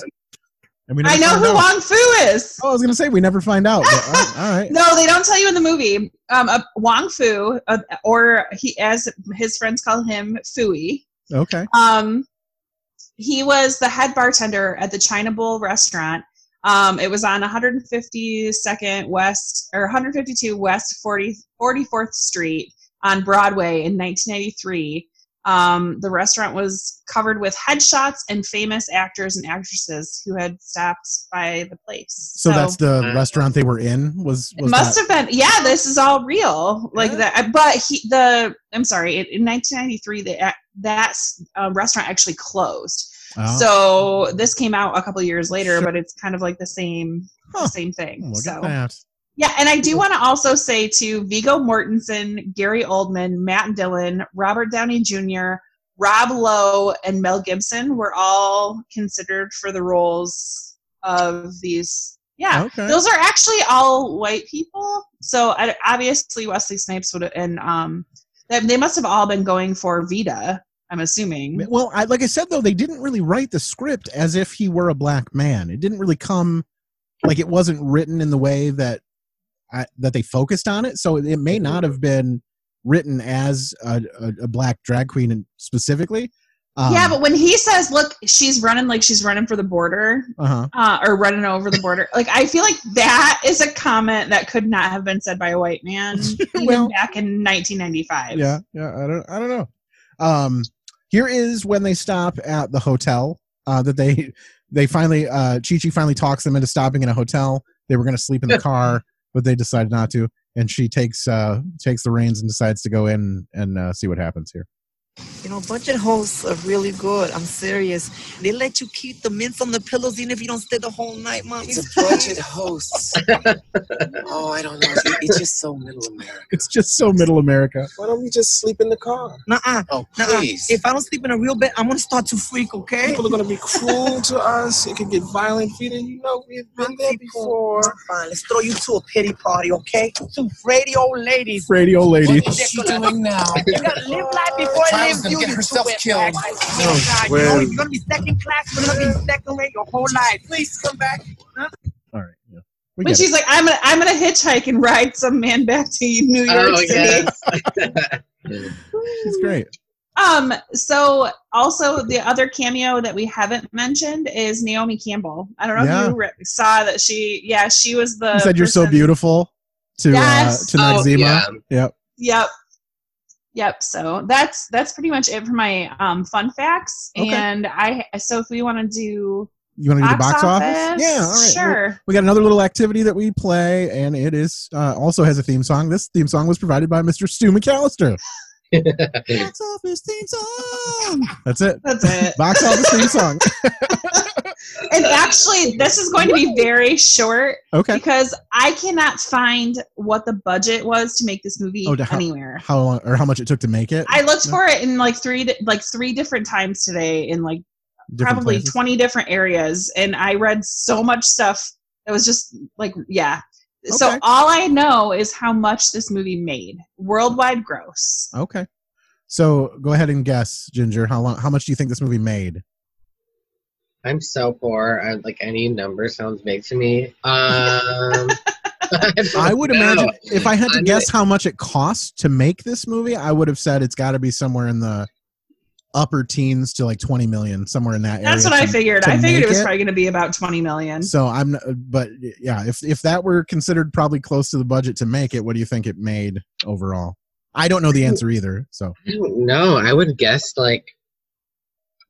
And 0.88 0.98
we 0.98 1.04
I 1.06 1.18
know 1.18 1.30
who 1.40 1.48
out. 1.48 1.56
Wong 1.56 1.82
Foo 1.82 1.96
is. 2.28 2.60
Oh, 2.64 2.70
I 2.70 2.72
was 2.74 2.82
gonna 2.82 2.94
say 2.94 3.10
we 3.10 3.20
never 3.22 3.42
find 3.42 3.66
out. 3.66 3.84
But, 3.84 4.08
all- 4.08 4.44
all 4.44 4.58
right. 4.60 4.72
No, 4.72 4.96
they 4.96 5.06
don't 5.08 5.26
tell 5.26 5.40
you 5.40 5.48
in 5.48 5.54
the 5.56 5.62
movie. 5.62 6.12
Um, 6.30 6.48
uh, 6.50 6.60
Wong 6.76 7.10
Foo, 7.10 7.60
uh, 7.68 7.80
or 8.04 8.46
he, 8.52 8.78
as 8.80 9.08
his 9.34 9.58
friends 9.58 9.82
call 9.82 10.04
him, 10.04 10.38
Fui. 10.46 11.06
Okay. 11.34 11.66
Um, 11.76 12.26
he 13.18 13.44
was 13.44 13.80
the 13.80 13.90
head 13.90 14.14
bartender 14.14 14.76
at 14.76 14.92
the 14.92 15.00
China 15.00 15.32
Bowl 15.32 15.60
restaurant. 15.60 16.24
Um, 16.66 17.00
it 17.00 17.12
was 17.12 17.24
on 17.24 17.42
152nd 17.42 19.08
West 19.08 19.70
or 19.74 19.84
152 19.84 20.58
West 20.58 21.00
40, 21.02 21.36
44th 21.62 22.14
Street 22.14 22.74
on 23.04 23.24
Broadway 23.24 23.84
in 23.84 23.98
1993. 23.98 25.08
Um, 25.46 26.00
the 26.00 26.10
restaurant 26.10 26.56
was 26.56 27.04
covered 27.08 27.40
with 27.40 27.56
headshots 27.56 28.22
and 28.32 28.44
famous 28.44 28.92
actors 28.92 29.38
and 29.38 29.46
actresses 29.46 30.24
who 30.26 30.36
had 30.36 30.60
stopped 30.60 31.08
by 31.32 31.68
the 31.70 31.78
place. 31.86 32.32
So, 32.36 32.50
that's 32.50 32.78
the 32.78 33.12
restaurant 33.14 33.54
they 33.54 33.62
were 33.62 33.78
in. 33.78 34.16
Was, 34.16 34.56
It 34.58 34.64
was 34.64 34.72
must 34.72 34.96
that- 34.96 35.08
have 35.08 35.28
been. 35.28 35.38
Yeah, 35.38 35.62
this 35.62 35.86
is 35.86 36.00
all 36.00 36.26
real. 36.26 36.90
Like 36.96 37.12
that. 37.12 37.52
But 37.54 37.76
he, 37.88 38.02
the, 38.10 38.56
I'm 38.74 38.84
sorry, 38.84 39.18
in 39.18 39.26
in 39.28 39.46
1993, 39.46 40.22
the, 40.24 40.54
that 40.82 41.14
uh, 41.56 41.70
restaurant 41.74 42.10
actually 42.10 42.36
closed. 42.40 43.12
Oh. 43.38 43.58
So 43.60 44.32
this 44.34 44.54
came 44.54 44.74
out 44.74 44.98
a 44.98 45.02
couple 45.02 45.22
years 45.22 45.52
later, 45.52 45.82
but 45.82 45.96
it's 45.96 46.14
kind 46.14 46.36
of 46.36 46.42
like 46.42 46.58
the 46.58 46.66
same, 46.66 47.28
the 47.54 47.68
same 47.68 47.92
thing. 47.92 48.32
Look 48.32 48.44
so 48.44 48.52
at 48.58 48.62
that. 48.62 48.96
yeah, 49.36 49.54
and 49.60 49.68
I 49.68 49.80
do 49.80 49.98
want 49.98 50.14
to 50.14 50.20
also 50.20 50.56
say 50.56 50.88
to 51.00 51.26
Viggo 51.28 51.60
Mortensen, 51.60 52.54
Gary 52.54 52.84
Oldman, 52.84 53.34
Matt 53.38 53.76
Dillon, 53.76 54.24
Robert 54.34 54.72
Downey 54.72 55.02
Jr., 55.02 55.56
Rob 55.98 56.32
Lowe, 56.32 56.94
and 57.06 57.22
Mel 57.22 57.42
Gibson 57.42 57.96
were 57.96 58.14
all 58.16 58.82
considered 58.94 59.54
for 59.54 59.72
the 59.72 59.82
roles 59.84 60.78
of 61.04 61.54
these. 61.62 62.18
Yeah, 62.38 62.64
Okay. 62.66 62.86
those 62.88 63.08
are 63.08 63.16
actually 63.18 63.60
all 63.70 64.18
white 64.20 64.46
people. 64.48 65.04
So 65.22 65.56
obviously 65.86 66.48
Wesley 66.48 66.76
Snipes 66.78 67.14
would 67.14 67.22
have, 67.22 67.32
and 67.34 67.60
um, 67.60 68.06
they, 68.50 68.60
they 68.60 68.76
must 68.78 68.96
have 68.98 69.06
all 69.06 69.26
been 69.26 69.44
going 69.46 69.74
for 69.74 70.06
Vida. 70.06 70.62
I'm 70.92 71.00
assuming. 71.00 71.66
Well, 71.68 71.92
I, 71.94 72.06
like 72.06 72.22
I 72.22 72.28
said 72.28 72.50
though, 72.50 72.62
they 72.62 72.74
didn't 72.74 73.02
really 73.02 73.22
write 73.22 73.52
the 73.52 73.60
script 73.60 74.08
as 74.10 74.36
if 74.36 74.54
he 74.54 74.70
were 74.70 74.90
a 74.90 74.96
black 74.96 75.34
man. 75.34 75.70
It 75.70 75.80
didn't 75.80 76.00
really 76.00 76.16
come 76.16 76.64
like 77.26 77.40
it 77.40 77.48
wasn't 77.48 77.80
written 77.82 78.22
in 78.22 78.30
the 78.30 78.38
way 78.38 78.70
that 78.72 79.02
I, 79.72 79.86
that 79.98 80.14
they 80.14 80.22
focused 80.22 80.68
on 80.68 80.86
it. 80.86 80.98
So 80.98 81.18
it 81.18 81.40
may 81.40 81.60
not 81.60 81.84
have 81.84 82.00
been 82.00 82.42
written 82.84 83.20
as 83.20 83.74
a, 83.84 84.02
a, 84.20 84.44
a 84.44 84.48
black 84.48 84.82
drag 84.84 85.08
queen 85.08 85.46
specifically. 85.58 86.32
Um, 86.78 86.94
yeah, 86.94 87.08
but 87.08 87.22
when 87.22 87.34
he 87.34 87.58
says, 87.58 87.90
"Look, 87.90 88.16
she's 88.26 88.62
running 88.62 88.86
like 88.86 89.02
she's 89.02 89.24
running 89.24 89.48
for 89.48 89.56
the 89.56 89.64
border," 89.64 90.26
uh-huh. 90.38 90.68
uh, 90.74 91.00
or 91.08 91.16
running 91.16 91.46
over 91.46 91.72
the 91.72 91.80
border. 91.80 92.10
Like 92.14 92.28
I 92.30 92.46
feel 92.46 92.64
like 92.64 92.76
that 92.96 93.42
is 93.46 93.62
a 93.62 93.72
comment 93.72 94.30
that 94.30 94.50
could 94.50 94.68
not 94.68 94.92
have 94.92 95.06
been 95.06 95.22
said 95.22 95.40
by 95.40 95.50
a 95.50 95.60
white 95.60 95.86
man 95.86 96.20
even 96.60 96.90
back 96.90 97.16
in 97.16 97.42
1995. 97.44 98.38
yeah, 98.38 98.60
yeah. 98.74 98.94
I 98.94 99.08
don't, 99.08 99.30
I 99.30 99.40
don't 99.40 99.50
know. 99.50 99.70
Um, 100.20 100.64
here 101.16 101.28
is 101.28 101.66
when 101.66 101.82
they 101.82 101.94
stop 101.94 102.38
at 102.44 102.74
the 102.74 102.80
hotel. 102.80 103.40
Uh, 103.68 103.82
that 103.82 103.96
they 103.96 104.32
they 104.70 104.86
finally 104.86 105.28
uh, 105.28 105.60
Chi 105.68 105.78
Chi 105.82 105.90
finally 105.90 106.14
talks 106.14 106.44
them 106.44 106.56
into 106.58 106.68
stopping 106.68 107.04
in 107.04 107.10
a 107.10 107.14
hotel. 107.14 107.64
They 107.88 107.96
were 107.96 108.04
going 108.04 108.16
to 108.16 108.22
sleep 108.22 108.44
in 108.44 108.50
the 108.50 108.60
car, 108.72 109.02
but 109.34 109.46
they 109.46 109.56
decided 109.56 109.92
not 109.92 110.12
to. 110.12 110.28
And 110.58 110.70
she 110.70 110.90
takes 110.90 111.26
uh, 111.28 111.62
takes 111.80 112.04
the 112.04 112.12
reins 112.12 112.42
and 112.42 112.50
decides 112.50 112.82
to 112.82 112.90
go 112.90 113.08
in 113.08 113.48
and 113.54 113.78
uh, 113.78 113.94
see 113.94 114.08
what 114.08 114.18
happens 114.18 114.52
here. 114.52 114.68
You 115.44 115.50
know, 115.52 115.62
budget 115.62 115.96
hosts 115.96 116.44
are 116.44 116.56
really 116.68 116.92
good. 116.94 117.30
I'm 117.32 117.46
serious. 117.46 118.10
They 118.42 118.52
let 118.52 118.82
you 118.82 118.88
keep 118.88 119.22
the 119.22 119.30
mints 119.30 119.62
on 119.62 119.72
the 119.72 119.80
pillows 119.80 120.20
even 120.20 120.32
if 120.32 120.42
you 120.42 120.48
don't 120.48 120.60
stay 120.60 120.78
the 120.80 120.90
whole 120.90 121.16
night, 121.16 121.46
mom. 121.46 121.64
It's 121.70 121.96
a 121.96 122.02
budget 122.02 122.38
hosts. 122.40 123.14
oh, 124.26 124.52
I 124.52 124.62
don't 124.62 124.80
know. 124.82 124.88
It- 124.92 125.16
It's 125.22 125.38
just 125.40 125.60
so 125.60 125.76
middle 125.76 126.04
America. 126.08 126.40
It's 126.52 126.68
just 126.68 126.98
so 126.98 127.14
middle 127.14 127.38
America. 127.38 127.88
Why 127.96 128.08
don't 128.08 128.24
we 128.24 128.30
just 128.30 128.60
sleep 128.60 128.82
in 128.82 128.90
the 128.90 128.98
car? 128.98 129.38
Nuh-uh. 129.48 129.84
Oh, 129.92 130.06
Nuh-uh. 130.18 130.40
please. 130.40 130.66
If 130.70 130.86
I 130.86 130.92
don't 130.92 131.02
sleep 131.02 131.24
in 131.24 131.32
a 131.32 131.38
real 131.38 131.56
bed, 131.56 131.72
I'm 131.78 131.88
gonna 131.88 132.00
start 132.00 132.26
to 132.28 132.38
freak, 132.38 132.74
okay? 132.74 133.08
People 133.08 133.28
are 133.28 133.30
gonna 133.30 133.44
be 133.46 133.58
cruel 133.58 134.22
to 134.22 134.38
us. 134.40 134.86
It 134.88 134.98
could 134.98 135.12
get 135.12 135.24
violent, 135.32 135.72
Vida. 135.80 135.96
You 136.02 136.22
know, 136.22 136.44
we've 136.50 136.68
been 136.76 136.96
there 136.98 137.18
before. 137.18 137.82
Fine, 138.08 138.30
let's 138.30 138.42
throw 138.48 138.60
you 138.62 138.74
to 138.74 138.94
a 138.94 139.02
pity 139.02 139.32
party, 139.34 139.72
okay? 139.72 140.12
Two 140.34 140.50
radio 140.66 141.08
ladies. 141.12 141.68
Radio 141.70 142.04
lady. 142.04 142.40
What 142.42 142.60
is 142.60 142.70
she 142.70 142.82
doing 142.82 143.22
now? 143.22 143.46
You 143.68 143.80
gotta 143.80 144.10
live 144.10 144.26
life 144.34 144.58
before 144.58 144.84
it 145.10 145.24
gonna 145.24 145.30
you. 145.30 145.40
get 145.40 145.50
you 145.50 145.56
herself 145.56 145.88
two 145.98 146.10
killed. 146.10 146.34
wetbacks. 146.34 146.58
Oh, 146.82 147.06
God, 147.08 147.30
you 147.30 147.38
know, 147.38 147.44
well. 147.54 147.62
you're 147.62 147.76
gonna 147.76 147.90
be 147.90 147.98
second 148.00 148.42
class. 148.44 148.76
You're 148.76 148.86
gonna 148.86 149.20
be 149.20 149.26
second 149.26 149.58
rate 149.58 149.74
your 149.74 149.86
whole 149.86 150.08
life. 150.14 150.42
Please 150.48 150.78
come 150.80 150.98
back. 150.98 151.26
Huh? 151.58 151.70
All 152.14 152.22
right. 152.22 152.30
Yeah. 152.52 152.60
We 152.98 153.04
When 153.06 153.14
she's 153.16 153.30
it. 153.30 153.34
like, 153.34 153.44
"I'm 153.48 153.66
gonna, 153.66 153.78
I'm 153.84 154.00
gonna 154.00 154.12
hitchhike 154.12 154.68
and 154.68 154.82
ride 154.82 155.16
some 155.18 155.40
man 155.40 155.66
back 155.66 155.88
to 155.92 156.06
New 156.06 156.44
York 156.44 156.70
Oh, 156.72 156.76
City." 156.78 156.94
yes. 156.94 158.22
she's 159.24 159.38
great. 159.38 159.68
Um. 160.18 160.54
So 160.72 161.28
also 161.52 162.02
the 162.06 162.20
other 162.26 162.48
cameo 162.48 163.02
that 163.02 163.14
we 163.14 163.26
haven't 163.26 163.68
mentioned 163.74 164.30
is 164.34 164.64
Naomi 164.64 164.98
Campbell. 164.98 165.50
I 165.60 165.68
don't 165.68 165.76
know 165.76 165.84
Yeah. 165.84 166.04
if 166.06 166.10
you 166.12 166.16
re- 166.16 166.30
saw 166.46 166.86
that 166.86 167.02
she. 167.02 167.42
Yeah, 167.44 167.68
she 167.68 167.96
was 167.96 168.18
the. 168.18 168.36
You 168.36 168.40
said 168.40 168.58
you're 168.58 168.66
so 168.66 168.88
beautiful 168.88 169.52
to 169.98 170.12
Yes. 170.12 170.74
uh, 170.74 170.78
to 170.78 171.00
Oh, 171.00 171.06
yeah. 171.06 171.42
Yep. 171.70 171.96
Yep. 172.18 172.48
Yep. 173.56 173.82
So 173.82 174.26
that's 174.28 174.68
that's 174.70 174.94
pretty 174.94 175.10
much 175.10 175.28
it 175.30 175.46
for 175.46 175.54
my 175.54 175.90
um 176.00 176.24
fun 176.26 176.52
facts. 176.52 177.12
Okay. 177.18 177.30
And 177.34 177.66
I 177.68 178.06
so 178.18 178.40
if 178.40 178.48
we 178.50 178.62
want 178.62 178.78
to 178.80 178.88
do 178.88 179.50
You 179.78 179.92
want 179.92 180.04
to 180.04 180.08
do 180.08 180.12
the 180.12 180.18
Box 180.18 180.44
office? 180.44 180.78
office? 180.78 181.02
Yeah. 181.02 181.22
All 181.24 181.32
right. 181.32 181.52
Sure. 181.54 181.88
We- 181.90 181.96
We 182.08 182.14
got 182.14 182.24
another 182.24 182.44
little 182.44 182.62
activity 182.62 183.02
that 183.04 183.16
we 183.16 183.32
play, 183.32 183.90
and 183.92 184.16
it 184.16 184.34
is 184.34 184.70
uh, 184.74 184.96
also 184.96 185.24
has 185.24 185.38
a 185.40 185.44
theme 185.44 185.64
song. 185.64 185.90
This 185.90 186.08
theme 186.14 186.28
song 186.28 186.48
was 186.48 186.58
provided 186.58 186.90
by 186.90 187.02
Mr. 187.02 187.28
Stu 187.28 187.52
McAllister. 187.52 188.18
Box 188.72 189.62
office 189.62 190.02
theme 190.02 190.28
song. 190.28 191.28
That's 191.46 191.62
it. 191.62 191.80
That's 191.84 192.04
it. 192.04 192.38
Box 192.38 192.64
office 192.64 192.90
theme 192.90 193.08
song. 193.08 193.40
and 194.92 195.06
actually 195.06 195.78
this 195.78 195.98
is 195.98 196.10
going 196.10 196.28
to 196.28 196.34
be 196.34 196.54
very 196.56 196.98
short 196.98 197.58
Okay. 197.74 197.96
because 197.96 198.34
I 198.52 198.72
cannot 198.74 199.20
find 199.20 199.76
what 199.96 200.26
the 200.26 200.34
budget 200.46 200.86
was 200.86 201.16
to 201.18 201.26
make 201.26 201.44
this 201.44 201.60
movie 201.62 201.86
Oh, 201.88 201.96
how, 202.04 202.18
anywhere. 202.18 202.58
how 202.62 202.80
long 202.82 203.00
or 203.06 203.16
how 203.16 203.26
much 203.26 203.40
it 203.40 203.48
took 203.48 203.60
to 203.62 203.68
make 203.68 203.92
it? 203.92 204.06
I 204.10 204.22
looked 204.22 204.50
for 204.50 204.66
it 204.66 204.82
in 204.82 204.98
like 204.98 205.16
three 205.16 205.48
like 205.64 205.82
three 205.84 206.14
different 206.14 206.46
times 206.46 206.84
today 206.84 207.28
in 207.28 207.42
like 207.44 207.62
Different 208.16 208.36
probably 208.36 208.56
places? 208.58 208.72
20 208.72 208.98
different 208.98 209.30
areas 209.32 209.92
and 209.98 210.16
I 210.16 210.36
read 210.36 210.64
so 210.64 211.02
much 211.04 211.24
stuff 211.24 211.72
that 212.06 212.12
was 212.12 212.24
just 212.24 212.56
like 212.78 212.94
yeah. 213.08 213.42
So 213.86 214.18
all 214.22 214.50
I 214.50 214.68
know 214.68 215.12
is 215.12 215.32
how 215.32 215.54
much 215.54 215.92
this 215.92 216.10
movie 216.10 216.38
made. 216.38 216.80
Worldwide 216.98 217.64
gross. 217.64 218.30
Okay. 218.36 218.66
So 219.28 219.78
go 219.82 219.94
ahead 219.94 220.10
and 220.10 220.24
guess, 220.24 220.70
Ginger. 220.74 221.08
How 221.08 221.22
long? 221.22 221.38
How 221.38 221.50
much 221.50 221.66
do 221.66 221.72
you 221.72 221.76
think 221.76 221.90
this 221.90 222.02
movie 222.02 222.18
made? 222.18 222.64
I'm 224.04 224.22
so 224.22 224.54
poor. 224.54 225.02
I, 225.04 225.14
like 225.16 225.38
any 225.42 225.68
number 225.68 226.08
sounds 226.08 226.42
big 226.42 226.64
to 226.66 226.76
me. 226.76 227.08
Um, 227.24 228.30
I 229.38 229.52
would 229.54 229.72
know. 229.72 229.78
imagine 229.78 230.10
if 230.26 230.46
I 230.46 230.56
had 230.56 230.70
to 230.72 230.80
I'm 230.80 230.84
guess 230.84 231.10
how 231.10 231.26
much 231.26 231.46
it 231.46 231.58
cost 231.58 232.20
to 232.20 232.30
make 232.30 232.64
this 232.64 232.86
movie, 232.88 233.16
I 233.16 233.32
would 233.32 233.48
have 233.48 233.58
said 233.58 233.82
it's 233.82 233.96
got 233.96 234.12
to 234.12 234.20
be 234.20 234.30
somewhere 234.30 234.68
in 234.68 234.80
the 234.80 235.08
upper 235.96 236.24
teens 236.24 236.74
to 236.74 236.86
like 236.86 237.00
20 237.00 237.26
million, 237.26 237.66
somewhere 237.66 237.96
in 237.96 238.04
that 238.04 238.16
area. 238.20 238.26
That's 238.26 238.44
what 238.44 238.54
I 238.54 238.68
figured. 238.68 239.06
I 239.06 239.18
figured 239.18 239.44
it 239.44 239.46
make 239.46 239.50
was 239.50 239.62
probably 239.62 239.78
going 239.78 239.88
to 239.88 239.94
be 239.94 240.08
about 240.08 240.34
20 240.34 240.62
million. 240.62 241.02
So 241.02 241.26
I'm, 241.26 241.58
but 241.76 242.10
yeah, 242.40 242.68
if 242.68 242.84
if 242.84 243.02
that 243.02 243.24
were 243.24 243.44
considered 243.46 243.94
probably 243.94 244.20
close 244.20 244.50
to 244.52 244.58
the 244.58 244.66
budget 244.66 244.98
to 244.98 245.06
make 245.08 245.34
it, 245.34 245.44
what 245.44 245.54
do 245.54 245.60
you 245.60 245.66
think 245.66 245.88
it 245.88 245.98
made 245.98 246.42
overall? 246.66 247.16
I 247.56 247.68
don't 247.70 247.82
know 247.82 247.94
the 247.94 248.06
answer 248.06 248.30
either. 248.30 248.68
So 248.72 248.94
I 249.08 249.12
don't 249.12 249.46
know. 249.46 249.78
I 249.78 249.94
would 249.94 250.18
guess 250.18 250.54
like 250.58 250.86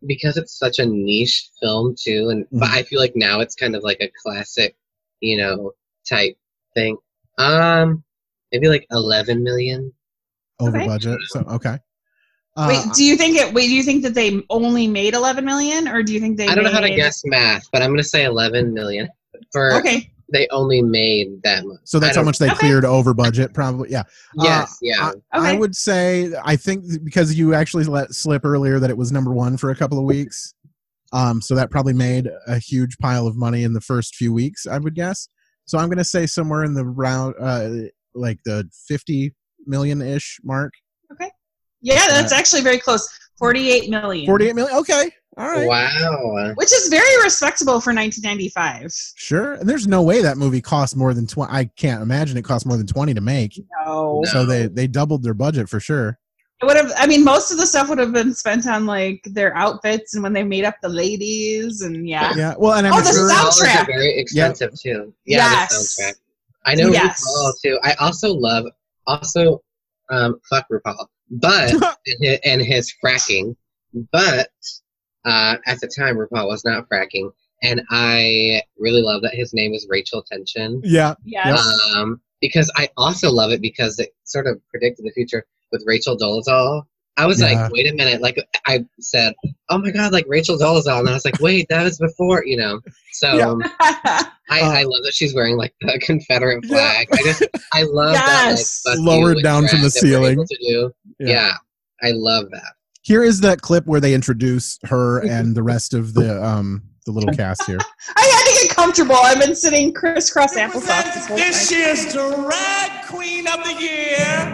because 0.07 0.37
it's 0.37 0.57
such 0.57 0.79
a 0.79 0.85
niche 0.85 1.49
film 1.61 1.95
too, 1.99 2.29
and 2.29 2.45
but 2.51 2.65
Mm-hmm. 2.65 2.75
I 2.75 2.83
feel 2.83 2.99
like 2.99 3.13
now 3.15 3.39
it's 3.39 3.55
kind 3.55 3.75
of 3.75 3.83
like 3.83 4.01
a 4.01 4.11
classic, 4.23 4.75
you 5.21 5.37
know, 5.37 5.71
type 6.09 6.35
thing. 6.73 6.97
Um, 7.37 8.03
maybe 8.51 8.67
like 8.67 8.87
11 8.91 9.43
million. 9.43 9.93
over 10.59 10.77
Okay. 10.77 10.87
budget. 10.87 11.19
So 11.27 11.41
okay. 11.41 11.77
Uh, 12.57 12.67
wait, 12.69 12.93
do 12.93 13.03
you 13.03 13.17
think 13.17 13.35
it? 13.37 13.53
Wait, 13.53 13.67
do 13.67 13.75
you 13.75 13.83
think 13.83 14.01
that 14.03 14.13
they 14.13 14.41
only 14.49 14.87
made 14.87 15.13
11 15.13 15.43
million, 15.43 15.87
or 15.89 16.01
do 16.03 16.13
you 16.13 16.19
think 16.21 16.37
they? 16.37 16.47
I 16.47 16.55
don't 16.55 16.63
know 16.63 16.71
how 16.71 16.79
to 16.79 16.89
guess 16.95 17.21
math, 17.25 17.65
but 17.71 17.81
I'm 17.81 17.89
gonna 17.91 18.03
say 18.03 18.23
11 18.23 18.73
million. 18.73 19.09
For 19.51 19.73
Okay. 19.75 20.09
they 20.31 20.47
only 20.51 20.81
made 20.81 21.41
that 21.43 21.65
much. 21.65 21.79
so 21.83 21.99
that's 21.99 22.15
how 22.15 22.23
much 22.23 22.39
they 22.39 22.49
cleared 22.49 22.85
over 22.85 23.13
budget, 23.13 23.53
probably. 23.53 23.91
Yeah. 23.91 24.03
Yes, 24.35 24.71
Uh, 24.71 24.75
yeah. 24.81 25.11
I 25.33 25.37
Okay. 25.51 25.57
would 25.59 25.75
say 25.75 26.31
I 26.43 26.55
think 26.55 26.85
because 27.03 27.35
you 27.35 27.53
actually 27.53 27.83
let 27.83 28.13
slip 28.13 28.45
earlier 28.45 28.79
that 28.79 28.89
it 28.89 28.97
was 28.97 29.11
number 29.11 29.31
one 29.33 29.57
for 29.57 29.69
a 29.69 29.75
couple 29.75 29.99
of 29.99 30.05
weeks. 30.05 30.53
Um, 31.13 31.41
so 31.41 31.53
that 31.55 31.69
probably 31.69 31.93
made 31.93 32.29
a 32.47 32.57
huge 32.57 32.97
pile 32.97 33.27
of 33.27 33.35
money 33.35 33.63
in 33.63 33.73
the 33.73 33.81
first 33.81 34.15
few 34.15 34.33
weeks, 34.33 34.65
I 34.65 34.77
would 34.79 34.95
guess. 34.95 35.27
So 35.65 35.77
I'm 35.77 35.89
gonna 35.89 36.03
say 36.05 36.25
somewhere 36.25 36.63
in 36.63 36.73
the 36.73 36.85
round 36.85 37.35
uh 37.39 37.69
like 38.15 38.39
the 38.45 38.69
fifty 38.87 39.33
million 39.67 40.01
ish 40.01 40.39
mark. 40.43 40.73
Yeah, 41.85 42.07
that's 42.07 42.33
actually 42.33 42.61
very 42.61 42.79
close. 42.79 43.07
48 43.37 43.89
million. 43.89 44.25
Forty 44.25 44.47
eight 44.47 44.55
million. 44.55 44.75
Okay. 44.77 45.11
All 45.37 45.49
right. 45.49 45.67
Wow. 45.67 46.53
Which 46.55 46.71
is 46.73 46.87
very 46.87 47.21
respectable 47.23 47.81
for 47.81 47.93
1995. 47.93 48.91
Sure. 49.15 49.53
And 49.55 49.67
there's 49.69 49.85
no 49.87 50.01
way 50.01 50.21
that 50.21 50.37
movie 50.37 50.61
cost 50.61 50.95
more 50.95 51.13
than 51.13 51.27
twenty 51.27 51.51
I 51.51 51.65
can't 51.75 52.01
imagine 52.01 52.37
it 52.37 52.43
cost 52.45 52.65
more 52.65 52.77
than 52.77 52.87
twenty 52.87 53.13
to 53.13 53.19
make. 53.21 53.59
No. 53.85 54.23
So 54.31 54.45
they 54.45 54.67
they 54.67 54.87
doubled 54.87 55.21
their 55.23 55.33
budget 55.33 55.67
for 55.69 55.79
sure. 55.81 56.17
It 56.61 56.65
would 56.65 56.77
have. 56.77 56.93
I 56.95 57.05
mean, 57.05 57.25
most 57.25 57.51
of 57.51 57.57
the 57.57 57.67
stuff 57.67 57.89
would 57.89 57.97
have 57.99 58.13
been 58.13 58.33
spent 58.33 58.65
on 58.65 58.85
like 58.85 59.21
their 59.25 59.53
outfits 59.57 60.13
and 60.15 60.23
when 60.23 60.31
they 60.31 60.43
made 60.43 60.63
up 60.63 60.75
the 60.81 60.87
ladies 60.89 61.81
and 61.81 62.07
yeah. 62.07 62.33
Yeah. 62.37 62.53
Well, 62.57 62.75
and 62.75 62.87
I'm 62.87 62.93
Oh, 62.93 63.01
the 63.01 63.11
sure. 63.11 63.29
Are 63.29 63.51
soundtrack. 63.51 63.87
very 63.87 64.17
expensive 64.17 64.71
too. 64.81 65.13
Yeah, 65.25 65.39
Yes. 65.51 65.97
the 65.97 66.03
soundtrack. 66.03 66.13
I 66.65 66.75
know 66.75 66.87
Yes. 66.87 67.21
RuPaul 67.21 67.51
too. 67.61 67.79
I 67.83 67.93
also 67.95 68.33
love 68.33 68.65
also 69.05 69.61
um 70.09 70.39
fuck 70.49 70.65
RuPaul, 70.71 71.07
but 71.29 71.71
and, 72.07 72.17
his, 72.19 72.39
and 72.43 72.61
his 72.61 72.93
fracking. 73.03 73.55
But 74.11 74.49
uh, 75.25 75.57
at 75.65 75.79
the 75.79 75.87
time, 75.87 76.17
RuPaul 76.17 76.47
was 76.47 76.65
not 76.65 76.87
fracking, 76.89 77.31
and 77.63 77.81
I 77.89 78.61
really 78.77 79.01
love 79.01 79.21
that 79.23 79.33
his 79.33 79.53
name 79.53 79.73
is 79.73 79.87
Rachel 79.89 80.21
Tension. 80.21 80.81
Yeah. 80.83 81.15
yeah. 81.23 81.57
Um, 81.95 82.21
because 82.41 82.71
I 82.75 82.89
also 82.97 83.31
love 83.31 83.51
it 83.51 83.61
because 83.61 83.97
it 83.99 84.13
sort 84.23 84.47
of 84.47 84.61
predicted 84.69 85.05
the 85.05 85.11
future 85.11 85.45
with 85.71 85.83
Rachel 85.85 86.17
Dolezal. 86.17 86.85
I 87.17 87.25
was 87.25 87.39
Yeah. 87.39 87.63
like, 87.63 87.71
wait 87.71 87.87
a 87.91 87.95
minute, 87.95 88.21
like 88.21 88.37
I 88.67 88.85
said, 88.99 89.33
oh 89.69 89.77
my 89.77 89.91
god, 89.91 90.11
like 90.11 90.25
Rachel 90.27 90.57
Dolezal, 90.57 90.99
and 90.99 91.09
I 91.09 91.13
was 91.13 91.23
like, 91.25 91.39
wait, 91.39 91.67
that 91.69 91.83
was 91.83 91.97
before, 91.97 92.43
you 92.45 92.57
know. 92.57 92.81
So 93.13 93.37
Yeah. 93.37 93.47
um, 93.49 93.61
I, 93.79 94.29
I 94.61 94.83
love 94.83 95.03
that 95.03 95.13
she's 95.13 95.33
wearing 95.33 95.55
like 95.57 95.73
the 95.81 95.97
Confederate 96.05 96.65
flag. 96.65 97.07
I 97.13 97.23
just 97.23 97.43
I 97.73 97.83
love 97.83 98.13
Yes. 98.13 98.81
that 98.83 98.89
like 98.91 98.97
fuck 98.97 99.05
Lowered 99.05 99.43
down 99.43 99.67
from 99.67 99.81
the 99.81 99.89
ceiling. 99.89 100.37
to 100.45 100.57
do. 100.67 100.91
Yeah. 101.19 101.27
Yeah. 101.29 101.51
I 102.03 102.11
love 102.11 102.45
that. 102.51 102.73
Here 103.01 103.23
is 103.23 103.39
that 103.41 103.61
clip 103.61 103.85
where 103.85 103.99
they 104.01 104.13
introduce 104.13 104.77
her 104.83 105.19
and 105.25 105.55
the 105.55 105.63
rest 105.63 105.93
of 105.93 106.13
the 106.15 106.43
um 106.43 106.83
the 107.05 107.11
little 107.11 107.31
cast 107.33 107.63
here. 107.65 107.77
I 108.17 108.21
had 108.21 108.59
to 108.61 108.67
get 108.67 108.75
comfortable. 108.75 109.15
I've 109.15 109.39
been 109.39 109.55
sitting 109.55 109.93
crisscross 109.93 110.57
applesauce 110.57 111.13
this 111.13 111.27
whole 111.27 111.37
This 111.37 111.71
year's 111.71 112.11
Drag 112.11 113.05
Queen 113.05 113.47
of 113.47 113.63
the 113.63 113.73
Year, 113.79 114.44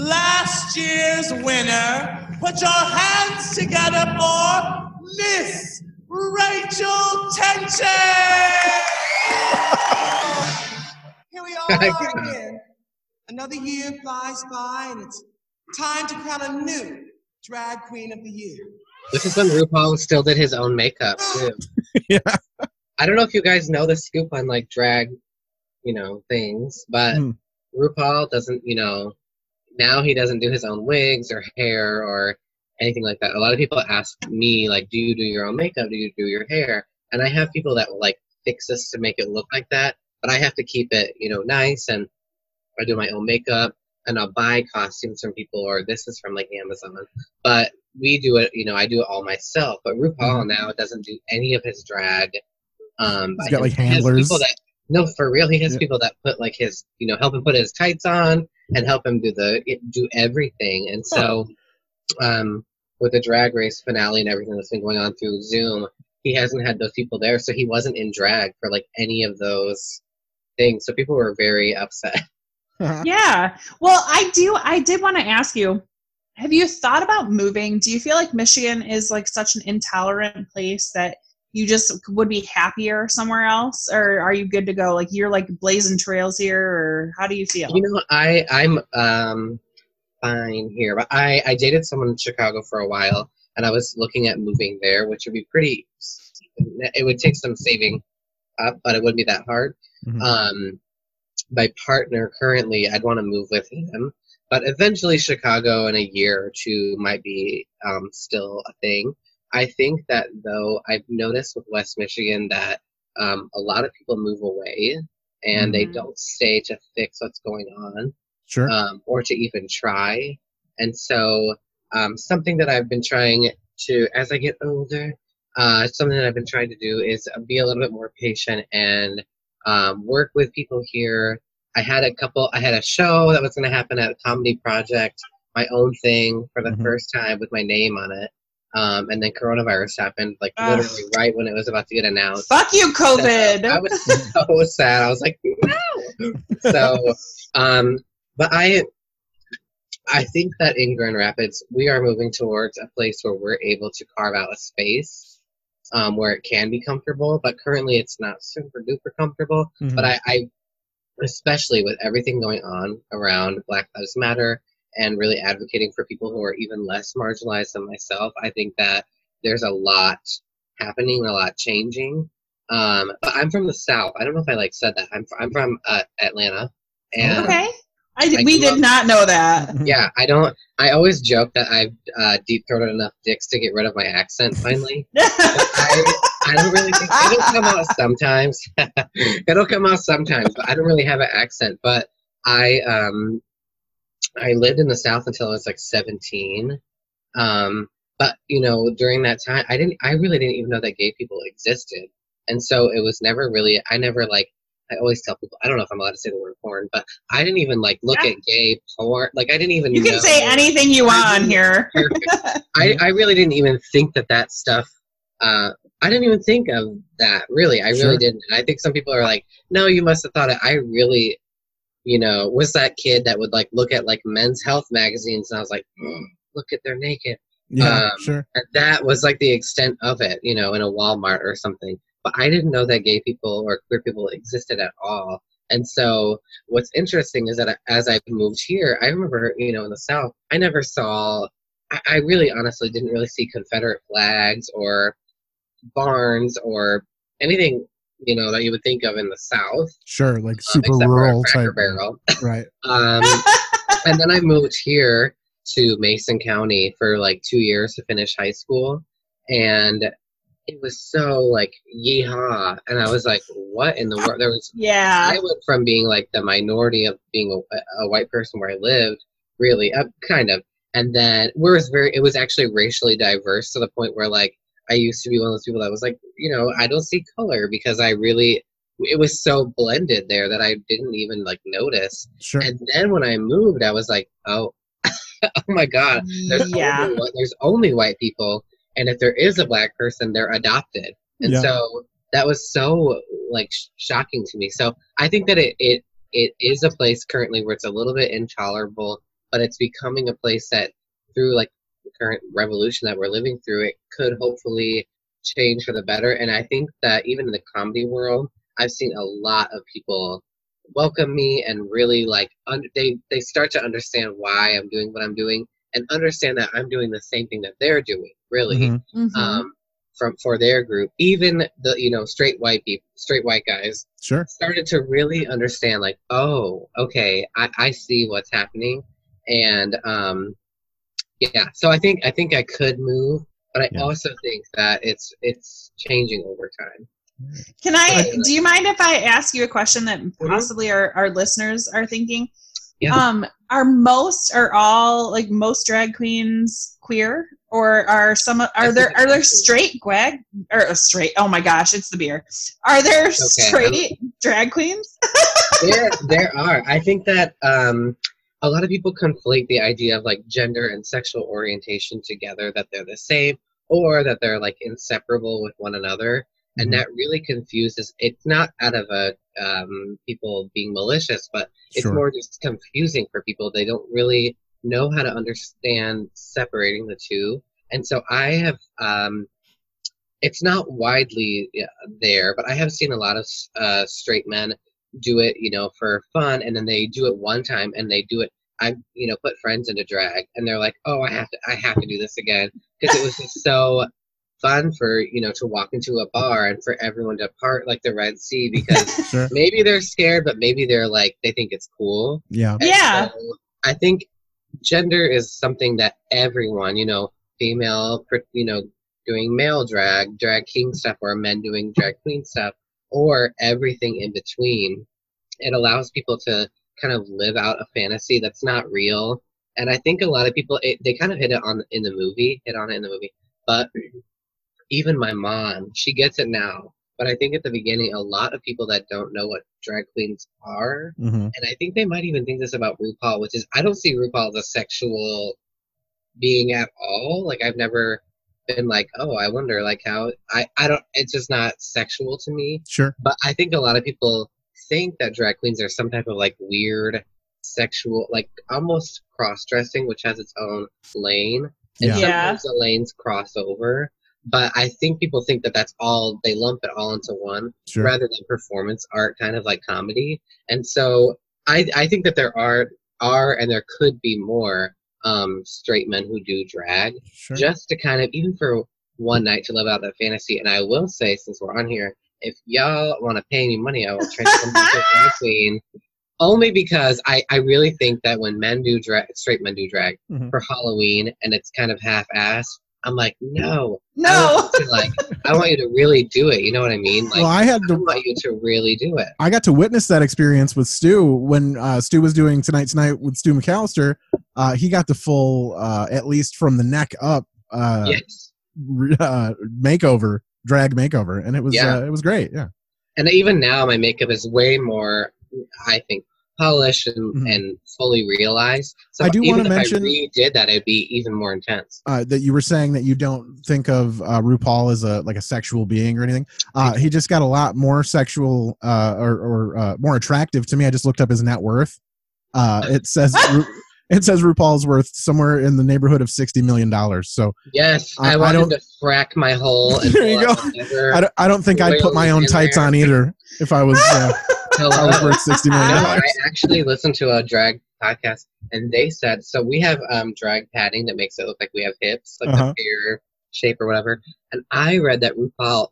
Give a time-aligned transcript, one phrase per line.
[0.00, 2.38] last year's winner.
[2.40, 7.86] Put your hands together for Miss Rachel Tension.
[11.30, 12.60] Here we are again.
[13.28, 15.22] Another year flies by, and it's
[15.78, 17.06] time to crown a new
[17.44, 18.58] drag queen of the year.
[19.12, 21.52] This is when RuPaul still did his own makeup too.
[22.08, 22.18] yeah.
[22.98, 25.10] I don't know if you guys know the scoop on like drag,
[25.84, 27.30] you know, things, but Hmm.
[27.74, 29.12] RuPaul doesn't, you know,
[29.80, 32.36] now he doesn't do his own wigs or hair or
[32.80, 33.34] anything like that.
[33.34, 35.88] A lot of people ask me like, "Do you do your own makeup?
[35.88, 38.98] Do you do your hair?" And I have people that will like fix this to
[38.98, 42.06] make it look like that, but I have to keep it, you know, nice and
[42.80, 43.74] I do my own makeup
[44.06, 46.96] and I'll buy costumes from people or this is from like Amazon.
[47.42, 49.80] But we do it, you know, I do it all myself.
[49.84, 52.30] But RuPaul now doesn't do any of his drag.
[52.98, 53.72] Um, He's got, like.
[53.72, 54.22] He handlers.
[54.22, 54.54] people that
[54.88, 55.78] no, for real, he has Yeah.
[55.78, 59.06] people that put like his, you know, help him put his tights on and help
[59.06, 60.88] him do the do everything.
[60.90, 61.48] And so,
[62.20, 62.64] um,
[63.00, 65.86] with the drag race finale and everything that's been going on through Zoom,
[66.22, 69.38] he hasn't had those people there, so he wasn't in drag for like any of
[69.38, 70.02] those
[70.58, 70.84] things.
[70.84, 72.22] So people were very upset.
[73.04, 73.58] Yeah.
[73.82, 74.56] Well, I do.
[74.58, 75.82] I did want to ask you
[76.40, 77.78] have you thought about moving?
[77.78, 81.18] Do you feel like Michigan is like such an intolerant place that
[81.52, 83.88] you just would be happier somewhere else?
[83.92, 84.94] Or are you good to go?
[84.94, 87.70] Like you're like blazing trails here, or how do you feel?
[87.74, 89.60] You know, I I'm um
[90.20, 93.94] fine here, but I I dated someone in Chicago for a while, and I was
[93.96, 95.86] looking at moving there, which would be pretty.
[96.58, 98.02] It would take some saving
[98.58, 99.74] up, but it wouldn't be that hard.
[100.06, 100.20] Mhm.
[100.20, 100.80] Um,
[101.50, 104.12] my partner currently, I'd want to move with him,
[104.50, 109.14] but eventually Chicago in a year or two might be um, still a thing.
[109.52, 112.80] I think that though I've noticed with West Michigan that
[113.18, 114.98] um, a lot of people move away
[115.44, 115.92] and they Mhm.
[115.94, 118.14] don't stay to fix what's going on
[118.46, 118.70] Sure.
[118.70, 120.38] um, or to even try.
[120.78, 121.56] And so,
[121.92, 123.50] um, something that I've been trying
[123.86, 125.12] to, as I get older,
[125.56, 128.66] uh, something that I've been trying to do is be a little bit more patient
[128.72, 129.24] and
[129.66, 131.40] um, work with people here.
[131.76, 134.16] I had a couple, I had a show that was going to happen at a
[134.24, 135.20] Comedy Project,
[135.56, 136.82] my own thing for the Mhm.
[136.82, 138.30] first time with my name on it.
[138.72, 140.78] Um, and then coronavirus happened, like Ugh.
[140.78, 142.48] literally right when it was about to get announced.
[142.48, 143.64] Fuck you, COVID.
[143.64, 145.02] I was so sad.
[145.02, 146.32] I was like, no.
[146.60, 147.14] So,
[147.54, 147.98] um,
[148.36, 148.84] but I,
[150.12, 153.90] I think that in Grand Rapids, we are moving towards a place where we're able
[153.90, 155.40] to carve out a space,
[155.92, 157.40] um, where it can be comfortable.
[157.42, 159.72] But currently, it's not super duper comfortable.
[159.80, 159.96] Mhm.
[159.96, 160.50] But I, I,
[161.22, 164.62] especially with everything going on around Black Lives Matter
[164.96, 169.04] and really advocating for people who are even less marginalized than myself, I think that
[169.42, 170.18] there's a lot
[170.78, 172.28] happening, a lot changing.
[172.70, 174.12] Um, but I'm from the South.
[174.18, 175.08] I don't know if I like said that.
[175.12, 176.70] I'm I'm from uh, Atlanta,
[177.12, 177.68] and okay.
[178.16, 179.74] I did, I we did up- not know that.
[179.84, 180.56] Yeah, I don't.
[180.78, 184.04] I always joke that I've uh, deep throated enough dicks to get rid of my
[184.04, 185.08] accent finally.
[185.18, 186.14] I,
[186.46, 188.60] I don't really think it'll come out sometimes.
[189.48, 191.80] it'll come out sometimes, but I don't really have an accent.
[191.82, 192.08] But
[192.46, 193.42] I um
[194.36, 196.78] I lived in the South until I was like 17.
[197.36, 197.88] Um,
[198.20, 199.96] but you know, during that time, I didn't.
[200.02, 202.04] I really didn't even know that gay people existed,
[202.48, 203.82] and so it was never really.
[203.90, 204.48] I never like.
[204.92, 205.56] I always tell people.
[205.62, 207.80] I don't know if I'm allowed to say the word porn, but I didn't even
[207.80, 209.30] like look at gay porn.
[209.32, 209.94] Like I didn't even.
[209.94, 210.18] You can know.
[210.18, 211.90] say anything you want on here.
[212.76, 214.86] I, I really didn't even think that that stuff.
[215.40, 215.70] Uh,
[216.02, 217.46] I didn't even think of that.
[217.48, 218.42] Really, I really didn't.
[218.50, 221.38] And I think some people are like, "No, you must have thought it." I really,
[222.04, 225.58] you know, was that kid that would like look at like men's health magazines, and
[225.58, 226.22] I was like, "Mm,
[226.54, 227.38] "Look at they're naked."
[227.70, 228.46] Yeah, Um, sure.
[228.54, 231.98] And that was like the extent of it, you know, in a Walmart or something.
[232.24, 235.40] But I didn't know that gay people or queer people existed at all.
[235.70, 239.90] And so what's interesting is that as I moved here, I remember, you know, in
[239.90, 241.46] the South, I never saw,
[241.92, 245.14] I, I really honestly didn't really see Confederate flags or
[245.94, 247.04] barns or
[247.40, 247.86] anything,
[248.26, 249.90] you know, that you would think of in the South.
[250.04, 251.74] Sure, like um, super except for a rural type.
[251.74, 252.20] Barrel.
[252.42, 252.66] Right.
[252.84, 253.22] Um,
[254.06, 255.34] and then I moved here
[255.74, 259.04] to Mason County for like two years to finish high school.
[259.48, 260.04] And
[260.66, 262.78] it was so like yeehaw.
[262.88, 264.40] And I was like, what in the world?
[264.40, 265.28] There was, Yeah.
[265.30, 268.76] I went from being like the minority of being a, a white person where I
[268.80, 269.22] lived,
[269.58, 270.62] really, uh, kind of.
[270.94, 274.28] And then where it was very, it was actually racially diverse to the point where
[274.28, 274.56] like
[274.90, 277.02] I used to be one of those people that was like, you know, I don't
[277.02, 278.64] see color because I really,
[279.00, 282.28] it was so blended there that I didn't even like notice.
[282.40, 282.60] Sure.
[282.60, 284.74] And then when I moved, I was like, oh,
[285.42, 287.04] oh my god, there's Yeah.
[287.04, 288.64] only, there's only white people,
[288.96, 291.14] and if there is a black person, they're adopted.
[291.40, 291.62] And Yeah.
[291.62, 293.20] so that was so
[293.50, 294.68] like sh- shocking to me.
[294.68, 298.14] So I think that it it it is a place currently where it's a little
[298.14, 299.20] bit intolerable,
[299.50, 300.92] but it's becoming a place that
[301.34, 301.70] through like
[302.04, 305.06] the current revolution that we're living through, it could hopefully
[305.44, 306.32] change for the better.
[306.32, 310.42] And I think that even in the comedy world, I've seen a lot of people
[310.94, 315.22] welcome me and really like un- they they start to understand why I'm doing what
[315.22, 319.02] I'm doing and understand that I'm doing the same thing that they're doing really Mhm.
[319.14, 319.36] Mhm.
[319.36, 319.72] um
[320.18, 324.44] from for their group even the you know straight white people straight white guys Sure.
[324.48, 329.02] started to really understand like oh okay I, I see what's happening
[329.46, 330.56] and um
[331.40, 333.42] yeah so I think I think I could move
[333.74, 334.02] but I Yeah.
[334.02, 337.06] also think that it's it's changing over time
[337.82, 338.36] Can I?
[338.44, 342.06] Do you mind if I ask you a question that possibly our, our listeners are
[342.06, 342.48] thinking?
[343.00, 343.16] Yeah.
[343.16, 349.10] Um, are most are all like most drag queens queer, or are some are there
[349.16, 351.32] are there straight drag or straight?
[351.38, 352.44] Oh my gosh, it's the beer.
[352.84, 355.16] Are there straight drag queens?
[355.82, 358.16] there there are i think that um
[358.62, 362.88] a lot of people conflate the idea of like gender and sexual orientation together that
[362.92, 363.56] they're the same
[363.88, 366.46] or that they're like inseparable with one another
[366.78, 366.92] and Mhm.
[366.92, 372.14] that really confuses it's not out of a um people being malicious but it's Sure.
[372.14, 377.62] more just confusing for people they don't really know how to understand separating the two
[377.90, 379.46] and so i have um
[380.42, 381.86] it's not widely uh,
[382.20, 383.46] there, but I have seen a lot of
[383.76, 384.74] uh, straight men
[385.18, 388.22] do it, you know, for fun, and then they do it one time, and they
[388.22, 388.50] do it.
[388.80, 391.74] I, you know, put friends into drag, and they're like, "Oh, I have to, I
[391.74, 394.06] have to do this again," because it was just so
[394.62, 398.00] fun for you know to walk into a bar and for everyone to part like
[398.02, 399.48] the Red Sea because Sure.
[399.50, 402.42] maybe they're scared, but maybe they're like they think it's cool.
[402.50, 402.74] Yeah.
[402.74, 403.28] And Yeah.
[403.28, 404.26] so I think
[404.82, 408.82] gender is something that everyone, you know, female, you know,
[409.26, 412.74] doing male drag, drag king stuff, or men doing drag queen stuff,
[413.10, 415.06] or everything in between.
[415.58, 416.68] It allows people to
[417.00, 419.42] kind of live out a fantasy that's not real.
[419.76, 422.02] And I think a lot of people, it, they kind of hit it on in
[422.02, 423.32] the movie, hit on it in the movie.
[423.66, 423.88] But
[424.90, 426.92] even my mom, she gets it now.
[427.18, 430.06] But I think at the beginning, a lot of people that don't know what drag
[430.14, 433.66] queens are, hmm and I think they might even think this about RuPaul, which is
[433.74, 435.54] I don't see RuPaul as a sexual
[436.38, 437.44] being at all.
[437.46, 438.22] Like I've never
[438.68, 441.02] been like, oh, I wonder like how I I don't.
[441.14, 442.82] It's just not sexual to me.
[442.88, 443.14] Sure.
[443.20, 444.50] But I think a lot of people
[444.88, 447.24] think that drag queens are some type of like weird
[447.62, 451.64] sexual, like almost cross dressing, which has its own lane.
[452.00, 452.16] And Yeah.
[452.18, 452.40] Yeah.
[452.56, 454.10] sometimes the lanes cross over.
[454.46, 458.04] But I think people think that that's all, they lump it all into one Sure.
[458.04, 460.40] rather than performance art, kind of like comedy.
[460.70, 461.34] And so
[461.66, 466.26] I, I think that there are, are and there could be more um, straight men
[466.26, 467.56] who do drag Sure.
[467.56, 468.84] just to kind of, even for
[469.16, 470.58] one night to live out that fantasy.
[470.58, 474.06] And I will say, since we're on here, if y'all want to pay me money,
[474.06, 475.80] I will transform into a drag queen
[476.42, 480.18] Only because I, I really think that when men do drag, straight men do drag
[480.30, 480.48] Mhm.
[480.48, 484.54] for Halloween and it's kind of half-assed, I'm like, no, I No.
[484.72, 485.10] want like
[485.46, 486.60] I want you to really do it.
[486.62, 487.24] You know what I mean?
[487.30, 488.00] Like well, I had I to.
[488.00, 489.28] want you to really do it.
[489.38, 493.18] I got to witness that experience with Stu when uh, Stu was doing tonight tonight
[493.18, 494.16] with Stu McAllister.
[494.56, 498.52] Uh, he got the full, uh, at least from the neck up, uh, yes.
[498.86, 501.96] re- uh, makeover, drag makeover, and it was Yeah.
[501.96, 502.50] uh, it was great.
[502.52, 502.68] Yeah,
[503.16, 505.32] And even now, my makeup is way more,
[505.86, 506.24] I think,
[506.60, 508.94] polished and, and fully realized.
[509.12, 509.28] So Mm-hmm.
[509.28, 512.02] I do wanna mention if mention- I did that, it'd be even more intense.
[512.06, 515.36] uh, that you were saying that you don't think of uh, RuPaul as a like
[515.36, 516.46] a sexual being or anything.
[516.74, 520.76] Uh, he just got a lot more sexual uh, or, or uh, more attractive to
[520.76, 520.84] me.
[520.86, 521.98] I just looked up his net worth.
[522.54, 523.64] Uh, it says Ru-
[524.10, 527.30] it says RuPaul's worth somewhere in the neighborhood of sixty million dollars.
[527.30, 530.00] So Yes, I- I, I don't- to frack my hole.
[530.02, 530.54] And There you go.
[531.14, 532.84] I don't, I don't think I'd put my own tights there.
[532.86, 533.98] on either if I was
[534.78, 538.46] uh, if I was worth sixty million No, I actually listened to a drag podcast,
[538.72, 539.62] and they said so.
[539.62, 542.72] We have um, drag padding that makes it look like we have hips, like Uh-huh.
[542.76, 543.20] the hair
[543.52, 544.20] shape or whatever.
[544.52, 545.88] And I read that RuPaul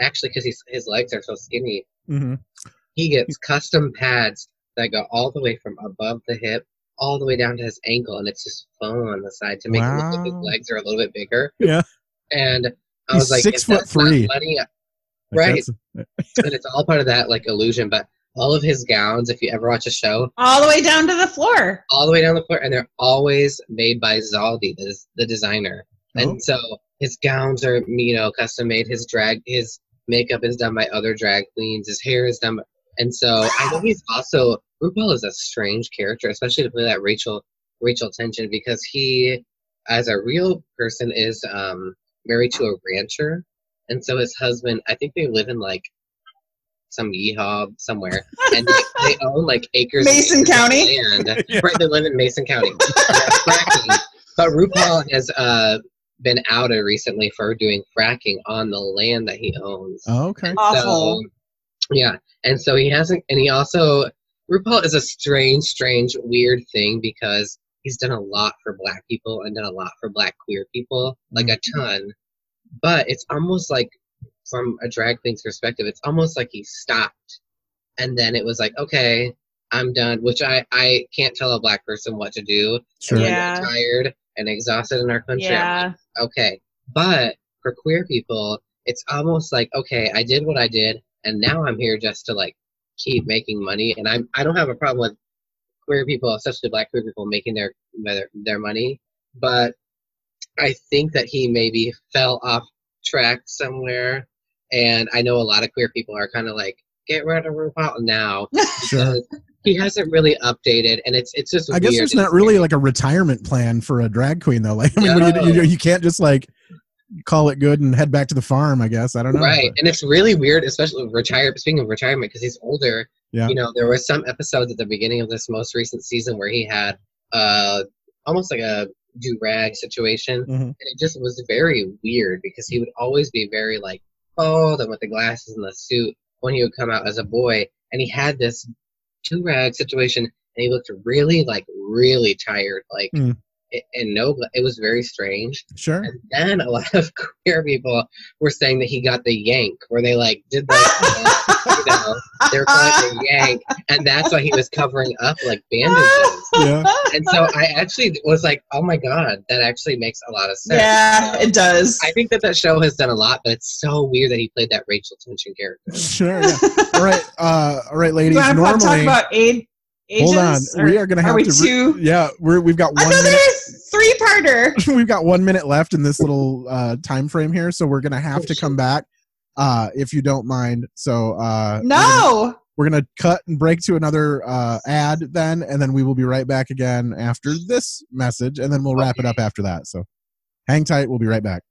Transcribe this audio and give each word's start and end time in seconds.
actually, 0.00 0.30
because 0.30 0.62
his 0.68 0.86
legs 0.86 1.12
are 1.12 1.22
so 1.22 1.34
skinny, 1.34 1.86
hmm 2.06 2.34
he 2.94 3.08
gets 3.10 3.36
custom 3.36 3.92
pads 3.92 4.48
that 4.76 4.88
go 4.88 5.06
all 5.12 5.30
the 5.30 5.40
way 5.40 5.56
from 5.56 5.76
above 5.84 6.20
the 6.26 6.36
hip 6.42 6.66
all 6.98 7.16
the 7.18 7.24
way 7.24 7.36
down 7.36 7.56
to 7.56 7.62
his 7.62 7.78
ankle, 7.86 8.18
and 8.18 8.26
it's 8.26 8.42
just 8.42 8.66
foam 8.80 9.06
on 9.06 9.22
the 9.22 9.30
side 9.30 9.60
to 9.60 9.68
make 9.68 9.84
it 9.84 9.94
look 9.94 10.06
like 10.10 10.24
his 10.24 10.34
legs 10.42 10.70
are 10.70 10.76
a 10.78 10.82
little 10.82 10.98
bit 10.98 11.12
bigger. 11.14 11.52
Yeah, 11.60 11.82
And 12.32 12.66
I 13.08 13.12
He's 13.14 13.22
was 13.22 13.30
like, 13.30 13.42
six 13.42 13.62
if 13.62 13.66
foot 13.66 13.78
that's 13.78 13.92
three. 13.92 14.26
funny, 14.26 14.58
Like, 15.32 15.46
right? 15.46 15.64
that's- 15.94 16.06
and 16.44 16.52
it's 16.54 16.66
all 16.66 16.84
part 16.86 17.00
of 17.00 17.06
that 17.06 17.28
like 17.28 17.46
illusion. 17.46 17.88
But 17.88 18.06
all 18.36 18.54
of 18.54 18.62
his 18.62 18.84
gowns, 18.84 19.30
if 19.30 19.42
you 19.42 19.50
ever 19.50 19.68
watch 19.68 19.86
a 19.86 19.90
show, 19.90 20.30
All 20.36 20.62
the 20.62 20.68
way 20.68 20.80
down 20.80 21.08
to 21.08 21.14
the 21.16 21.26
floor. 21.26 21.84
all 21.90 22.06
the 22.06 22.12
way 22.12 22.22
down 22.22 22.34
the 22.36 22.44
floor, 22.44 22.60
and 22.62 22.72
they're 22.72 22.88
always 22.98 23.60
made 23.68 24.00
by 24.00 24.18
Zaldi, 24.18 24.76
the, 24.76 24.96
the 25.16 25.26
designer. 25.26 25.84
Oh. 26.16 26.22
And 26.22 26.42
so 26.42 26.56
his 27.00 27.16
gowns 27.22 27.64
are, 27.64 27.78
you 27.86 28.14
know, 28.14 28.30
custom 28.32 28.68
made. 28.68 28.86
His 28.86 29.06
drag, 29.06 29.42
his 29.46 29.80
makeup 30.06 30.44
is 30.44 30.56
done 30.56 30.74
by 30.74 30.86
other 30.92 31.14
drag 31.14 31.44
queens. 31.54 31.88
His 31.88 32.00
hair 32.02 32.26
is 32.26 32.38
done. 32.38 32.56
By, 32.56 32.62
and 32.98 33.14
so 33.14 33.28
I 33.60 33.68
think 33.70 33.84
he's 33.84 34.02
also 34.14 34.58
RuPaul 34.82 35.12
is 35.14 35.24
a 35.24 35.32
strange 35.32 35.90
character, 35.96 36.28
especially 36.28 36.64
to 36.64 36.70
play 36.70 36.84
that 36.84 37.02
Rachel 37.02 37.44
Rachel 37.80 38.10
tension 38.10 38.48
because 38.50 38.82
he, 38.84 39.44
as 39.88 40.08
a 40.08 40.20
real 40.20 40.62
person, 40.76 41.12
is 41.12 41.42
um, 41.52 41.94
married 42.26 42.52
to 42.52 42.64
a 42.64 42.74
rancher, 42.92 43.44
and 43.88 44.04
so 44.04 44.18
his 44.18 44.34
husband, 44.36 44.80
I 44.88 44.94
think 44.94 45.12
they 45.14 45.26
live 45.26 45.48
in 45.48 45.58
like 45.58 45.82
some 46.90 47.12
yeehaw 47.12 47.72
somewhere, 47.78 48.24
and 48.54 48.66
they, 48.66 49.06
they 49.08 49.16
own 49.22 49.46
like 49.46 49.68
acres. 49.74 50.06
and 50.06 50.14
Mason 50.14 50.38
acres 50.38 50.50
of 50.50 50.54
County? 50.56 50.98
land. 50.98 51.44
Right, 51.62 51.78
they 51.78 51.86
live 51.86 52.04
in 52.04 52.16
Mason 52.16 52.44
County. 52.44 52.70
Fracking. 52.72 53.98
But 54.36 54.50
RuPaul 54.50 55.10
has 55.12 55.30
uh, 55.30 55.78
been 56.22 56.42
outed 56.48 56.80
recently 56.80 57.30
for 57.36 57.54
doing 57.54 57.82
fracking 57.96 58.38
on 58.46 58.70
the 58.70 58.78
land 58.78 59.28
that 59.28 59.36
he 59.36 59.56
owns. 59.62 60.04
Oh, 60.06 60.28
okay. 60.28 60.54
Awful. 60.56 61.22
So, 61.22 61.28
yeah, 61.90 62.16
and 62.44 62.60
so 62.60 62.76
he 62.76 62.88
hasn't, 62.88 63.24
and 63.28 63.40
he 63.40 63.48
also 63.48 64.10
RuPaul 64.50 64.84
is 64.84 64.94
a 64.94 65.00
strange, 65.00 65.64
strange, 65.64 66.16
weird 66.22 66.60
thing 66.72 67.00
because 67.00 67.58
he's 67.82 67.98
done 67.98 68.12
a 68.12 68.20
lot 68.20 68.54
for 68.62 68.78
Black 68.82 69.04
people 69.08 69.42
and 69.42 69.54
done 69.54 69.64
a 69.64 69.70
lot 69.70 69.90
for 70.00 70.08
Black 70.08 70.36
queer 70.38 70.66
people, 70.74 71.18
like 71.32 71.48
a 71.48 71.58
ton. 71.74 72.12
But 72.82 73.08
it's 73.08 73.24
almost 73.30 73.70
like, 73.70 73.90
from 74.48 74.78
a 74.82 74.88
drag 74.88 75.20
queen's 75.20 75.42
perspective, 75.42 75.86
it's 75.86 76.00
almost 76.04 76.36
like 76.36 76.48
he 76.52 76.64
stopped, 76.64 77.40
and 77.98 78.16
then 78.16 78.34
it 78.34 78.44
was 78.44 78.58
like, 78.58 78.72
okay, 78.78 79.34
I'm 79.72 79.92
done. 79.92 80.22
Which 80.22 80.40
I 80.42 80.64
I 80.72 81.06
can't 81.14 81.34
tell 81.36 81.52
a 81.52 81.60
Black 81.60 81.84
person 81.84 82.16
what 82.16 82.32
to 82.32 82.42
do. 82.42 82.80
Sure. 83.00 83.18
And 83.18 83.26
Yeah. 83.26 83.54
they're 83.54 83.64
tired 83.64 84.14
and 84.36 84.48
exhausted 84.48 85.00
in 85.00 85.10
our 85.10 85.20
country. 85.20 85.48
Yeah. 85.48 85.92
like, 86.16 86.24
okay. 86.26 86.60
But 86.94 87.36
for 87.62 87.74
queer 87.74 88.06
people, 88.06 88.62
it's 88.86 89.04
almost 89.10 89.52
like, 89.52 89.68
okay, 89.74 90.10
I 90.14 90.22
did 90.22 90.46
what 90.46 90.56
I 90.56 90.68
did, 90.68 91.02
and 91.24 91.38
now 91.40 91.66
I'm 91.66 91.78
here 91.78 91.98
just 91.98 92.24
to 92.26 92.32
like 92.32 92.56
keep 92.96 93.26
making 93.26 93.62
money. 93.62 93.94
And 93.98 94.08
I'm 94.08 94.28
I 94.34 94.44
don't 94.44 94.56
have 94.56 94.70
a 94.70 94.74
problem 94.74 95.00
with 95.10 95.18
queer 95.84 96.06
people, 96.06 96.32
especially 96.34 96.70
black 96.70 96.90
queer 96.90 97.02
people, 97.02 97.26
making 97.26 97.54
their 97.54 97.72
their, 98.02 98.30
their 98.32 98.58
money. 98.58 98.98
But 99.34 99.74
I 100.58 100.74
think 100.90 101.12
that 101.12 101.26
he 101.26 101.48
maybe 101.48 101.92
fell 102.12 102.40
off 102.42 102.64
track 103.04 103.42
somewhere. 103.46 104.26
And 104.72 105.08
I 105.14 105.22
know 105.22 105.36
a 105.36 105.42
lot 105.42 105.64
of 105.64 105.72
queer 105.72 105.90
people 105.94 106.16
are 106.16 106.28
kind 106.28 106.48
of 106.48 106.56
like, 106.56 106.76
get 107.06 107.24
rid 107.24 107.46
of 107.46 107.54
RuPaul 107.54 108.00
now. 108.00 108.48
Sure. 108.86 109.16
He 109.64 109.74
hasn't 109.74 110.10
really 110.12 110.36
updated, 110.42 111.00
and 111.04 111.16
it's 111.16 111.32
it's 111.34 111.50
just. 111.50 111.70
I 111.70 111.80
guess 111.80 111.90
weird. 111.90 112.02
there's 112.02 112.14
not 112.14 112.32
really 112.32 112.58
like 112.58 112.72
a 112.72 112.78
retirement 112.78 113.44
plan 113.44 113.80
for 113.80 114.00
a 114.00 114.08
drag 114.08 114.40
queen 114.42 114.62
though. 114.62 114.74
Like 114.74 114.96
I 114.96 115.00
mean, 115.02 115.20
what 115.20 115.34
do 115.34 115.48
you, 115.48 115.54
you, 115.54 115.62
you 115.62 115.76
can't 115.76 116.02
just 116.02 116.20
like 116.20 116.48
call 117.24 117.48
it 117.48 117.58
good 117.58 117.80
and 117.80 117.94
head 117.94 118.10
back 118.10 118.28
to 118.28 118.34
the 118.34 118.40
farm. 118.40 118.80
I 118.80 118.88
guess 118.88 119.16
I 119.16 119.22
don't 119.24 119.34
know. 119.34 119.40
Right, 119.40 119.72
and 119.76 119.88
it's 119.88 120.02
really 120.02 120.36
weird, 120.36 120.62
especially 120.64 121.04
with 121.04 121.12
retire. 121.12 121.52
Speaking 121.56 121.80
of 121.80 121.88
retirement, 121.88 122.30
because 122.30 122.40
he's 122.40 122.58
older. 122.62 123.10
Yeah. 123.32 123.48
You 123.48 123.56
know, 123.56 123.72
there 123.74 123.86
were 123.86 123.98
some 123.98 124.24
episodes 124.26 124.70
at 124.72 124.78
the 124.78 124.86
beginning 124.86 125.20
of 125.20 125.28
this 125.28 125.48
most 125.50 125.74
recent 125.74 126.04
season 126.04 126.38
where 126.38 126.48
he 126.48 126.64
had 126.64 126.96
uh 127.32 127.82
almost 128.26 128.50
like 128.50 128.60
a 128.60 128.86
do 129.18 129.38
rag 129.40 129.74
situation, 129.74 130.44
Mhm. 130.46 130.60
and 130.62 130.74
it 130.78 130.98
just 130.98 131.20
was 131.20 131.42
very 131.48 131.90
weird 132.04 132.40
because 132.42 132.66
he 132.68 132.78
would 132.78 132.90
always 132.98 133.30
be 133.30 133.48
very 133.50 133.78
like 133.78 134.02
bold 134.36 134.80
and 134.80 134.90
with 134.90 135.00
the 135.00 135.06
glasses 135.08 135.56
and 135.56 135.64
the 135.64 135.72
suit 135.72 136.14
when 136.40 136.54
he 136.54 136.62
would 136.62 136.76
come 136.76 136.90
out 136.90 137.06
as 137.08 137.18
a 137.18 137.24
boy, 137.24 137.66
and 137.92 138.00
he 138.00 138.08
had 138.08 138.38
this 138.38 138.68
do 139.24 139.42
rag 139.42 139.74
situation, 139.74 140.24
and 140.24 140.32
he 140.56 140.68
looked 140.70 140.90
really 141.04 141.44
like 141.44 141.66
really 141.90 142.34
tired, 142.36 142.84
like. 142.92 143.10
Mm. 143.14 143.36
A- 143.72 143.84
And 143.94 144.14
no, 144.14 144.36
it 144.54 144.62
was 144.62 144.78
very 144.78 145.02
strange. 145.02 145.64
Sure. 145.76 146.02
And 146.32 146.50
then 146.50 146.60
a 146.60 146.70
lot 146.70 146.92
of 146.94 147.10
queer 147.44 147.62
people 147.64 148.04
were 148.40 148.50
saying 148.50 148.78
that 148.80 148.86
he 148.86 149.00
got 149.00 149.24
the 149.24 149.34
yank, 149.34 149.78
where 149.88 150.02
they 150.02 150.14
like 150.16 150.42
did 150.50 150.66
the, 150.68 150.74
you 151.86 151.92
know, 151.92 152.14
they 152.52 152.58
were 152.58 152.64
calling 152.64 152.92
it 152.92 153.18
the 153.20 153.26
yank, 153.30 153.62
and 153.88 154.06
that's 154.06 154.32
why 154.32 154.40
he 154.40 154.52
was 154.54 154.68
covering 154.68 155.14
up 155.20 155.36
like 155.46 155.62
bandages. 155.70 156.34
Yeah. 156.58 156.82
And 157.12 157.24
so 157.30 157.46
I 157.54 157.66
actually 157.76 158.18
was 158.24 158.42
like, 158.42 158.64
oh 158.72 158.80
my 158.80 158.96
god, 158.96 159.44
that 159.50 159.60
actually 159.60 159.96
makes 159.96 160.18
a 160.28 160.32
lot 160.32 160.48
of 160.48 160.56
sense. 160.56 160.80
Yeah, 160.80 161.36
it 161.38 161.52
does. 161.52 162.00
I 162.02 162.10
think 162.12 162.30
that 162.30 162.40
that 162.40 162.56
show 162.56 162.80
has 162.80 162.96
done 162.96 163.10
a 163.10 163.14
lot, 163.14 163.42
but 163.44 163.52
it's 163.52 163.78
so 163.78 164.04
weird 164.04 164.30
that 164.30 164.38
he 164.38 164.48
played 164.56 164.70
that 164.70 164.84
Rachel 164.88 165.18
Tension 165.20 165.52
character. 165.60 165.94
Sure. 165.94 166.40
Yeah. 166.40 166.56
all 166.94 167.04
right. 167.04 167.22
Uh, 167.36 167.80
all 167.90 167.98
right, 167.98 168.14
ladies. 168.14 168.36
You 168.36 168.62
want 168.62 168.80
talk 168.80 168.98
about 168.98 169.26
aid? 169.30 169.67
Ages, 170.10 170.32
hold 170.32 170.38
on. 170.38 170.62
or 170.80 170.84
we 170.90 170.96
are 170.96 171.06
going 171.06 171.16
to 171.18 171.22
have 171.22 171.34
we 171.34 171.44
to. 171.44 171.92
re- 171.92 172.02
yeah, 172.02 172.28
we're 172.40 172.60
we've 172.60 172.76
got 172.76 172.94
one 172.94 173.06
Another 173.06 173.24
minute. 173.24 173.40
three-parter. 173.90 174.86
we've 174.96 175.06
got 175.06 175.24
one 175.24 175.44
minute 175.44 175.66
left 175.66 175.92
in 175.92 176.02
this 176.02 176.18
little 176.20 176.66
uh, 176.68 176.96
time 177.02 177.28
frame 177.28 177.52
here, 177.52 177.70
so 177.70 177.86
we're 177.86 178.00
gonna 178.00 178.18
have 178.20 178.46
to 178.46 178.54
come 178.56 178.74
back, 178.74 179.04
uh, 179.58 179.90
if 179.94 180.12
you 180.14 180.22
don't 180.22 180.46
mind. 180.46 180.86
So 180.94 181.34
uh, 181.34 181.80
No. 181.84 182.56
we're 182.78 182.88
gonna 182.88 183.06
cut 183.20 183.42
and 183.48 183.58
break 183.58 183.80
to 183.82 183.96
another 183.96 184.42
uh, 184.48 184.78
ad 184.86 185.20
then, 185.32 185.62
and 185.62 185.80
then 185.82 185.92
we 185.92 186.02
will 186.02 186.14
be 186.14 186.24
right 186.24 186.46
back 186.46 186.70
again 186.70 187.14
after 187.18 187.52
this 187.66 188.02
message, 188.10 188.58
and 188.58 188.72
then 188.72 188.82
we'll 188.82 188.96
wrap 188.96 189.18
it 189.18 189.26
up 189.26 189.38
after 189.38 189.60
that. 189.62 189.86
So 189.86 190.04
hang 190.68 190.84
tight. 190.84 191.10
We'll 191.10 191.18
be 191.18 191.26
right 191.26 191.42
back. 191.42 191.62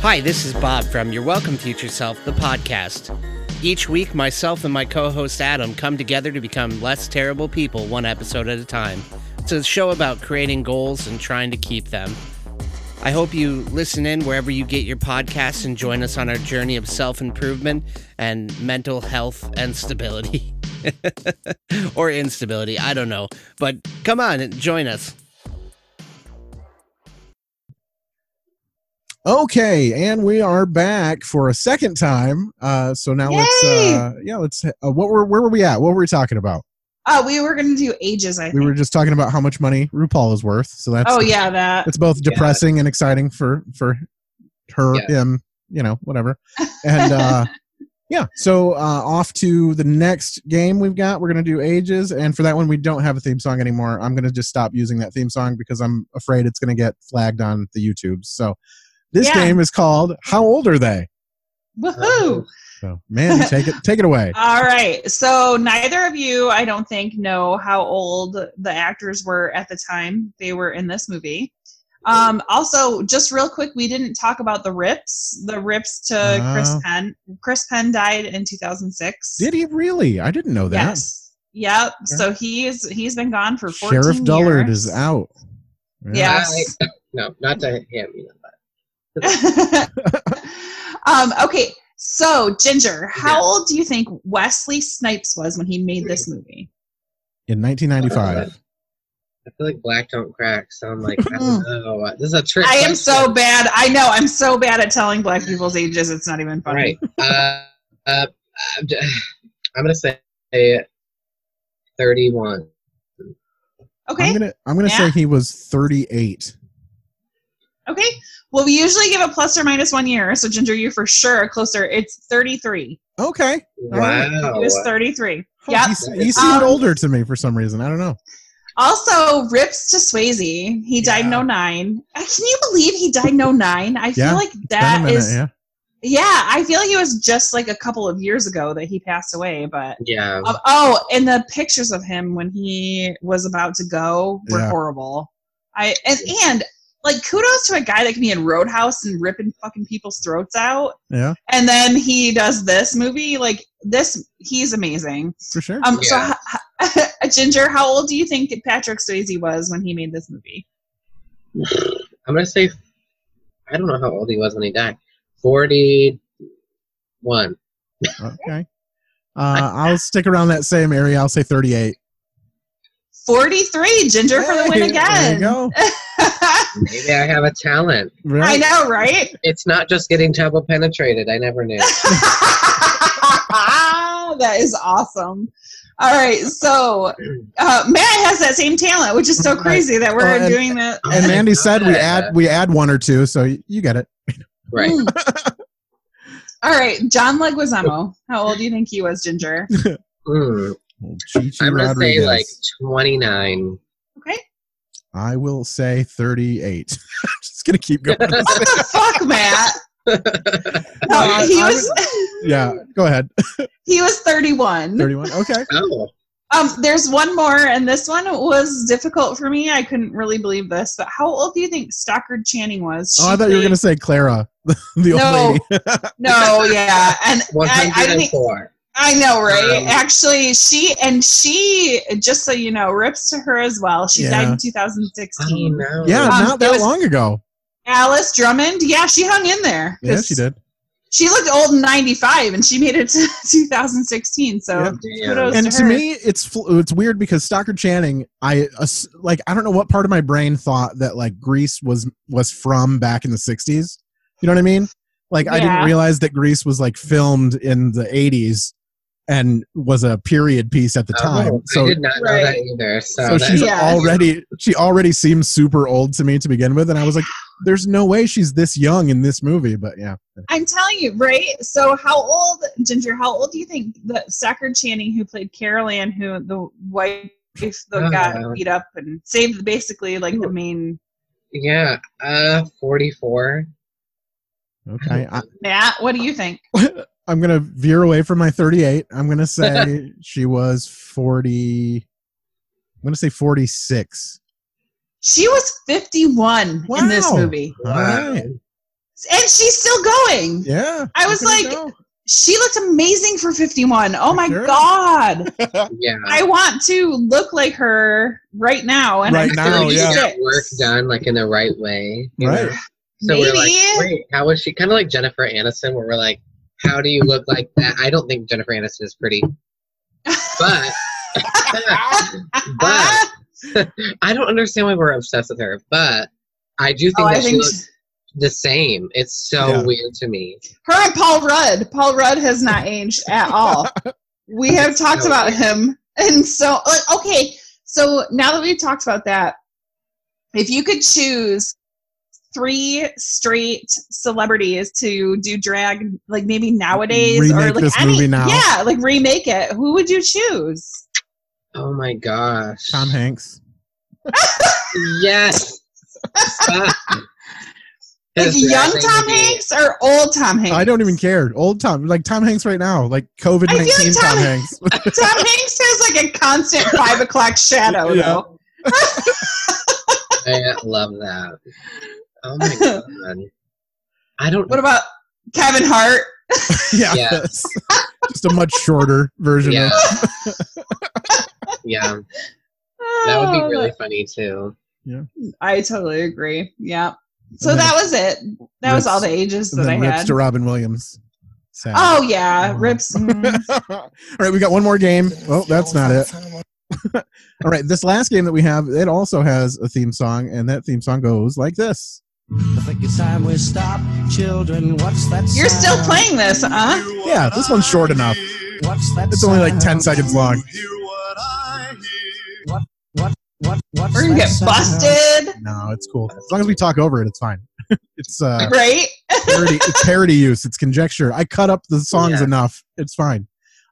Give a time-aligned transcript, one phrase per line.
[0.00, 3.10] Hi, this is Bob from Your Welcome Future Self, the podcast.
[3.64, 7.86] Each week, myself and my co host Adam come together to become less terrible people
[7.86, 9.00] one episode at a time.
[9.38, 12.14] It's a show about creating goals and trying to keep them.
[13.02, 16.36] I hope you listen in wherever you get your podcasts and join us on our
[16.36, 17.84] journey of self improvement
[18.18, 20.52] and mental health and stability.
[21.94, 23.28] or instability, I don't know.
[23.58, 25.14] But come on and join us.
[29.26, 32.50] Okay, and we are back for a second time.
[32.60, 34.62] Uh, so now let's, uh, yeah, let's.
[34.66, 35.80] Uh, what were where were we at?
[35.80, 36.62] What were we talking about?
[37.06, 38.56] Uh, we were going to do ages, I think.
[38.56, 40.68] We were just talking about how much money RuPaul is worth.
[40.68, 41.86] So that's oh, yeah, that.
[41.86, 43.96] it's both depressing and exciting for for
[44.74, 45.06] her, Yeah.
[45.08, 45.40] him,
[45.70, 46.36] you know, whatever.
[46.86, 47.46] And uh,
[48.10, 51.22] yeah, so uh, off to the next game we've got.
[51.22, 53.98] We're gonna do ages, and for that one we don't have a theme song anymore.
[54.02, 57.40] I'm gonna just stop using that theme song because I'm afraid it's gonna get flagged
[57.40, 58.26] on the YouTube.
[58.26, 58.54] So
[59.14, 59.46] this Yeah.
[59.46, 61.08] game is called How Old Are They?
[61.80, 62.42] Woohoo!
[62.42, 62.44] Uh,
[62.80, 64.30] so Mandy, take it take it away.
[64.36, 65.10] All right.
[65.10, 69.78] So neither of you, I don't think, know how old the actors were at the
[69.90, 71.52] time they were in this movie.
[72.06, 75.42] Um, also, just real quick, we didn't talk about the rips.
[75.46, 76.80] The rips to Chris Oh.
[76.84, 77.14] Penn.
[77.40, 79.38] Chris Penn died in 2006.
[79.38, 80.20] Did he really?
[80.20, 80.88] I didn't know that.
[80.88, 81.32] Yes.
[81.54, 81.94] Yep.
[82.04, 84.84] So he's he's been gone for 14 Sheriff Dollard years.
[84.86, 85.30] is out.
[86.12, 86.76] Yes.
[86.82, 87.86] Uh, no, not to him.
[87.90, 88.43] You know,
[91.06, 91.72] um, okay.
[91.96, 96.68] So Ginger, how old do you think Wesley Snipes was when he made this movie?
[97.48, 98.60] In 1995.
[99.46, 102.06] I feel like black don't crack, so I'm like, I don't know.
[102.18, 102.66] This is a trick.
[102.66, 102.96] I am question.
[102.96, 103.68] so bad.
[103.74, 104.08] I know.
[104.10, 106.10] I'm so bad at telling black people's ages.
[106.10, 106.98] It's not even funny.
[107.02, 107.10] Right.
[107.18, 107.64] Uh,
[108.06, 108.26] uh,
[108.78, 108.98] I'm j-
[109.76, 110.18] I'm gonna say
[111.98, 112.66] 31.
[114.10, 114.24] Okay.
[114.24, 116.56] I'm gonna I'm gonna say he was 38.
[117.88, 118.08] Okay.
[118.52, 120.34] Well, we usually give a plus or minus one year.
[120.34, 121.84] So Ginger, you for sure closer.
[121.86, 122.98] It's 33.
[123.18, 123.60] Okay.
[123.78, 125.44] He was 33.
[125.68, 125.86] Oh, Yep.
[126.18, 127.80] He, he seemed Um, older to me for some reason.
[127.80, 128.16] I don't know.
[128.76, 130.38] Also, rips to Swayze.
[130.84, 132.02] He died in 09.
[132.14, 133.96] Uh, Can you believe he died in 09?
[133.96, 135.32] I feel Yeah, like It's been a that minute, is.
[135.32, 135.46] yeah.
[136.06, 139.00] Yeah, I feel like it was just like a couple of years ago that he
[139.00, 139.64] passed away.
[139.66, 140.42] But Yeah.
[140.44, 144.68] Um, oh, and the pictures of him when he was about to go were Yeah.
[144.70, 145.32] horrible.
[145.76, 146.64] I and and
[147.04, 150.56] like kudos to a guy that can be in Roadhouse and ripping fucking people's throats
[150.56, 153.36] out, Yeah, and then he does this movie.
[153.38, 155.34] Like this, he's amazing.
[155.52, 155.80] for sure.
[155.84, 156.30] Um, so
[156.82, 160.30] h- h- Ginger, how old do you think Patrick Swayze was when he made this
[160.30, 160.66] movie?
[162.26, 162.70] I'm gonna say,
[163.70, 164.96] I don't know how old he was when he died.
[165.42, 166.18] 41.
[167.20, 168.66] okay.
[169.36, 171.18] Uh, I'll stick around that same area.
[171.18, 171.96] I'll say 38.
[173.26, 174.08] Forty-three.
[174.10, 175.04] Ginger for the win again.
[175.14, 175.70] There you go.
[176.80, 178.12] Maybe I have a talent.
[178.30, 179.34] I know, right?
[179.42, 181.28] It's not just getting double penetrated.
[181.28, 181.78] I never knew.
[184.38, 185.50] that is awesome.
[186.00, 187.12] All right, so
[187.58, 190.74] uh, Matt has that same talent, which is so crazy that we're Well, and- doing
[190.74, 190.98] that.
[191.04, 194.08] And Mandy said we add we add one or two, so you get it.
[194.72, 194.90] Right.
[196.64, 198.14] All right, John Leguizamo.
[198.28, 199.68] How old do you think he was, Ginger?
[200.26, 200.72] Hmm.
[201.34, 202.22] Chi-Chi I'm gonna Rodriguez.
[202.22, 202.46] say like
[202.80, 203.78] 29.
[205.14, 205.20] Okay.
[205.24, 206.98] I will say 38.
[207.24, 208.16] I'm just gonna keep going.
[208.18, 209.72] What the fuck, Matt?
[211.08, 211.90] No, I- he I was
[212.42, 213.30] yeah, go ahead.
[213.86, 214.98] he was 31.
[214.98, 215.32] 31.
[215.32, 215.64] Okay.
[215.72, 216.08] Oh.
[216.54, 219.70] Um, there's one more, and this one was difficult for me.
[219.70, 223.16] I couldn't really believe this, but how old do you think Stockard Channing was?
[223.20, 225.48] Oh, I She thought you were gonna say Clara, the, the old No.
[225.52, 225.82] lady.
[226.18, 228.30] No, yeah, and I, I didn't.
[228.96, 228.96] 104.
[228.96, 229.82] I know, right?
[229.82, 234.06] Um, Actually, she and she, just so you know, rips to her as well.
[234.08, 235.74] She died in 2016.
[235.74, 236.04] Oh, no.
[236.06, 237.42] yeah, Um, not that long ago.
[237.86, 239.98] Alice Drummond, yeah, she hung in there.
[240.02, 240.54] Yeah, 'cause she did.
[241.10, 244.60] She looked old in 95 and she made it to 2016.
[244.60, 245.28] So Yeah.
[245.28, 249.54] kudos and to, to me it's it's weird because Stockard Channing I ass- like I
[249.54, 253.24] don't know what part of my brain thought that like Grease was was from back
[253.24, 253.98] in the 60s
[254.42, 254.88] you know what I mean
[255.30, 258.72] like I didn't realize that Grease was like filmed in the 80s
[259.28, 262.58] and was a period piece at the time Oh, so I did not know that
[262.58, 263.00] either.
[263.00, 263.80] So, so that- she's Yeah.
[263.82, 267.24] already she already seems super old to me to begin with and I was like
[267.64, 270.16] there's no way she's this young in this movie but yeah
[270.48, 271.44] I'm telling you, right?
[271.62, 273.14] So, how old, Ginger?
[273.14, 277.30] How old do you think the Stockard Channing, who played Carol Ann, who the wife
[277.60, 278.48] that got Uh.
[278.52, 280.98] beat up and saved, basically like the main
[281.52, 283.64] yeah, uh, 44.
[284.90, 285.94] okay I, Matt?
[286.00, 286.60] What do you think?
[287.26, 289.06] I'm gonna veer away from my 38.
[289.10, 291.96] I'm gonna say she was 40.
[292.96, 294.40] I'm gonna say 46.
[295.20, 298.42] She was 51 in this movie, All right.
[298.44, 298.58] and
[299.42, 300.62] she's still going.
[300.66, 301.06] Yeah.
[301.14, 301.90] I was like, go.
[302.26, 304.14] she looked amazing for 51.
[304.16, 304.66] Oh my Sure.
[304.66, 305.50] god.
[305.98, 306.16] Yeah.
[306.26, 309.22] I want to look like her right now.
[309.22, 310.12] And Right I'm now, Like, you yeah.
[310.14, 312.30] get work done like in the right way.
[312.38, 312.70] Right.
[312.70, 312.76] know?
[313.20, 314.74] So we're like, wait, how was she?
[314.74, 316.42] Kind of like Jennifer Aniston, where we're like,
[316.82, 317.94] how do you look like that?
[318.00, 319.42] I don't think Jennifer Aniston is pretty,
[320.24, 320.92] but
[322.78, 323.28] but
[324.22, 325.80] I don't understand why we're obsessed with her.
[325.90, 326.28] But
[326.78, 327.88] I do think Oh, I that she think looks
[328.36, 329.08] the same.
[329.12, 329.82] It's so Yeah.
[329.84, 330.58] weird to me.
[330.86, 331.90] Her and Paul Rudd.
[331.90, 333.88] Paul Rudd has not aged at all.
[334.46, 335.56] We have talked So about weird.
[335.58, 337.54] him, and so like, okay.
[337.84, 339.54] So now that we've talked about that,
[340.52, 341.74] if you could choose
[342.54, 348.46] three straight celebrities to do drag, like maybe nowadays, or like this any, movie now.
[348.48, 351.06] yeah, like remake it, who would you choose?
[351.74, 352.86] Oh my gosh.
[352.90, 353.60] Tom Hanks.
[355.22, 355.80] Yes.
[358.36, 359.32] Like young Tom movie.
[359.38, 360.76] Hanks or old Tom Hanks?
[360.76, 361.52] I don't even care.
[361.54, 364.38] Old Tom, like Tom Hanks right now, like COVID I feel nineteen like Tom Tom-
[364.38, 364.78] Hanks.
[364.80, 368.22] Tom Hanks has like a constant five o'clock shadow, Yeah.
[368.22, 368.58] though.
[370.46, 371.58] I love that.
[372.44, 373.38] Oh my god.
[374.38, 374.68] I don't.
[374.68, 375.02] What about
[375.54, 376.22] Kevin Hart?
[376.92, 377.64] yeah, Yes.
[378.30, 379.90] just a much shorter version Yeah.
[380.46, 380.54] of.
[381.86, 382.18] Yeah.
[383.26, 384.74] That would be Oh, really funny too.
[385.04, 385.22] Yeah.
[385.60, 386.72] I totally agree.
[386.78, 387.12] Yeah.
[387.56, 388.38] So then that was it.
[388.80, 390.26] That was all the ages and that I rips had.
[390.28, 391.18] to Robin Williams.
[391.72, 391.94] Sad.
[391.96, 393.14] Oh yeah, rips.
[393.16, 393.60] mm.
[393.90, 395.30] All right, we got one more game.
[395.48, 396.32] Oh, that's not it.
[397.14, 400.68] All right, this last game that we have, it also has a theme song, and
[400.68, 402.22] that theme song goes like this.
[402.52, 404.00] I think it's time we stop,
[404.30, 404.96] children.
[404.98, 405.50] What's that?
[405.54, 407.02] You're still playing this, huh?
[407.26, 408.36] Yeah, this one's short enough.
[408.82, 409.28] What's that?
[409.28, 410.62] It's only like 10 seconds long.
[412.66, 412.82] What?
[413.14, 413.34] What?
[413.60, 413.80] What?
[413.92, 414.68] What's We're gonna get sound?
[414.68, 416.30] busted, No, it's cool.
[416.36, 417.60] As long as we talk over it, it's fine.
[418.18, 419.06] it's uh right?
[419.46, 420.64] parody, it's parody use.
[420.66, 421.32] It's conjecture.
[421.32, 422.44] I cut up the songs Yeah.
[422.44, 422.82] enough.
[422.98, 423.46] It's fine.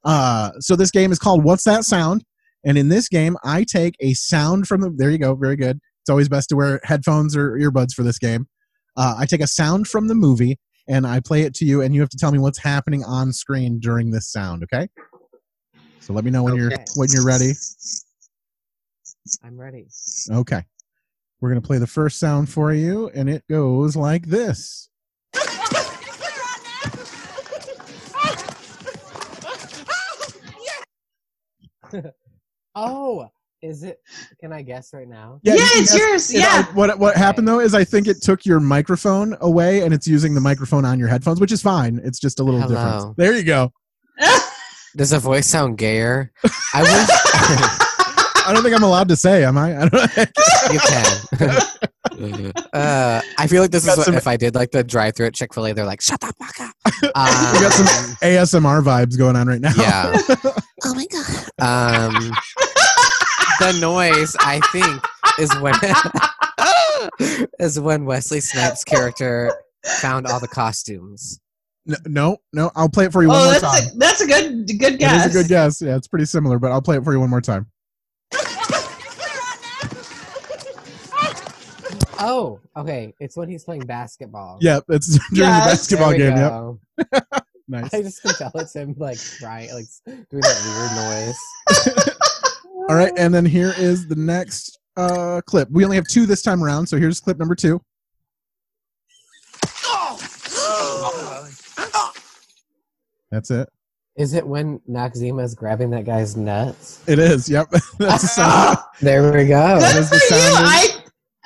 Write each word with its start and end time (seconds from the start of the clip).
Uh, 0.04 0.50
so 0.58 0.76
this 0.76 0.90
game 0.90 1.10
is 1.12 1.18
called 1.18 1.42
What's 1.44 1.64
That 1.64 1.84
Sound? 1.84 2.24
And 2.64 2.76
in 2.76 2.88
this 2.88 3.08
game, 3.08 3.36
I 3.44 3.64
take 3.64 3.94
a 4.00 4.12
sound 4.14 4.66
from 4.68 4.80
the. 4.82 4.90
There 4.90 5.10
you 5.10 5.18
go. 5.18 5.34
Very 5.34 5.56
good. 5.56 5.80
It's 6.02 6.10
always 6.10 6.28
best 6.28 6.48
to 6.48 6.56
wear 6.56 6.80
headphones 6.82 7.36
or 7.36 7.52
earbuds 7.52 7.92
for 7.94 8.02
this 8.02 8.18
game. 8.18 8.46
Uh, 8.96 9.14
I 9.18 9.26
take 9.26 9.40
a 9.40 9.46
sound 9.46 9.86
from 9.86 10.08
the 10.08 10.14
movie 10.14 10.58
and 10.88 11.06
I 11.06 11.20
play 11.20 11.42
it 11.42 11.54
to 11.54 11.64
you, 11.64 11.80
and 11.80 11.94
you 11.94 12.00
have 12.00 12.10
to 12.10 12.16
tell 12.16 12.32
me 12.32 12.38
what's 12.38 12.58
happening 12.58 13.04
on 13.04 13.32
screen 13.32 13.78
during 13.78 14.10
this 14.10 14.30
sound. 14.30 14.64
Okay. 14.64 14.88
So 16.00 16.12
let 16.12 16.24
me 16.24 16.32
know 16.32 16.42
when 16.42 16.56
you're 16.56 16.72
when 16.96 17.08
you're 17.12 17.24
ready. 17.24 17.52
I'm 19.44 19.58
ready. 19.58 19.86
Okay. 20.28 20.64
We're 21.40 21.48
gonna 21.50 21.60
play 21.60 21.78
the 21.78 21.86
first 21.86 22.18
sound 22.18 22.48
for 22.48 22.72
you, 22.72 23.08
and 23.14 23.30
it 23.30 23.44
goes 23.48 23.94
like 23.94 24.26
this. 24.26 24.88
Oh, 32.74 33.28
is 33.62 33.82
it? 33.84 34.00
Can 34.40 34.52
I 34.52 34.62
guess 34.62 34.92
right 34.92 35.08
now? 35.08 35.38
Yeah, 35.42 35.54
you 35.54 35.58
can 35.60 35.82
it's 35.82 35.92
guess- 35.92 35.98
yours, 36.00 36.34
yeah. 36.34 36.64
what 36.74 36.98
what 36.98 37.16
happened 37.16 37.46
though 37.46 37.60
is 37.60 37.74
I 37.74 37.84
think 37.84 38.06
it 38.08 38.20
took 38.22 38.44
your 38.44 38.60
microphone 38.60 39.36
away 39.40 39.82
and 39.82 39.94
it's 39.94 40.06
using 40.06 40.34
the 40.34 40.40
microphone 40.40 40.84
on 40.84 40.98
your 40.98 41.08
headphones, 41.08 41.40
which 41.40 41.52
is 41.52 41.62
fine. 41.62 42.00
It's 42.04 42.18
just 42.18 42.40
a 42.40 42.42
little 42.42 42.60
Hello. 42.60 42.74
different. 42.74 43.16
There 43.16 43.32
you 43.36 43.44
go. 43.44 43.72
Does 44.96 45.10
the 45.10 45.18
voice 45.18 45.46
sound 45.46 45.78
gayer? 45.78 46.32
I 46.74 46.82
wish 46.82 46.90
I 48.44 48.52
don't 48.52 48.64
think 48.64 48.74
I'm 48.74 48.82
allowed 48.82 49.08
to 49.08 49.16
say, 49.16 49.44
am 49.44 49.56
I? 49.56 49.76
I 49.82 49.88
don't 49.88 50.16
know. 50.16 50.24
you 50.72 50.80
can. 50.80 52.52
uh, 52.72 53.20
I 53.38 53.46
feel 53.46 53.62
like 53.62 53.70
this 53.70 53.86
is 53.86 53.96
what, 53.96 54.04
some- 54.04 54.14
if 54.16 54.26
I 54.26 54.36
did 54.36 54.54
like 54.56 54.72
the 54.72 54.82
drive-through 54.82 55.26
at 55.26 55.34
Chick 55.34 55.54
Fil 55.54 55.66
A, 55.68 55.72
they're 55.72 55.86
like, 55.86 56.00
"Shut 56.00 56.20
the 56.20 56.32
fuck 56.38 56.60
up." 56.60 56.74
we 57.02 57.08
got 57.60 57.72
some 57.72 57.86
Um, 57.86 58.16
ASMR 58.20 58.82
vibes 58.82 59.16
going 59.16 59.36
on 59.36 59.46
right 59.46 59.60
now. 59.60 59.72
Yeah. 59.76 60.12
oh 60.84 60.94
my 60.94 61.06
god. 61.06 62.14
Um, 62.16 62.32
the 63.62 63.78
noise 63.80 64.34
I 64.40 64.60
think 64.72 65.04
is 65.38 65.50
when 65.60 65.74
is 67.60 67.78
when 67.80 68.04
Wesley 68.04 68.40
Snipes' 68.40 68.84
character 68.84 69.52
found 70.00 70.26
all 70.26 70.40
the 70.40 70.48
costumes. 70.48 71.40
No, 71.86 71.96
no, 72.06 72.36
no, 72.52 72.70
I'll 72.76 72.88
play 72.88 73.06
it 73.06 73.12
for 73.12 73.22
you 73.22 73.28
one 73.28 73.38
Oh, 73.40 73.44
more 73.44 73.52
that's 73.54 73.62
time. 73.88 73.94
a, 73.94 73.98
that's 73.98 74.20
a 74.20 74.26
good 74.26 74.66
good 74.78 74.98
guess. 74.98 75.26
is 75.26 75.34
a 75.34 75.38
good 75.42 75.48
guess. 75.48 75.82
Yeah, 75.82 75.96
it's 75.96 76.06
pretty 76.08 76.26
similar, 76.26 76.58
but 76.58 76.70
I'll 76.70 76.82
play 76.82 76.96
it 76.96 77.04
for 77.04 77.12
you 77.12 77.20
one 77.20 77.30
more 77.30 77.40
time. 77.40 77.66
Oh, 82.24 82.60
okay. 82.76 83.14
It's 83.18 83.36
when 83.36 83.48
he's 83.48 83.64
playing 83.64 83.84
basketball. 83.86 84.58
Yeah, 84.60 84.78
it's 84.88 85.08
during 85.32 85.50
the 85.50 85.58
basketball 85.58 86.10
There 86.10 86.30
we 86.30 86.36
game. 86.36 86.78
Yep. 87.12 87.32
Nice. 87.68 87.94
I 87.94 88.02
just 88.02 88.22
can 88.22 88.34
tell 88.34 88.52
it's 88.56 88.74
him 88.76 88.94
like 88.98 89.18
crying, 89.40 89.72
like 89.74 89.86
doing 90.06 90.42
that 90.42 91.36
weird 91.74 92.06
noise. 92.06 92.31
All 92.88 92.96
right, 92.96 93.12
and 93.16 93.32
then 93.32 93.44
here 93.46 93.74
is 93.78 94.06
the 94.08 94.16
next 94.16 94.78
uh 94.96 95.40
clip. 95.46 95.68
We 95.70 95.84
only 95.84 95.96
have 95.96 96.06
two 96.06 96.26
this 96.26 96.42
time 96.42 96.62
around, 96.62 96.86
so 96.86 96.98
here's 96.98 97.20
clip 97.20 97.38
number 97.38 97.54
two. 97.54 97.80
That's 103.30 103.50
it. 103.50 103.68
Is 104.16 104.34
it 104.34 104.46
when 104.46 104.78
Noxeema's 104.80 105.54
grabbing 105.54 105.88
that 105.90 106.04
guy's 106.04 106.36
nuts? 106.36 107.02
It 107.08 107.18
is. 107.18 107.48
Yep. 107.48 107.70
That's 107.98 108.22
the 108.22 108.28
sound. 108.28 108.78
There 109.00 109.32
we 109.32 109.46
go. 109.46 109.78
Good 109.78 109.96
is 109.96 110.08
for 110.10 110.16
the 110.16 110.20
you. 110.22 110.28
sound. 110.28 110.66
I 110.68 111.01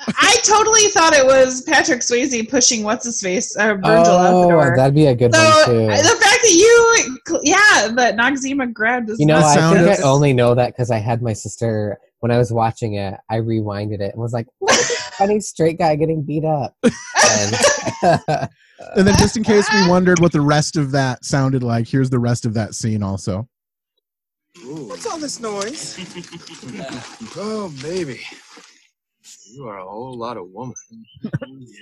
I 0.07 0.37
totally 0.43 0.87
thought 0.89 1.13
it 1.13 1.25
was 1.25 1.61
Patrick 1.63 1.99
Swayze 2.01 2.49
pushing 2.49 2.83
what's 2.83 3.05
his 3.05 3.21
face 3.21 3.55
uh, 3.57 3.75
Virgil 3.75 3.89
out 3.91 4.31
the 4.41 4.47
Oh, 4.47 4.49
door. 4.49 4.73
that'd 4.77 4.95
be 4.95 5.07
a 5.07 5.15
good 5.15 5.33
so 5.35 5.41
one 5.43 5.65
too. 5.65 5.87
the 5.87 6.17
fact 6.21 6.41
that 6.43 6.53
you, 6.53 7.39
yeah, 7.43 7.89
that 7.95 8.15
Noxeema 8.15 8.71
grabbed 8.71 9.09
his 9.09 9.19
You 9.19 9.25
know, 9.25 9.37
I 9.43 9.55
think 9.73 9.89
is- 9.91 9.99
I 10.01 10.07
only 10.07 10.33
know 10.33 10.55
that 10.55 10.67
because 10.73 10.91
I 10.91 10.97
had 10.97 11.21
my 11.21 11.33
sister 11.33 11.97
when 12.19 12.31
I 12.31 12.37
was 12.37 12.51
watching 12.51 12.93
it. 12.95 13.15
I 13.29 13.37
rewinded 13.37 13.99
it 14.01 14.13
and 14.13 14.21
was 14.21 14.33
like, 14.33 14.47
"Funny 15.17 15.39
straight 15.39 15.77
guy 15.77 15.95
getting 15.95 16.23
beat 16.23 16.45
up." 16.45 16.75
And, 16.83 16.89
And 18.95 19.07
then 19.07 19.15
just 19.17 19.35
in 19.35 19.43
case 19.43 19.67
we 19.73 19.89
wondered 19.89 20.19
what 20.19 20.31
the 20.31 20.41
rest 20.41 20.77
of 20.77 20.91
that 20.91 21.25
sounded 21.25 21.63
like, 21.63 21.87
here's 21.87 22.09
the 22.11 22.19
rest 22.19 22.45
of 22.45 22.53
that 22.53 22.75
scene 22.75 23.01
also. 23.03 23.47
What's 24.63 25.05
all 25.07 25.17
this 25.17 25.39
noise? 25.39 25.97
Oh, 27.35 27.71
baby. 27.81 28.19
You 29.53 29.67
are 29.67 29.79
a 29.79 29.85
whole 29.85 30.17
lot 30.17 30.37
of 30.37 30.49
woman. 30.49 30.75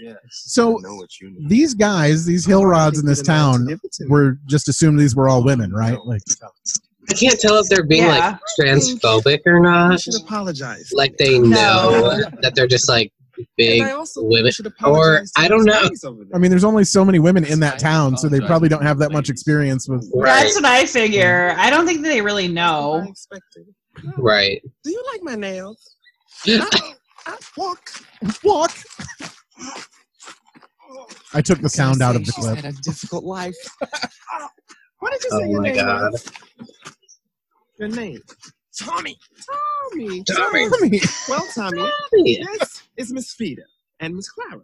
yes. 0.01 0.15
So 0.29 0.77
know 0.77 0.95
what 0.95 1.19
you 1.19 1.31
know. 1.31 1.47
these 1.49 1.73
guys, 1.73 2.25
these 2.25 2.45
hill 2.45 2.65
rods 2.65 2.99
in 2.99 3.05
this 3.05 3.21
town, 3.21 3.67
were 4.07 4.37
just 4.45 4.67
assumed 4.69 4.99
these 4.99 5.15
were 5.15 5.27
all 5.29 5.43
women, 5.43 5.71
right? 5.73 5.97
Like 6.05 6.21
I 7.09 7.13
can't 7.13 7.39
tell 7.39 7.57
if 7.57 7.67
they're 7.69 7.83
being 7.83 8.03
Yeah. 8.03 8.37
like 8.37 8.39
transphobic 8.59 9.39
or 9.45 9.59
not. 9.59 9.91
You 9.91 9.97
should 9.97 10.21
apologize. 10.21 10.91
Like 10.93 11.17
they 11.17 11.37
No. 11.39 11.47
know 11.47 12.01
that 12.41 12.53
they're 12.55 12.67
just 12.67 12.89
like 12.89 13.11
big 13.57 13.81
I 13.81 13.93
women, 14.15 14.73
or 14.85 15.21
I 15.35 15.47
don't 15.47 15.65
know. 15.65 15.81
ladies 15.81 16.03
over 16.05 16.23
there. 16.23 16.35
I 16.35 16.39
mean, 16.39 16.49
there's 16.49 16.63
only 16.63 16.85
so 16.85 17.03
many 17.03 17.19
women 17.19 17.43
in 17.43 17.59
that 17.59 17.79
town, 17.79 18.17
so 18.17 18.29
they 18.29 18.39
probably 18.39 18.69
don't 18.69 18.83
have 18.83 18.97
that 18.99 19.11
much 19.11 19.29
experience 19.29 19.89
with. 19.89 20.09
Right, 20.15 20.43
That's 20.43 20.55
what 20.55 20.65
I 20.65 20.85
figure. 20.85 21.53
I 21.57 21.69
don't 21.69 21.85
think 21.85 22.01
they 22.01 22.21
really 22.21 22.47
know. 22.47 23.13
Right. 24.17 24.61
Do 24.83 24.91
you 24.91 25.03
like 25.11 25.21
my 25.23 25.35
nails? 25.35 25.95
I, 27.27 27.33
I 27.33 27.37
walk. 27.57 27.91
Walk. 28.43 28.71
I 31.33 31.41
took 31.41 31.61
the 31.61 31.69
sound 31.69 32.01
out 32.01 32.15
of 32.15 32.25
the 32.25 32.33
She's 32.33 32.33
clip. 32.33 32.55
had 32.55 32.65
a 32.65 32.73
difficult 32.73 33.23
life. 33.25 33.55
what 34.99 35.13
did 35.13 35.23
you 35.23 35.31
oh 35.31 35.41
say 35.41 35.45
Oh 35.45 35.51
your 35.51 35.61
my 35.61 35.71
name 35.71 35.85
god. 35.85 36.11
was? 36.11 36.31
Your 37.79 37.89
name? 37.89 38.21
Tommy. 38.79 39.17
Tommy. 39.91 40.23
Tommy. 40.25 40.69
Tommy. 40.69 41.01
Well, 41.27 41.47
Tommy, 41.55 41.95
Tommy. 42.11 42.39
this 42.39 42.83
is 42.97 43.13
Miss 43.13 43.33
Vida 43.35 43.63
and 43.99 44.15
Miss 44.15 44.29
Clara. 44.31 44.63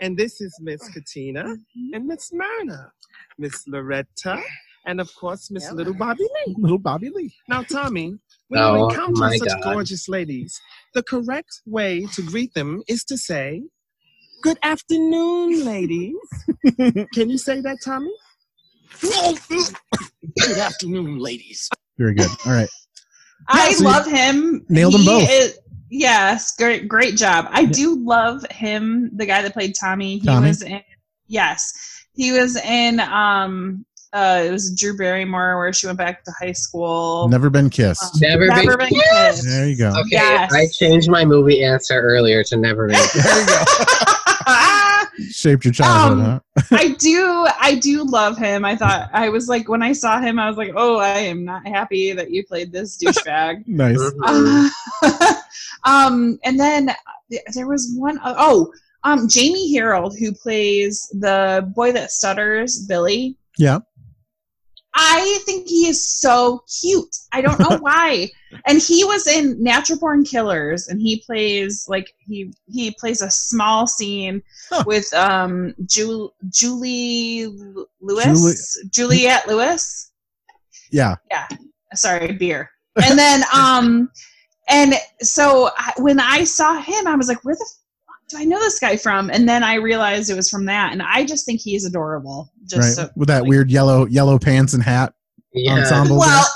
And 0.00 0.16
this 0.18 0.40
is 0.40 0.56
Miss 0.60 0.88
Katina 0.90 1.56
and 1.94 2.06
Miss 2.06 2.32
Myrna, 2.32 2.92
Miss 3.38 3.66
Loretta, 3.68 4.42
and 4.86 5.00
of 5.00 5.14
course 5.14 5.50
Miss 5.50 5.70
Little 5.72 5.94
Bobby 5.94 6.24
Lee. 6.46 6.54
Little 6.58 6.78
Bobby 6.78 7.10
Lee. 7.14 7.34
Now, 7.48 7.62
Tommy, 7.62 8.18
when 8.48 8.60
Oh, 8.60 8.76
you 8.76 8.88
encounter 8.90 9.36
such 9.38 9.48
God. 9.48 9.62
gorgeous 9.62 10.08
ladies, 10.08 10.60
the 10.94 11.02
correct 11.02 11.60
way 11.66 12.06
to 12.14 12.22
greet 12.22 12.52
them 12.54 12.82
is 12.88 13.04
to 13.04 13.16
say, 13.16 13.62
Good 14.42 14.58
afternoon, 14.64 15.64
ladies. 15.64 16.16
Can 17.14 17.30
you 17.30 17.38
say 17.38 17.60
that, 17.60 17.78
Tommy? 17.84 18.10
Good 20.40 20.58
afternoon, 20.58 21.18
ladies. 21.18 21.68
Very 21.98 22.14
good. 22.14 22.28
All 22.46 22.52
right. 22.52 22.68
I 23.48 23.68
Yeah, 23.68 23.74
so 23.74 23.84
love 23.84 24.06
him. 24.06 24.66
nailed 24.68 24.94
them 24.94 25.04
both. 25.04 25.28
is- 25.30 25.58
yes, 25.90 26.54
great, 26.56 26.88
great 26.88 27.16
job. 27.16 27.46
I 27.50 27.64
do 27.66 27.96
love 28.04 28.44
him. 28.50 29.10
The 29.14 29.26
guy 29.26 29.42
that 29.42 29.52
played 29.52 29.74
Tommy. 29.78 30.18
He 30.18 30.26
Tommy? 30.26 30.48
was 30.48 30.62
in. 30.62 30.80
Yes, 31.28 31.72
he 32.14 32.32
was 32.32 32.56
in. 32.56 33.00
Um, 33.00 33.84
uh, 34.12 34.42
it 34.46 34.50
was 34.50 34.74
Drew 34.74 34.96
Barrymore 34.96 35.58
where 35.58 35.72
she 35.72 35.86
went 35.86 35.98
back 35.98 36.22
to 36.24 36.32
high 36.38 36.52
school. 36.52 37.28
Never 37.28 37.48
been 37.50 37.70
kissed. 37.70 38.20
Never, 38.20 38.46
Never 38.46 38.76
been. 38.76 38.90
been 38.90 39.00
kissed. 39.00 39.44
There 39.46 39.68
you 39.68 39.76
go. 39.76 39.90
Okay, 39.90 40.08
Yes. 40.12 40.52
I 40.52 40.66
changed 40.68 41.08
my 41.10 41.24
movie 41.24 41.64
answer 41.64 42.00
earlier 42.00 42.42
to 42.44 42.56
never 42.56 42.88
been. 42.88 42.96
Kissed. 43.12 43.24
there 43.24 43.40
you 43.40 43.46
go. 43.46 43.64
Shaped 45.30 45.64
your 45.64 45.72
childhood, 45.74 46.24
Um, 46.24 46.40
huh? 46.56 46.62
I 46.72 46.88
do, 46.98 47.46
I 47.60 47.74
do 47.76 48.02
love 48.04 48.38
him. 48.38 48.64
I 48.64 48.74
thought 48.76 49.10
I 49.12 49.28
was 49.28 49.46
like 49.48 49.68
when 49.68 49.82
I 49.82 49.92
saw 49.92 50.20
him, 50.20 50.38
I 50.38 50.48
was 50.48 50.56
like, 50.56 50.72
oh, 50.74 50.98
I 50.98 51.18
am 51.18 51.44
not 51.44 51.66
happy 51.66 52.12
that 52.12 52.30
you 52.30 52.44
played 52.44 52.72
this 52.72 52.96
douchebag. 52.98 53.66
Nice. 53.68 53.98
Uh, 54.24 55.34
um, 55.84 56.38
and 56.44 56.58
then 56.58 56.90
there 57.54 57.66
was 57.66 57.92
one 57.96 58.18
oh, 58.24 58.72
um, 59.04 59.28
Jamie 59.28 59.72
Harrold 59.74 60.16
who 60.18 60.32
plays 60.32 61.08
the 61.20 61.70
boy 61.74 61.92
that 61.92 62.10
stutters, 62.10 62.86
Billy. 62.86 63.36
Yeah. 63.58 63.80
I 64.94 65.40
think 65.44 65.68
he 65.68 65.86
is 65.86 66.06
so 66.06 66.64
cute. 66.80 67.16
I 67.32 67.40
don't 67.40 67.58
know 67.58 67.76
why. 67.80 68.30
And 68.66 68.80
he 68.80 69.04
was 69.04 69.26
in 69.26 69.62
Natural 69.62 69.98
Born 69.98 70.24
Killers, 70.24 70.88
and 70.88 71.00
he 71.00 71.22
plays 71.24 71.86
like 71.88 72.14
he 72.18 72.52
he 72.70 72.90
plays 72.98 73.22
a 73.22 73.30
small 73.30 73.86
scene 73.86 74.42
with 74.84 75.12
um 75.14 75.74
Ju- 75.86 76.32
Julie 76.50 77.46
Lewis, 78.00 78.78
Juliette 78.90 79.48
Lewis. 79.48 80.10
Yeah. 80.90 81.16
Yeah, 81.30 81.48
sorry, 81.94 82.32
beer. 82.32 82.70
And 83.02 83.18
then 83.18 83.42
um, 83.54 84.10
and 84.68 84.94
so 85.20 85.70
I, 85.76 85.92
when 85.98 86.20
I 86.20 86.44
saw 86.44 86.80
him, 86.80 87.06
I 87.06 87.16
was 87.16 87.28
like, 87.28 87.44
where 87.44 87.54
the 87.54 87.66
do 88.32 88.38
I 88.38 88.44
know 88.44 88.58
this 88.58 88.78
guy 88.80 88.96
from? 88.96 89.30
And 89.30 89.48
then 89.48 89.62
I 89.62 89.74
realized 89.74 90.28
it 90.30 90.34
was 90.34 90.50
from 90.50 90.64
that, 90.66 90.92
and 90.92 91.00
I 91.02 91.24
just 91.24 91.46
think 91.46 91.60
he's 91.60 91.84
adorable. 91.84 92.50
Just 92.66 92.98
right. 92.98 93.06
so, 93.06 93.10
With 93.16 93.28
that 93.28 93.44
weird 93.46 93.70
yellow 93.70 94.06
yellow 94.06 94.38
pants 94.38 94.74
and 94.74 94.82
hat 94.82 95.12
ensemble. 95.68 96.18
there. 96.20 96.28
well, 96.28 96.46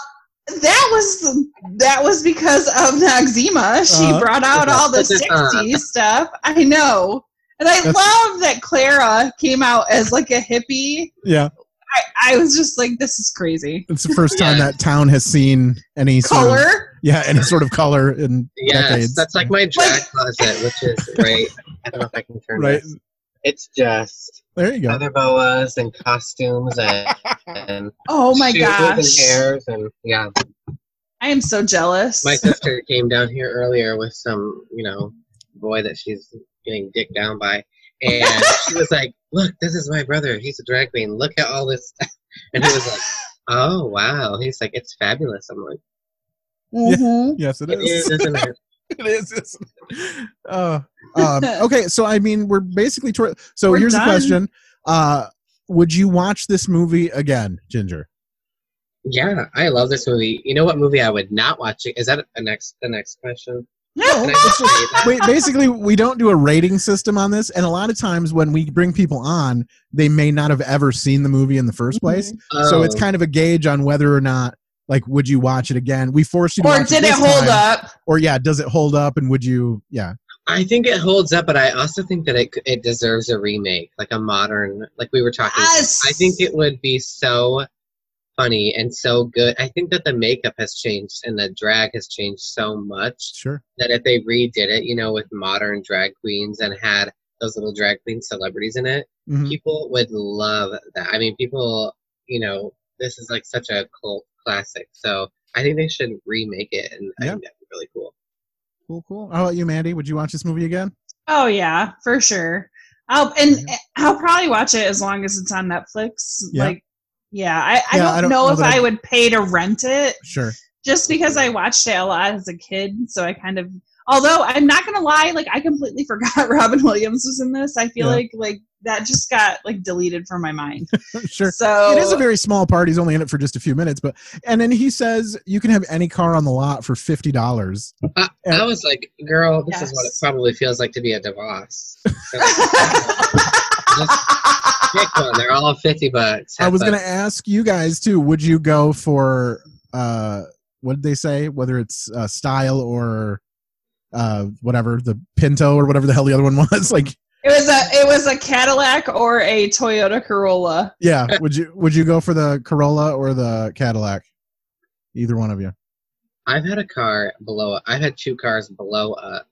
that 0.62 0.88
was 0.92 1.46
that 1.78 2.02
was 2.02 2.22
because 2.22 2.68
of 2.68 3.00
Noxeema. 3.00 3.84
She 3.86 4.06
Uh-huh. 4.10 4.20
brought 4.20 4.44
out 4.44 4.68
all 4.68 4.90
the 4.90 4.98
Uh-huh. 5.30 5.62
60s 5.62 5.78
stuff. 5.78 6.30
I 6.44 6.64
know. 6.64 7.24
And 7.58 7.68
I 7.68 7.76
That's- 7.82 7.94
love 7.94 8.40
that 8.40 8.60
Clara 8.62 9.32
came 9.38 9.62
out 9.62 9.86
as 9.90 10.12
like 10.12 10.30
a 10.30 10.40
hippie. 10.40 11.12
Yeah. 11.24 11.48
I, 11.94 12.32
I 12.32 12.36
was 12.36 12.54
just 12.56 12.76
like, 12.78 12.92
this 12.98 13.18
is 13.18 13.30
crazy. 13.30 13.86
It's 13.88 14.02
the 14.02 14.12
first 14.14 14.38
time 14.38 14.58
that 14.58 14.78
town 14.78 15.08
has 15.08 15.24
seen 15.24 15.76
any 15.96 16.20
sort 16.20 16.42
of- 16.42 16.46
Color? 16.48 16.95
Yeah, 17.06 17.22
any 17.26 17.40
sort 17.42 17.62
of 17.62 17.70
color 17.70 18.10
in 18.12 18.50
Yes, 18.56 18.88
decades. 18.88 19.14
that's 19.14 19.34
like 19.36 19.48
my 19.48 19.64
drag 19.66 20.02
closet, 20.10 20.64
which 20.64 20.82
is 20.82 21.08
right. 21.18 21.46
I 21.84 21.90
don't 21.90 22.00
know 22.00 22.06
if 22.06 22.14
I 22.14 22.22
can 22.22 22.40
turn 22.40 22.60
Right. 22.60 22.82
this. 22.82 22.96
It's 23.44 23.68
just 23.68 24.42
there 24.56 24.74
you 24.74 24.80
go. 24.80 24.88
leather 24.88 25.10
boas 25.10 25.76
and 25.76 25.94
costumes 25.94 26.76
and, 26.80 27.08
and 27.46 27.92
Oh 28.08 28.36
my 28.36 28.50
gosh. 28.50 28.98
and 28.98 29.28
hairs 29.28 29.64
and 29.68 29.88
yeah. 30.02 30.30
I 31.20 31.28
am 31.28 31.40
so 31.40 31.64
jealous. 31.64 32.24
My 32.24 32.34
sister 32.34 32.82
came 32.88 33.08
down 33.08 33.28
here 33.28 33.52
earlier 33.52 33.96
with 33.96 34.12
some, 34.14 34.66
you 34.72 34.82
know, 34.82 35.12
boy 35.54 35.82
that 35.82 35.96
she's 35.96 36.34
getting 36.64 36.90
dicked 36.92 37.14
down 37.14 37.38
by, 37.38 37.62
and 38.02 38.44
she 38.68 38.74
was 38.74 38.90
like, 38.90 39.14
"Look, 39.32 39.54
this 39.60 39.74
is 39.76 39.88
my 39.88 40.02
brother. 40.02 40.38
He's 40.38 40.58
a 40.58 40.64
drag 40.64 40.90
queen. 40.90 41.14
Look 41.16 41.32
at 41.38 41.46
all 41.46 41.66
this." 41.66 41.92
And 42.52 42.62
he 42.64 42.70
was 42.70 42.86
like, 42.86 43.00
"Oh 43.48 43.86
wow." 43.86 44.38
He's 44.38 44.60
like, 44.60 44.72
"It's 44.74 44.94
fabulous." 44.98 45.48
I'm 45.50 45.64
like, 45.64 45.78
Mhm. 46.76 47.34
Yes, 47.38 47.60
it 47.60 47.70
"It 47.70 47.80
is. 47.80 47.90
is, 47.90 48.10
isn't 48.20 48.36
it?" 48.36 48.58
it 48.98 49.06
is. 49.06 49.32
isn't 49.32 49.68
it? 49.90 50.28
Uh, 50.48 50.80
um, 51.16 51.44
okay, 51.62 51.84
so 51.84 52.04
I 52.04 52.18
mean, 52.18 52.48
we're 52.48 52.60
basically 52.60 53.12
toward. 53.12 53.38
So 53.54 53.70
We're 53.70 53.78
here's 53.78 53.92
done. 53.94 54.02
a 54.02 54.04
question: 54.12 54.48
uh, 54.86 55.26
Would 55.68 55.94
you 55.94 56.08
watch 56.08 56.46
this 56.46 56.68
movie 56.68 57.08
again, 57.08 57.58
Ginger? 57.68 58.08
Yeah, 59.04 59.44
I 59.54 59.68
love 59.68 59.88
this 59.88 60.06
movie. 60.06 60.42
You 60.44 60.54
know 60.54 60.64
what 60.64 60.78
movie 60.78 61.00
I 61.00 61.10
would 61.10 61.30
not 61.30 61.58
watch? 61.60 61.86
Is 61.96 62.06
that 62.06 62.24
a 62.36 62.42
next 62.42 62.76
the 62.82 62.88
next 62.88 63.20
question? 63.20 63.66
Can 63.98 64.28
I 64.28 64.32
just 64.32 64.58
say 64.58 64.64
that? 64.64 65.04
Wait, 65.06 65.20
basically, 65.26 65.68
we 65.68 65.96
don't 65.96 66.18
do 66.18 66.28
a 66.28 66.36
rating 66.36 66.78
system 66.78 67.16
on 67.16 67.30
this, 67.30 67.48
and 67.50 67.64
a 67.64 67.68
lot 67.68 67.88
of 67.88 67.98
times 67.98 68.30
when 68.32 68.52
we 68.52 68.68
bring 68.68 68.92
people 68.92 69.18
on, 69.18 69.66
they 69.92 70.08
may 70.08 70.30
not 70.30 70.50
have 70.50 70.60
ever 70.62 70.92
seen 70.92 71.22
the 71.22 71.28
movie 71.30 71.56
in 71.56 71.64
the 71.66 71.72
first 71.72 72.00
place. 72.00 72.30
So 72.68 72.82
it's 72.82 72.94
Oh. 72.94 72.98
kind 72.98 73.16
of 73.16 73.22
a 73.22 73.26
gauge 73.26 73.64
on 73.66 73.84
whether 73.84 74.14
or 74.14 74.20
not, 74.20 74.54
like, 74.88 75.06
would 75.08 75.28
you 75.28 75.40
watch 75.40 75.70
it 75.70 75.76
again? 75.76 76.12
We 76.12 76.22
forced 76.24 76.56
you 76.56 76.62
to 76.62 76.68
Or 76.68 76.78
watch 76.78 76.88
did 76.88 76.98
it 76.98 77.02
this 77.02 77.18
hold 77.18 77.44
time. 77.46 77.48
up? 77.48 77.90
Or 78.06 78.18
yeah, 78.18 78.38
does 78.38 78.60
it 78.60 78.68
hold 78.68 78.94
up? 78.94 79.16
And 79.16 79.28
would 79.30 79.44
you? 79.44 79.82
Yeah, 79.90 80.14
I 80.46 80.64
think 80.64 80.86
it 80.86 80.98
holds 80.98 81.32
up, 81.32 81.46
but 81.46 81.56
I 81.56 81.70
also 81.70 82.02
think 82.02 82.26
that 82.26 82.36
it 82.36 82.50
it 82.64 82.82
deserves 82.82 83.28
a 83.28 83.38
remake, 83.38 83.90
like 83.98 84.08
a 84.12 84.18
modern, 84.18 84.86
like 84.98 85.10
we 85.12 85.22
were 85.22 85.32
talking. 85.32 85.62
Yes. 85.62 86.02
I 86.06 86.12
think 86.12 86.40
it 86.40 86.54
would 86.54 86.80
be 86.80 86.98
so 86.98 87.66
funny 88.36 88.74
and 88.76 88.94
so 88.94 89.24
good. 89.24 89.56
I 89.58 89.68
think 89.68 89.90
that 89.90 90.04
the 90.04 90.12
makeup 90.12 90.54
has 90.58 90.74
changed 90.74 91.22
and 91.24 91.38
the 91.38 91.50
drag 91.58 91.92
has 91.94 92.06
changed 92.06 92.42
so 92.42 92.76
much 92.76 93.34
sure. 93.34 93.62
that 93.78 93.90
if 93.90 94.04
they 94.04 94.20
redid 94.20 94.68
it, 94.68 94.84
you 94.84 94.94
know, 94.94 95.12
with 95.12 95.26
modern 95.32 95.82
drag 95.84 96.12
queens 96.20 96.60
and 96.60 96.76
had 96.80 97.10
those 97.40 97.56
little 97.56 97.72
drag 97.72 98.02
queen 98.02 98.20
celebrities 98.20 98.76
in 98.76 98.84
it, 98.86 99.06
Mhm. 99.28 99.48
people 99.48 99.88
would 99.90 100.10
love 100.10 100.78
that. 100.94 101.08
I 101.10 101.18
mean, 101.18 101.34
people, 101.36 101.94
you 102.28 102.38
know, 102.40 102.72
this 102.98 103.18
is 103.18 103.28
like 103.30 103.44
such 103.46 103.68
a 103.70 103.88
cult 104.02 104.24
classic, 104.46 104.88
so 104.92 105.28
I 105.54 105.62
think 105.62 105.76
they 105.76 105.88
should 105.88 106.10
remake 106.26 106.68
it, 106.72 106.92
and 106.92 107.12
I 107.20 107.24
think 107.28 107.42
that'd 107.42 107.58
be 107.60 107.66
really 107.72 107.88
cool. 107.94 108.14
Cool, 108.86 109.04
cool. 109.08 109.30
How 109.30 109.42
about 109.42 109.56
you, 109.56 109.66
Mandy? 109.66 109.94
Would 109.94 110.06
you 110.06 110.14
watch 110.16 110.32
this 110.32 110.44
movie 110.44 110.64
again? 110.64 110.92
Oh 111.28 111.46
yeah, 111.46 111.92
for 112.04 112.20
sure. 112.20 112.70
I'll 113.08 113.32
and 113.38 113.56
I'll 113.96 114.18
probably 114.18 114.48
watch 114.48 114.74
it 114.74 114.86
as 114.86 115.00
long 115.00 115.24
as 115.24 115.38
it's 115.38 115.52
on 115.52 115.66
Netflix. 115.66 116.42
Yeah. 116.52 116.64
Like, 116.66 116.84
yeah, 117.32 117.60
I, 117.62 117.74
I, 117.92 117.96
Yeah, 117.96 118.02
don't 118.04 118.14
I 118.14 118.20
don't 118.20 118.30
know 118.30 118.46
know 118.48 118.52
if 118.52 118.60
I 118.60 118.76
I- 118.76 118.80
would 118.80 119.02
pay 119.02 119.28
to 119.30 119.40
rent 119.42 119.82
it 119.84 120.14
Sure. 120.24 120.52
just 120.84 121.08
because 121.08 121.36
I 121.36 121.48
watched 121.48 121.86
it 121.86 121.96
a 121.96 122.04
lot 122.04 122.32
as 122.34 122.48
a 122.48 122.56
kid. 122.56 123.10
So 123.10 123.24
I 123.24 123.32
kind 123.32 123.58
of, 123.58 123.70
although 124.08 124.42
I'm 124.42 124.66
not 124.66 124.84
gonna 124.84 125.00
lie, 125.00 125.32
like 125.34 125.46
I 125.52 125.60
completely 125.60 126.04
forgot 126.08 126.48
Robin 126.48 126.82
Williams 126.82 127.24
was 127.26 127.40
in 127.40 127.52
this. 127.52 127.76
I 127.76 127.88
feel 127.88 128.06
Yeah. 128.08 128.14
like 128.14 128.30
like 128.34 128.60
that 128.82 129.00
just 129.06 129.28
got 129.30 129.58
like 129.64 129.82
deleted 129.82 130.26
from 130.28 130.42
my 130.42 130.52
mind. 130.52 130.88
sure. 131.26 131.50
So 131.50 131.90
it 131.92 131.98
is 131.98 132.12
a 132.12 132.16
very 132.16 132.36
small 132.36 132.66
part. 132.66 132.86
He's 132.88 132.98
only 132.98 133.14
in 133.16 133.22
it 133.22 133.28
for 133.28 133.36
just 133.38 133.56
a 133.56 133.60
few 133.60 133.74
minutes, 133.74 133.98
but 134.00 134.14
and 134.46 134.60
then 134.60 134.70
he 134.70 134.90
says 134.90 135.36
you 135.46 135.58
can 135.60 135.70
have 135.70 135.84
any 135.88 136.06
car 136.08 136.36
on 136.36 136.44
the 136.44 136.52
lot 136.52 136.84
for 136.84 136.94
fifty 136.94 137.32
dollars. 137.32 137.94
I, 138.16 138.28
I 138.50 138.64
was 138.64 138.84
like, 138.84 139.10
girl, 139.26 139.64
this 139.64 139.82
is 139.82 139.92
what 139.92 140.06
it 140.06 140.12
probably 140.20 140.52
feels 140.52 140.78
like 140.78 140.92
to 140.92 141.00
be 141.00 141.14
a 141.14 141.20
DeVos. 141.20 141.96
Just 143.98 144.12
pick 144.94 145.16
one. 145.16 145.32
They're 145.38 145.52
all 145.52 145.74
50 145.74 146.10
bucks. 146.10 146.56
I 146.60 146.68
was 146.68 146.82
fun. 146.82 146.90
going 146.90 147.00
to 147.02 147.06
ask 147.08 147.46
you 147.48 147.62
guys 147.64 147.98
too. 147.98 148.20
Would 148.20 148.42
you 148.42 148.58
go 148.58 148.92
for 148.92 149.62
uh, 149.94 150.42
what 150.82 150.94
did 150.96 151.02
they 151.02 151.14
say? 151.14 151.48
Whether 151.48 151.78
it's 151.78 152.10
uh, 152.12 152.26
style 152.26 152.80
or 152.80 153.40
uh, 154.16 154.46
whatever 154.62 155.00
the 155.02 155.20
Pinto 155.36 155.76
or 155.76 155.86
whatever 155.86 156.06
the 156.06 156.12
hell 156.12 156.24
the 156.24 156.32
other 156.32 156.42
one 156.42 156.56
was. 156.72 156.90
like, 156.90 157.08
It 157.44 157.50
was 157.50 157.68
a 157.68 158.00
it 158.00 158.06
was 158.06 158.26
a 158.26 158.36
Cadillac 158.36 159.08
or 159.08 159.40
a 159.42 159.68
Toyota 159.68 160.24
Corolla. 160.24 160.94
yeah. 161.00 161.26
Would 161.40 161.54
you 161.54 161.72
would 161.74 161.94
you 161.94 162.04
go 162.04 162.20
for 162.20 162.34
the 162.34 162.60
Corolla 162.64 163.14
or 163.14 163.34
the 163.34 163.72
Cadillac? 163.74 164.24
Either 165.14 165.36
one 165.36 165.50
of 165.50 165.60
you. 165.60 165.72
I've 166.46 166.64
had 166.64 166.78
a 166.78 166.86
car 166.86 167.32
below. 167.44 167.78
I've 167.86 168.00
had 168.00 168.16
two 168.16 168.36
cars 168.36 168.68
below 168.68 169.12
up. 169.14 169.46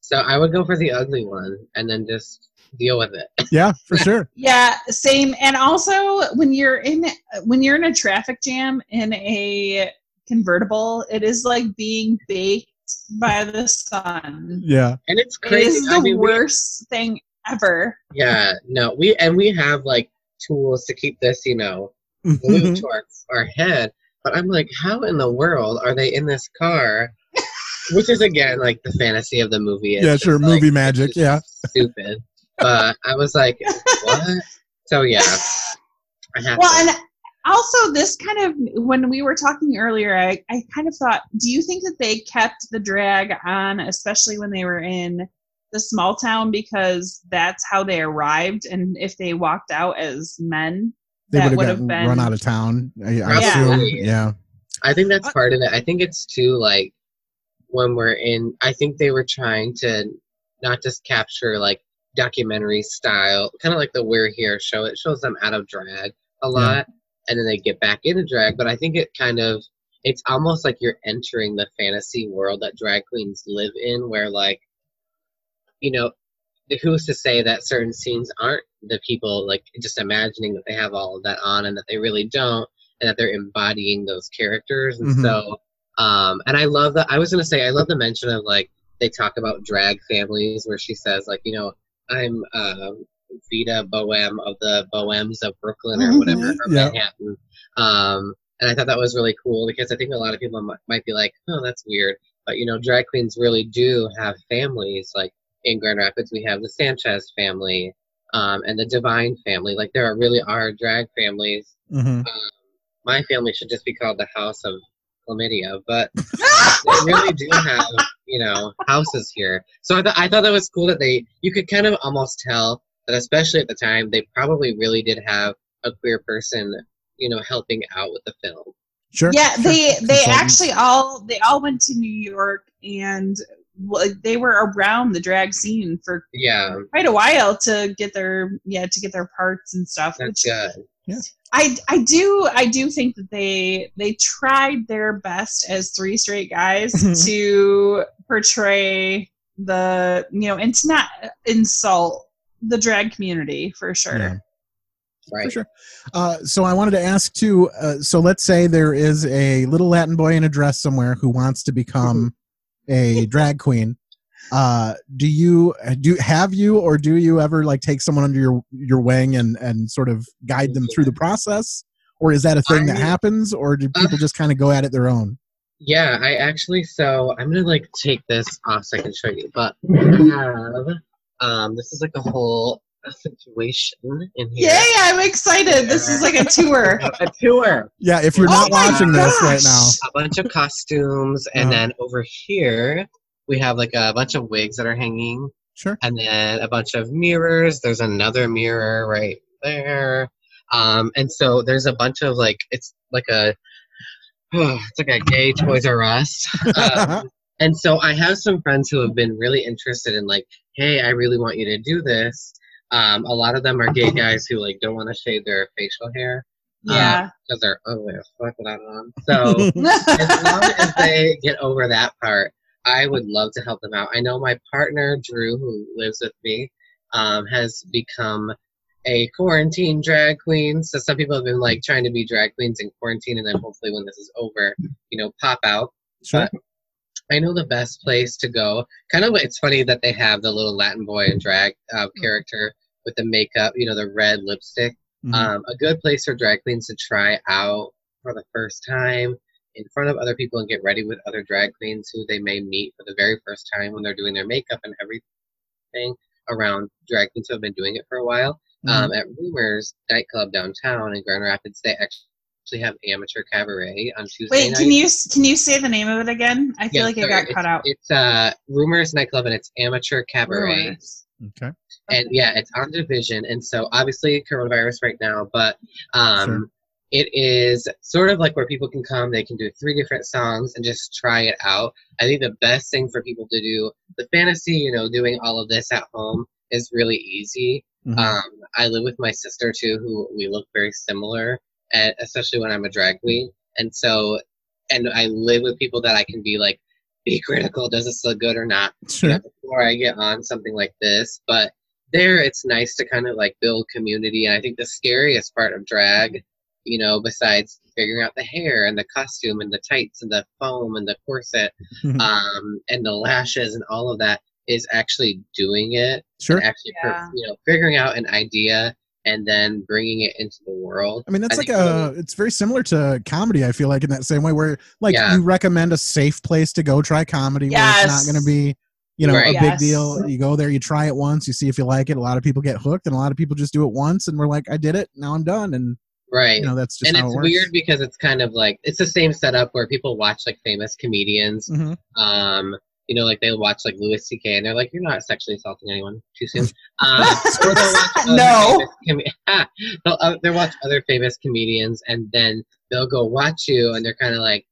So 0.00 0.16
I 0.16 0.38
would 0.38 0.52
go 0.52 0.64
for 0.64 0.76
the 0.76 0.90
ugly 0.90 1.24
one 1.24 1.56
and 1.76 1.88
then 1.88 2.06
just 2.06 2.48
deal 2.78 2.98
with 2.98 3.12
it. 3.14 3.28
yeah, 3.52 3.72
for 3.86 3.96
sure. 3.96 4.28
Yeah, 4.34 4.76
same. 4.88 5.34
And 5.40 5.56
also, 5.56 6.22
when 6.34 6.52
you're 6.52 6.78
in 6.78 7.04
when 7.44 7.62
you're 7.62 7.76
in 7.76 7.84
a 7.84 7.94
traffic 7.94 8.40
jam 8.42 8.80
in 8.90 9.12
a 9.14 9.90
convertible, 10.28 11.04
it 11.10 11.22
is 11.22 11.44
like 11.44 11.64
being 11.76 12.18
baked 12.28 12.70
by 13.20 13.44
the 13.44 13.66
sun. 13.66 14.60
Yeah. 14.64 14.96
And 15.08 15.18
it's 15.18 15.36
crazy. 15.36 15.68
is 15.78 15.86
the 15.86 15.96
I 15.96 16.00
mean, 16.00 16.18
we- 16.18 16.28
worst 16.28 16.88
thing 16.88 17.20
ever. 17.50 17.96
yeah, 18.12 18.52
no, 18.68 18.94
we 18.98 19.14
and 19.16 19.36
we 19.36 19.50
have 19.52 19.84
like 19.84 20.10
tools 20.46 20.84
to 20.86 20.94
keep 20.94 21.18
this, 21.20 21.44
you 21.46 21.56
know, 21.56 21.92
glued 22.24 22.62
mm-hmm. 22.62 22.74
to 22.74 22.88
our, 22.88 23.04
our 23.30 23.46
head. 23.56 23.92
But 24.22 24.36
I'm 24.36 24.46
like, 24.46 24.68
how 24.82 25.00
in 25.02 25.16
the 25.16 25.30
world 25.30 25.80
are 25.84 25.94
they 25.94 26.12
in 26.12 26.26
this 26.26 26.48
car? 26.58 27.12
Which 27.92 28.08
is 28.08 28.20
again 28.20 28.58
like 28.60 28.80
the 28.84 28.92
fantasy 28.92 29.40
of 29.40 29.50
the 29.50 29.58
movie. 29.58 29.96
It's 29.96 30.06
yeah, 30.06 30.16
sure. 30.16 30.38
like, 30.38 30.62
Movie 30.62 30.70
magic. 30.70 31.12
Yeah. 31.16 31.40
stupid. 31.66 32.22
But 32.58 32.96
I 33.04 33.16
was 33.16 33.34
like, 33.34 33.58
what? 34.04 34.22
So 34.86 35.02
yeah, 35.02 35.22
I 36.36 36.42
have 36.42 36.58
Well, 36.58 36.84
to. 36.84 36.90
and 36.90 36.98
also 37.44 37.92
this 37.92 38.16
kind 38.16 38.38
of 38.40 38.54
when 38.84 39.08
we 39.08 39.22
were 39.22 39.34
talking 39.34 39.76
earlier, 39.76 40.16
I, 40.16 40.42
I 40.50 40.62
kind 40.74 40.86
of 40.88 40.94
thought, 40.96 41.22
do 41.38 41.50
you 41.50 41.62
think 41.62 41.82
that 41.84 41.96
they 41.98 42.20
kept 42.20 42.70
the 42.70 42.80
drag 42.80 43.32
on, 43.44 43.80
especially 43.80 44.38
when 44.38 44.50
they 44.50 44.64
were 44.64 44.80
in 44.80 45.28
the 45.72 45.80
small 45.80 46.16
town 46.16 46.50
because 46.50 47.20
that's 47.30 47.64
how 47.70 47.84
they 47.84 48.00
arrived, 48.02 48.66
and 48.66 48.96
if 48.98 49.16
they 49.16 49.34
walked 49.34 49.70
out 49.70 49.98
as 49.98 50.36
men, 50.40 50.92
They 51.30 51.38
that 51.38 51.50
would 51.50 51.58
would 51.58 51.68
have 51.68 51.78
have 51.78 51.86
been 51.86 52.08
run 52.08 52.20
out 52.20 52.32
of 52.32 52.40
town. 52.40 52.92
I, 53.04 53.20
I 53.20 53.40
Yeah. 53.40 53.74
assume. 53.74 53.86
Yeah. 53.86 54.32
I 54.82 54.94
think 54.94 55.08
that's 55.08 55.28
uh, 55.28 55.32
part 55.32 55.52
of 55.52 55.60
it. 55.60 55.72
I 55.72 55.80
think 55.80 56.00
it's 56.00 56.24
too 56.26 56.56
like 56.56 56.92
when 57.68 57.94
we're 57.94 58.14
in. 58.14 58.54
I 58.62 58.72
think 58.72 58.96
they 58.96 59.10
were 59.10 59.26
trying 59.28 59.74
to 59.76 60.10
not 60.62 60.82
just 60.82 61.04
capture 61.04 61.58
like 61.58 61.80
documentary 62.16 62.82
style, 62.82 63.50
kind 63.62 63.74
of 63.74 63.78
like 63.78 63.92
the 63.92 64.02
We're 64.04 64.30
Here 64.34 64.58
show. 64.60 64.84
It 64.86 64.98
shows 64.98 65.20
them 65.20 65.36
out 65.42 65.54
of 65.54 65.66
drag 65.68 66.12
a 66.42 66.48
lot, 66.48 66.86
and 67.28 67.38
then 67.38 67.46
they 67.46 67.58
get 67.58 67.80
back 67.80 68.00
into 68.04 68.24
drag. 68.26 68.56
But 68.56 68.66
I 68.66 68.76
think 68.76 68.96
it 68.96 69.10
kind 69.16 69.38
of 69.38 69.62
it's 70.04 70.22
almost 70.26 70.64
like 70.64 70.78
you're 70.80 70.98
entering 71.04 71.56
the 71.56 71.68
fantasy 71.78 72.28
world 72.28 72.60
that 72.62 72.76
drag 72.76 73.04
queens 73.06 73.44
live 73.46 73.72
in, 73.80 74.08
where 74.08 74.30
like 74.30 74.60
you 75.80 75.90
know. 75.90 76.12
Who's 76.84 77.04
to 77.06 77.14
say 77.14 77.42
that 77.42 77.66
certain 77.66 77.92
scenes 77.92 78.30
aren't 78.40 78.62
the 78.82 79.00
people 79.04 79.44
like 79.44 79.64
just 79.82 79.98
imagining 79.98 80.54
that 80.54 80.62
they 80.68 80.74
have 80.74 80.94
all 80.94 81.16
of 81.16 81.24
that 81.24 81.40
on 81.42 81.66
and 81.66 81.76
that 81.76 81.82
they 81.88 81.96
really 81.98 82.28
don't? 82.28 82.68
and 83.00 83.08
that 83.08 83.16
they're 83.16 83.32
embodying 83.32 84.04
those 84.04 84.28
characters. 84.28 85.00
And 85.00 85.08
Mhm. 85.08 85.22
so, 85.22 85.60
um, 85.98 86.40
and 86.46 86.56
I 86.56 86.66
love 86.66 86.94
that. 86.94 87.06
I 87.10 87.18
was 87.18 87.30
gonna 87.30 87.44
say 87.44 87.66
I 87.66 87.70
love 87.70 87.88
the 87.88 87.96
mention 87.96 88.28
of 88.28 88.44
like 88.44 88.70
they 89.00 89.08
talk 89.08 89.36
about 89.36 89.64
drag 89.64 90.00
families 90.10 90.64
where 90.66 90.78
she 90.78 90.94
says 90.94 91.26
like 91.26 91.40
you 91.44 91.52
know 91.52 91.72
I'm 92.10 92.44
um, 92.54 93.06
Vida 93.52 93.84
Boheme 93.92 94.38
of 94.44 94.56
the 94.60 94.86
Bohemes 94.92 95.42
of 95.42 95.54
Brooklyn 95.60 96.00
or 96.02 96.18
whatever 96.18 96.40
Mhm. 96.40 96.56
or 96.66 96.72
Yeah. 96.72 96.84
Manhattan. 96.84 97.36
Um, 97.76 98.34
and 98.60 98.70
I 98.70 98.74
thought 98.74 98.86
that 98.88 98.98
was 98.98 99.14
really 99.14 99.34
cool 99.42 99.66
because 99.66 99.90
I 99.90 99.96
think 99.96 100.12
a 100.12 100.18
lot 100.18 100.34
of 100.34 100.40
people 100.40 100.60
might, 100.60 100.78
might 100.88 101.04
be 101.04 101.12
like, 101.12 101.32
oh, 101.48 101.62
that's 101.62 101.84
weird. 101.86 102.16
But 102.46 102.58
you 102.58 102.66
know, 102.66 102.78
drag 102.78 103.06
queens 103.06 103.36
really 103.38 103.64
do 103.64 104.08
have 104.18 104.34
families. 104.48 105.12
Like 105.14 105.32
in 105.64 105.78
Grand 105.78 105.98
Rapids, 105.98 106.30
we 106.32 106.42
have 106.44 106.60
the 106.60 106.68
Sanchez 106.68 107.32
family 107.36 107.94
um, 108.34 108.62
and 108.66 108.78
the 108.78 108.86
Divine 108.86 109.36
family. 109.44 109.74
Like 109.74 109.90
there 109.94 110.04
are 110.06 110.16
really 110.16 110.40
are 110.42 110.72
drag 110.72 111.06
families 111.16 111.74
hmm 111.90 112.22
my 113.04 113.22
family 113.24 113.52
should 113.52 113.70
just 113.70 113.84
be 113.84 113.94
called 113.94 114.18
the 114.18 114.28
House 114.34 114.62
of 114.64 114.74
Chlamydia, 115.28 115.80
but 115.86 116.10
they 116.14 117.04
really 117.06 117.32
do 117.32 117.48
have, 117.50 117.82
you 118.26 118.38
know, 118.38 118.72
houses 118.86 119.32
here. 119.34 119.64
So 119.82 119.96
I, 119.98 120.02
th- 120.02 120.14
I 120.18 120.28
thought 120.28 120.42
that 120.42 120.52
was 120.52 120.68
cool 120.68 120.86
that 120.88 120.98
they, 120.98 121.24
you 121.40 121.52
could 121.52 121.66
kind 121.68 121.86
of 121.86 121.96
almost 122.02 122.40
tell 122.46 122.82
that, 123.10 123.16
especially 123.16 123.60
at 123.60 123.68
the 123.68 123.74
time, 123.74 124.10
they 124.10 124.22
probably 124.34 124.76
really 124.76 125.02
did 125.02 125.18
have 125.26 125.54
a 125.84 125.92
queer 125.92 126.20
person, 126.26 126.72
you 127.16 127.28
know, 127.28 127.40
helping 127.48 127.82
out 127.96 128.10
with 128.12 128.22
the 128.24 128.34
film. 128.42 128.64
Sure. 129.12 129.32
yeah 129.34 129.54
sure. 129.54 129.64
they 129.64 129.96
they 130.02 130.22
actually 130.28 130.70
all 130.70 131.20
they 131.22 131.40
all 131.40 131.60
went 131.60 131.80
to 131.80 131.94
new 131.96 132.08
york 132.08 132.68
and 132.84 133.36
they 134.22 134.36
were 134.36 134.70
around 134.76 135.10
the 135.12 135.18
drag 135.20 135.52
scene 135.52 135.98
for 136.04 136.26
Yeah, 136.32 136.76
quite 136.92 137.06
a 137.06 137.12
while 137.12 137.56
to 137.62 137.92
get 137.98 138.14
their 138.14 138.52
yeah 138.64 138.86
to 138.86 139.00
get 139.00 139.10
their 139.12 139.28
parts 139.36 139.74
and 139.74 139.88
stuff 139.88 140.14
that's 140.16 140.44
which 140.46 140.52
good. 141.08 141.24
i 141.52 141.76
i 141.88 141.98
do 142.04 142.48
i 142.54 142.66
do 142.66 142.88
think 142.88 143.16
that 143.16 143.28
they 143.32 143.90
they 143.96 144.16
tried 144.20 144.86
their 144.86 145.14
best 145.14 145.68
as 145.68 145.90
three 145.90 146.16
straight 146.16 146.48
guys 146.48 146.92
Mhm. 146.92 147.24
to 147.26 148.04
portray 148.28 149.28
the 149.58 150.24
you 150.30 150.48
know 150.48 150.56
and 150.56 150.72
to 150.76 150.86
not 150.86 151.08
insult 151.46 152.28
the 152.62 152.78
drag 152.78 153.12
community 153.12 153.72
for 153.78 153.94
sure 153.94 154.18
Yeah. 154.18 154.36
Right. 155.32 155.44
For 155.44 155.50
sure. 155.50 155.66
Uh, 156.12 156.38
so 156.38 156.64
I 156.64 156.72
wanted 156.72 156.92
to 156.92 157.00
ask 157.00 157.32
too. 157.32 157.70
Uh, 157.80 157.98
so 157.98 158.20
let's 158.20 158.42
say 158.42 158.66
there 158.66 158.92
is 158.92 159.26
a 159.26 159.66
little 159.66 159.88
Latin 159.88 160.16
boy 160.16 160.32
in 160.34 160.44
a 160.44 160.48
dress 160.48 160.80
somewhere 160.80 161.14
who 161.14 161.28
wants 161.28 161.62
to 161.64 161.72
become 161.72 162.34
a 162.88 163.26
drag 163.26 163.58
queen. 163.58 163.96
Uh, 164.50 164.94
do 165.16 165.28
you 165.28 165.74
do 166.00 166.16
have 166.16 166.52
you 166.52 166.78
or 166.78 166.98
do 166.98 167.14
you 167.14 167.40
ever 167.40 167.64
like 167.64 167.80
take 167.80 168.00
someone 168.00 168.24
under 168.24 168.40
your 168.40 168.62
your 168.72 169.00
wing 169.00 169.36
and 169.36 169.56
and 169.58 169.88
sort 169.88 170.08
of 170.08 170.26
guide 170.46 170.74
them 170.74 170.88
through 170.92 171.04
the 171.04 171.12
process, 171.12 171.84
or 172.18 172.32
is 172.32 172.42
that 172.42 172.56
a 172.56 172.62
thing 172.62 172.86
that 172.86 172.96
happens, 172.96 173.54
or 173.54 173.76
do 173.76 173.88
people 173.90 174.18
just 174.18 174.34
kind 174.34 174.50
of 174.50 174.58
go 174.58 174.72
at 174.72 174.84
it 174.84 174.90
their 174.90 175.08
own? 175.08 175.38
Yeah, 175.78 176.18
I 176.20 176.34
actually, 176.34 176.82
so 176.82 177.34
I'm 177.38 177.52
gonna 177.52 177.66
like 177.66 177.88
take 177.96 178.20
this 178.28 178.46
off 178.66 178.84
so 178.84 178.98
I 178.98 179.02
can 179.02 179.14
show 179.14 179.30
you, 179.30 179.50
but 179.54 179.76
I 179.96 180.02
have, 180.02 180.96
um, 181.40 181.74
this 181.76 181.92
is 181.92 182.00
like 182.00 182.12
a 182.14 182.20
whole 182.30 182.82
situation 183.10 183.98
in 184.36 184.50
here. 184.50 184.70
yay 184.70 184.92
i'm 184.98 185.20
excited 185.20 185.88
this 185.88 186.08
is 186.08 186.20
like 186.22 186.34
a 186.34 186.44
tour 186.44 187.00
a 187.20 187.26
tour. 187.40 187.90
Yeah, 187.98 188.20
if 188.22 188.36
you're 188.36 188.46
Oh 188.48 188.52
not 188.52 188.70
my 188.70 188.90
watching 188.90 189.10
this 189.12 189.38
right 189.42 189.60
now, 189.64 189.88
a 190.06 190.10
bunch 190.12 190.36
of 190.38 190.48
costumes, 190.50 191.46
and 191.54 191.70
Uh-huh. 191.70 191.70
then 191.70 191.92
over 191.98 192.22
here 192.46 193.06
we 193.48 193.58
have 193.58 193.76
like 193.78 193.92
a 193.94 194.12
bunch 194.12 194.34
of 194.34 194.48
wigs 194.50 194.76
that 194.76 194.86
are 194.86 194.94
hanging, 194.94 195.48
sure. 195.74 195.96
and 196.02 196.16
then 196.18 196.60
a 196.60 196.68
bunch 196.68 196.94
of 196.94 197.10
mirrors. 197.10 197.80
There's 197.80 198.00
another 198.00 198.46
mirror 198.48 199.08
right 199.08 199.38
there, 199.62 200.28
um, 200.72 201.10
and 201.16 201.32
so 201.32 201.62
there's 201.62 201.86
a 201.86 201.94
bunch 201.94 202.20
of 202.22 202.36
like 202.36 202.58
it's 202.70 202.94
like 203.12 203.24
a 203.30 203.54
it's 204.52 204.98
like 204.98 205.08
a 205.08 205.20
gay 205.20 205.52
Toys 205.54 205.86
R 205.86 206.02
Us. 206.02 206.46
Um, 206.76 207.28
and 207.60 207.76
so 207.76 208.00
I 208.00 208.14
have 208.14 208.38
some 208.38 208.62
friends 208.62 208.88
who 208.90 209.00
have 209.00 209.14
been 209.14 209.38
really 209.38 209.64
interested 209.64 210.14
in 210.14 210.26
like, 210.26 210.46
hey, 210.74 211.00
I 211.00 211.10
really 211.10 211.38
want 211.38 211.58
you 211.58 211.66
to 211.66 211.78
do 211.78 212.02
this. 212.02 212.52
Um, 212.90 213.24
a 213.24 213.34
lot 213.34 213.56
of 213.56 213.62
them 213.62 213.80
are 213.80 213.92
gay 213.92 214.10
guys 214.10 214.46
who 214.46 214.58
like 214.58 214.78
don't 214.80 214.96
want 214.96 215.08
to 215.08 215.14
shave 215.14 215.44
their 215.44 215.68
facial 215.76 216.10
hair 216.14 216.44
yeah 216.82 217.28
because 217.46 217.60
they're 217.60 217.80
ugly 217.86 218.14
as 218.14 218.30
fuck 218.38 218.54
without 218.58 218.80
it 218.80 218.84
on. 218.84 219.12
So 219.22 219.70
as 219.78 220.44
long 220.44 220.62
as 220.78 220.94
they 220.94 221.38
get 221.42 221.58
over 221.58 221.88
that 221.88 222.14
part, 222.22 222.52
I 222.84 223.06
would 223.06 223.26
love 223.26 223.52
to 223.54 223.62
help 223.62 223.80
them 223.80 223.94
out. 223.94 224.08
I 224.14 224.20
know 224.20 224.38
my 224.38 224.58
partner 224.72 225.18
Drew, 225.22 225.58
who 225.58 225.86
lives 225.96 226.18
with 226.22 226.32
me, 226.44 226.70
um, 227.12 227.46
has 227.46 227.84
become 227.92 228.52
a 229.06 229.28
quarantine 229.36 230.00
drag 230.02 230.38
queen. 230.38 230.82
So 230.82 230.98
some 230.98 231.16
people 231.16 231.34
have 231.34 231.44
been 231.44 231.60
like 231.60 231.82
trying 231.82 232.04
to 232.04 232.10
be 232.10 232.26
drag 232.26 232.54
queens 232.54 232.80
in 232.80 232.90
quarantine, 232.98 233.38
and 233.38 233.46
then 233.46 233.56
hopefully 233.56 233.92
when 233.92 234.06
this 234.06 234.18
is 234.18 234.32
over, 234.36 234.74
you 235.10 235.18
know, 235.18 235.32
pop 235.40 235.58
out. 235.64 235.92
Sure. 236.24 236.48
But 236.52 236.60
I 237.30 237.38
know 237.38 237.54
the 237.54 237.64
best 237.66 238.02
place 238.02 238.36
to 238.38 238.48
go. 238.48 238.86
Kind 239.12 239.24
of, 239.24 239.34
it's 239.36 239.58
funny 239.58 239.82
that 239.84 240.02
they 240.02 240.12
have 240.12 240.42
the 240.42 240.50
little 240.50 240.76
Latin 240.76 241.04
boy 241.04 241.26
and 241.26 241.40
drag 241.40 241.74
uh, 241.92 242.08
character 242.20 242.74
with 243.04 243.14
the 243.16 243.24
makeup, 243.24 243.72
you 243.76 243.86
know, 243.86 243.94
the 243.94 244.12
red 244.12 244.40
lipstick. 244.42 244.96
Mhm. 245.24 245.34
Um, 245.34 245.64
a 245.68 245.76
good 245.76 246.00
place 246.00 246.24
for 246.24 246.34
drag 246.34 246.62
queens 246.62 246.86
to 246.86 246.96
try 246.96 247.38
out 247.48 247.92
for 248.22 248.34
the 248.34 248.44
first 248.52 248.84
time 248.88 249.36
in 249.74 249.84
front 249.92 250.10
of 250.10 250.16
other 250.16 250.34
people 250.34 250.58
and 250.58 250.68
get 250.68 250.82
ready 250.82 251.04
with 251.04 251.18
other 251.26 251.42
drag 251.42 251.72
queens 251.74 252.10
who 252.12 252.24
they 252.26 252.38
may 252.38 252.60
meet 252.60 252.94
for 252.96 253.04
the 253.06 253.14
very 253.16 253.40
first 253.46 253.70
time 253.74 253.92
when 253.92 254.02
they're 254.02 254.14
doing 254.14 254.34
their 254.34 254.46
makeup 254.46 254.80
and 254.84 254.94
everything 255.00 256.14
around 256.48 256.90
drag 257.06 257.30
queens 257.32 257.48
who 257.48 257.54
have 257.54 257.60
been 257.60 257.72
doing 257.74 257.96
it 257.96 258.06
for 258.08 258.18
a 258.18 258.24
while. 258.24 258.60
Um, 258.88 259.12
at 259.12 259.26
Rumors 259.38 259.94
nightclub 260.10 260.52
downtown 260.52 261.14
in 261.14 261.22
Grand 261.22 261.44
Rapids, 261.44 261.82
they 261.84 261.92
actually 261.92 262.28
have 262.80 262.94
amateur 263.08 263.42
cabaret 263.52 264.12
on 264.16 264.24
Tuesday 264.26 264.46
wait 264.50 264.70
night. 264.70 264.78
can 264.78 264.90
you 264.90 265.06
can 265.32 265.44
you 265.44 265.56
say 265.56 265.78
the 265.80 265.88
name 265.88 266.08
of 266.08 266.20
it 266.20 266.28
again 266.30 266.72
i 266.78 266.88
feel 266.88 267.00
Yeah, 267.00 267.04
like 267.06 267.18
it 267.18 267.28
got 267.28 267.48
cut 267.48 267.66
out 267.66 267.82
It's 267.84 268.10
uh 268.10 268.52
Rumors 268.68 269.12
nightclub 269.14 269.46
and 269.46 269.54
it's 269.54 269.72
amateur 269.78 270.22
cabaret. 270.24 270.84
Rumors. 270.84 271.26
Okay. 271.58 271.72
and 272.10 272.28
yeah, 272.30 272.52
it's 272.54 272.70
on 272.76 272.90
division, 272.90 273.46
and 273.46 273.64
so 273.64 273.88
obviously 273.92 274.44
coronavirus 274.50 274.96
right 275.02 275.16
now, 275.22 275.48
but 275.54 275.78
um, 276.12 276.46
Sure. 276.46 276.70
it 277.12 277.28
is 277.32 277.88
sort 278.02 278.28
of 278.28 278.38
like 278.38 278.54
where 278.56 278.66
people 278.66 278.88
can 278.90 279.02
come, 279.02 279.30
they 279.30 279.42
can 279.42 279.56
do 279.56 279.70
three 279.80 279.94
different 279.94 280.26
songs 280.26 280.74
and 280.76 280.84
just 280.84 281.14
try 281.14 281.40
it 281.44 281.56
out. 281.64 281.94
I 282.20 282.24
think 282.24 282.42
the 282.42 282.54
best 282.60 282.90
thing 282.90 283.08
for 283.08 283.22
people 283.22 283.48
to 283.50 283.58
do, 283.60 283.90
the 284.18 284.28
fantasy, 284.34 284.74
you 284.74 284.92
know, 284.92 285.08
doing 285.08 285.38
all 285.42 285.58
of 285.58 285.68
this 285.70 285.90
at 285.90 286.04
home 286.12 286.44
is 286.70 286.90
really 286.92 287.16
easy. 287.16 287.86
Mhm. 288.06 288.18
Um, 288.18 288.42
I 288.76 288.88
live 288.88 289.02
with 289.04 289.16
my 289.18 289.30
sister 289.30 289.72
too, 289.74 289.96
who 289.98 290.28
we 290.36 290.46
look 290.46 290.66
very 290.74 290.92
similar, 290.92 291.58
and 291.92 292.14
especially 292.18 292.60
when 292.60 292.70
I'm 292.70 292.84
a 292.84 292.90
drag 292.90 293.20
queen, 293.20 293.50
and 293.78 293.94
so, 293.94 294.38
and 294.90 295.08
I 295.08 295.26
live 295.26 295.62
with 295.62 295.78
people 295.78 296.00
that 296.02 296.16
I 296.16 296.24
can 296.24 296.42
be 296.42 296.58
like, 296.58 296.80
be 297.24 297.40
critical. 297.46 297.88
Does 297.88 298.04
this 298.04 298.24
look 298.24 298.38
good 298.38 298.56
or 298.56 298.66
not? 298.66 298.94
Sure. 299.08 299.30
you 299.30 299.38
before 299.62 299.82
I 299.82 299.94
get 299.96 300.16
on 300.16 300.42
something 300.42 300.74
like 300.74 300.94
this. 301.00 301.40
But 301.46 301.72
there, 302.12 302.42
it's 302.42 302.64
nice 302.64 302.96
to 302.96 303.08
kind 303.08 303.28
of 303.28 303.36
like 303.36 303.56
build 303.60 303.86
community. 303.94 304.46
And 304.46 304.54
I 304.56 304.60
think 304.60 304.76
the 304.76 304.86
scariest 304.86 305.54
part 305.54 305.74
of 305.74 305.86
drag, 305.86 306.42
you 306.84 306.98
know, 306.98 307.20
besides 307.20 307.80
figuring 307.96 308.24
out 308.24 308.32
the 308.36 308.42
hair 308.42 308.86
and 308.86 308.98
the 308.98 309.04
costume 309.14 309.60
and 309.60 309.72
the 309.72 309.80
tights 309.88 310.22
and 310.22 310.30
the 310.30 310.44
foam 310.58 310.96
and 310.96 311.06
the 311.06 311.16
corset 311.26 311.72
um, 312.20 312.80
and 312.88 313.04
the 313.04 313.12
lashes 313.12 313.74
and 313.74 313.84
all 313.88 314.10
of 314.10 314.18
that, 314.18 314.40
is 314.66 314.86
actually 314.92 315.42
doing 315.54 315.92
it. 315.92 316.24
Sure. 316.40 316.58
And 316.58 316.66
actually, 316.66 316.92
per- 317.02 317.30
you 317.34 317.46
know, 317.46 317.56
figuring 317.66 317.96
out 317.96 318.16
an 318.16 318.26
idea 318.28 318.94
and 319.24 319.46
then 319.46 319.84
bringing 319.86 320.22
it 320.22 320.34
into 320.38 320.58
the 320.66 320.72
world. 320.72 321.24
I 321.28 321.30
mean, 321.30 321.42
that's 321.42 321.54
I 321.56 321.58
like 321.58 321.66
think 321.66 321.78
a. 321.78 322.14
It's 322.16 322.34
very 322.34 322.50
similar 322.50 322.82
to 322.84 323.22
comedy. 323.26 323.64
I 323.64 323.72
feel 323.72 323.88
like 323.88 324.04
in 324.04 324.10
that 324.10 324.24
same 324.24 324.42
way, 324.42 324.52
where 324.52 324.78
like 325.00 325.14
Yeah. 325.14 325.34
you 325.34 325.42
recommend 325.42 325.92
a 325.92 325.96
safe 325.96 326.42
place 326.42 326.72
to 326.74 326.82
go 326.82 327.02
try 327.02 327.24
comedy, 327.24 327.70
where 327.70 327.90
it's 327.90 328.06
not 328.06 328.24
going 328.24 328.42
to 328.42 328.46
be, 328.46 328.74
you 329.16 329.26
know, 329.26 329.34
Right. 329.34 329.48
a 329.56 329.60
big 329.60 329.62
Yes. 329.62 329.80
deal. 329.80 330.28
You 330.28 330.38
go 330.38 330.56
there, 330.56 330.70
you 330.70 330.78
try 330.78 331.06
it 331.06 331.14
once, 331.14 331.46
you 331.46 331.52
see 331.52 331.68
if 331.68 331.76
you 331.78 331.84
like 331.84 332.08
it. 332.10 332.16
A 332.16 332.20
lot 332.20 332.36
of 332.38 332.42
people 332.42 332.62
get 332.62 332.76
hooked, 332.78 333.06
and 333.06 333.14
a 333.14 333.18
lot 333.18 333.30
of 333.30 333.36
people 333.36 333.54
just 333.54 333.72
do 333.72 333.84
it 333.84 333.92
once, 333.92 334.28
and 334.28 334.38
we're 334.38 334.48
like, 334.48 334.70
I 334.70 334.76
did 334.76 334.94
it, 334.94 335.10
now 335.14 335.34
I'm 335.34 335.44
done, 335.44 335.74
and 335.74 335.96
Right. 336.32 336.60
you 336.60 336.66
know 336.66 336.76
that's 336.76 336.96
just 336.96 337.08
and 337.08 337.16
how 337.16 337.26
it's 337.26 337.34
it 337.34 337.36
works. 337.36 337.48
weird 337.48 337.68
because 337.72 338.00
it's 338.00 338.16
kind 338.16 338.40
of 338.40 338.52
like 338.52 338.78
it's 338.84 338.98
the 338.98 339.06
same 339.06 339.32
setup 339.32 339.70
where 339.72 339.88
people 339.88 340.16
watch 340.16 340.42
like 340.46 340.58
famous 340.64 340.94
comedians 340.94 341.68
Mhm. 341.68 341.96
um 342.16 342.76
you 343.10 343.16
know, 343.16 343.24
like 343.24 343.40
they'll 343.40 343.58
watch 343.58 343.80
like 343.84 343.96
Louis 343.98 344.18
C.K. 344.24 344.56
and 344.56 344.64
they're 344.64 344.74
like, 344.74 344.90
"You're 344.92 345.02
not 345.02 345.20
sexually 345.24 345.56
assaulting 345.56 345.90
anyone 345.90 346.22
too 346.38 346.46
soon." 346.46 346.66
Um, 347.00 347.24
or 347.66 347.74
they'll 347.74 347.92
watch 347.92 348.26
No. 348.28 348.86
com- 349.08 349.20
they'll, 350.04 350.16
uh, 350.20 350.36
they'll 350.44 350.54
watch 350.54 350.72
other 350.84 351.02
famous 351.08 351.36
comedians, 351.38 352.00
and 352.06 352.28
then 352.32 352.62
they'll 352.88 353.08
go 353.08 353.24
watch 353.24 353.66
you, 353.66 353.94
and 353.94 354.04
they're 354.04 354.14
kind 354.14 354.34
of 354.34 354.40
like, 354.42 354.64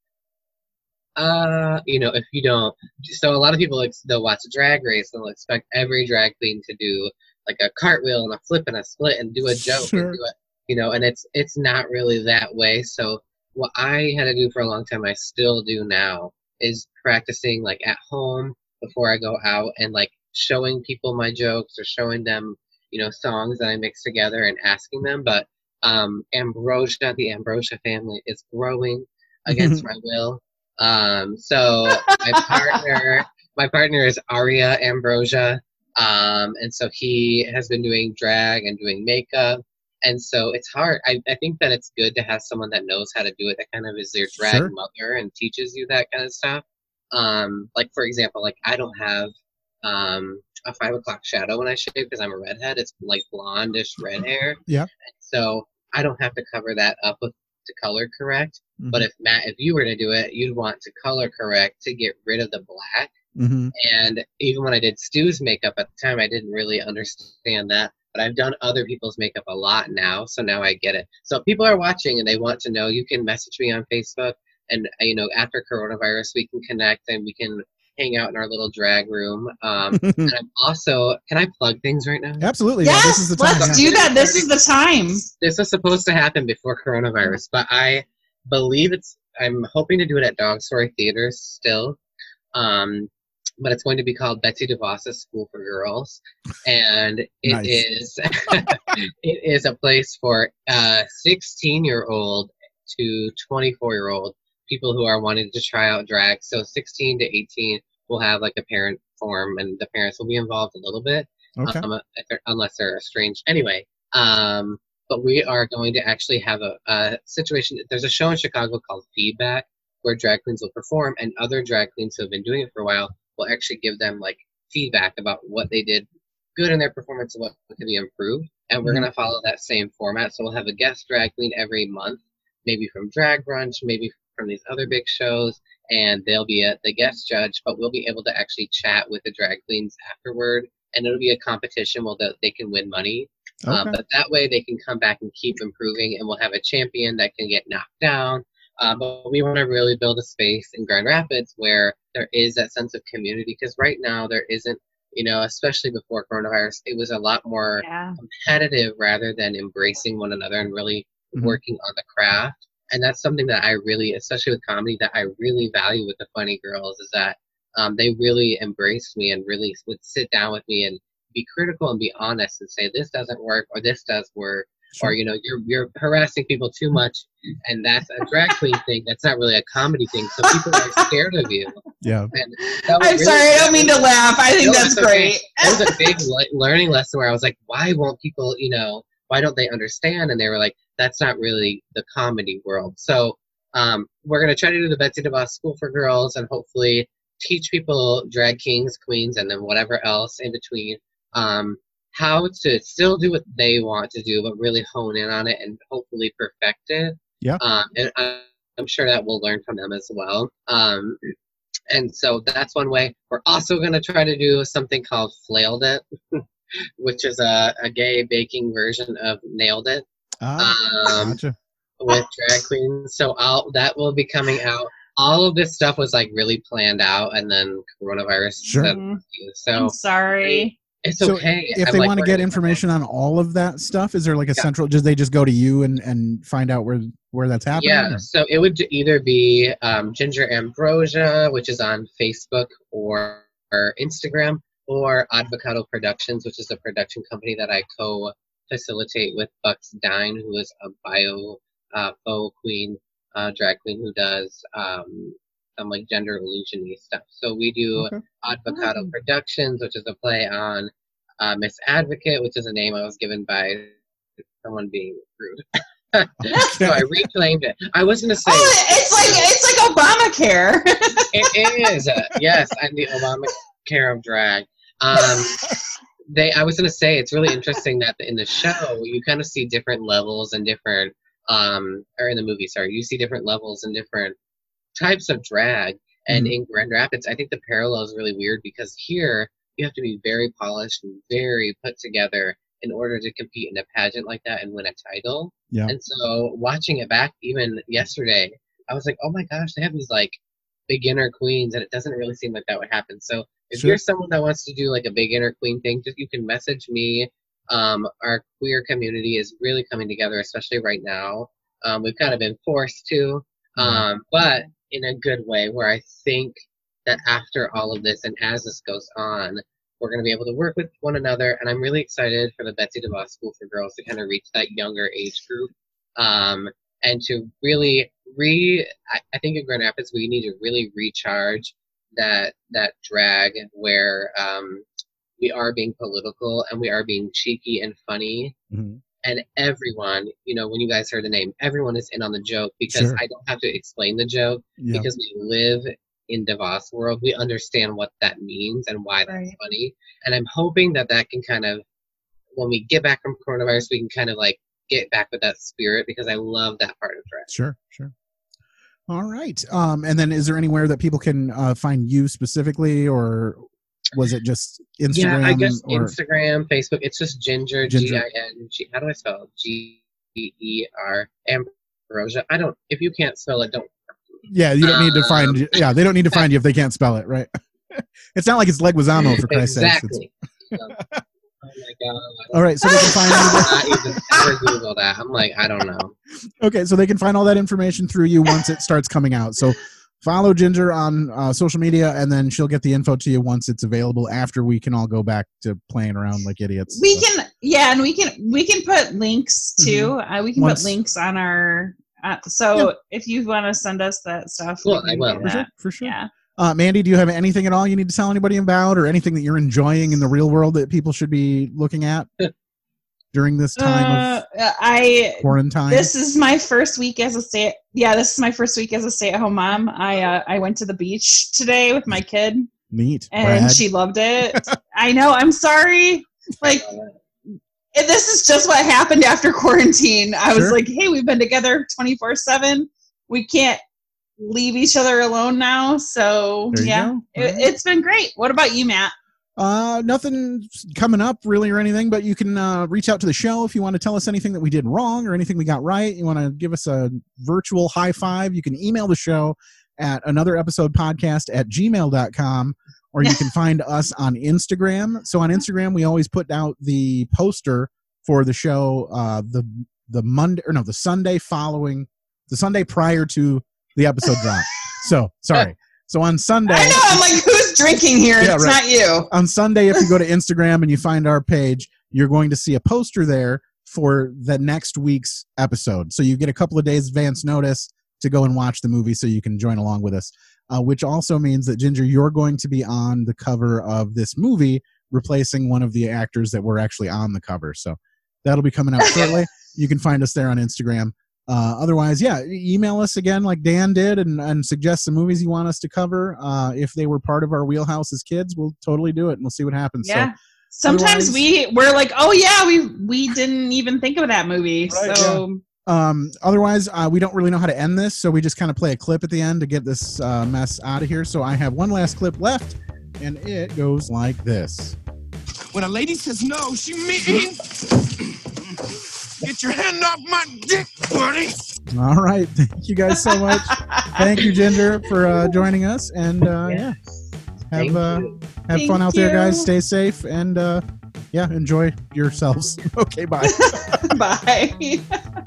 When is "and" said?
5.13-5.21, 8.25-8.35, 8.69-8.77, 9.19-9.35, 10.11-10.13, 10.93-11.03, 19.79-19.93, 24.45-24.57, 36.61-36.73, 38.65-38.79, 40.05-40.21, 45.19-45.35, 63.93-64.25, 72.19-72.27, 74.71-74.87, 77.09-77.25, 80.03-80.33, 96.67-97.21, 109.59-109.79, 121.19-121.33, 127.35-127.43, 128.71-128.85, 135.91-136.23, 140.95-141.07, 145.23-145.33, 146.19-146.27, 160.61-160.73, 162.93-163.03, 169.33-169.45, 170.85-170.99, 171.91-171.99, 172.61-172.71, 177.67-177.85, 182.33-182.55, 190.31-190.41, 196.37-196.49, 199.37-199.51, 205.61-205.79, 207.97-208.13, 211.91-212.15, 227.37-227.51, 235.85-236.01, 236.01-236.45, 280.53-280.65, 283.85-283.95, 286.31-286.47, 291.03-291.23, 294.63-294.75, 295.89-295.99, 301.75-301.83, 318.25-318.37, 321.61-321.69, 327.03-327.21, 336.71-336.81, 337.81-337.95, 339.25-339.45, 348.87-349.05, 350.25-350.35, 360.05-360.19, 392.17-392.31, 397.93-398.01, 423.31-423.61, 470.83-470.91, 478.45-478.55, 494.19-494.41, 494.41-494.65, 499.35-499.43, 513.23-513.39, 526.11-526.47, 530.25-530.59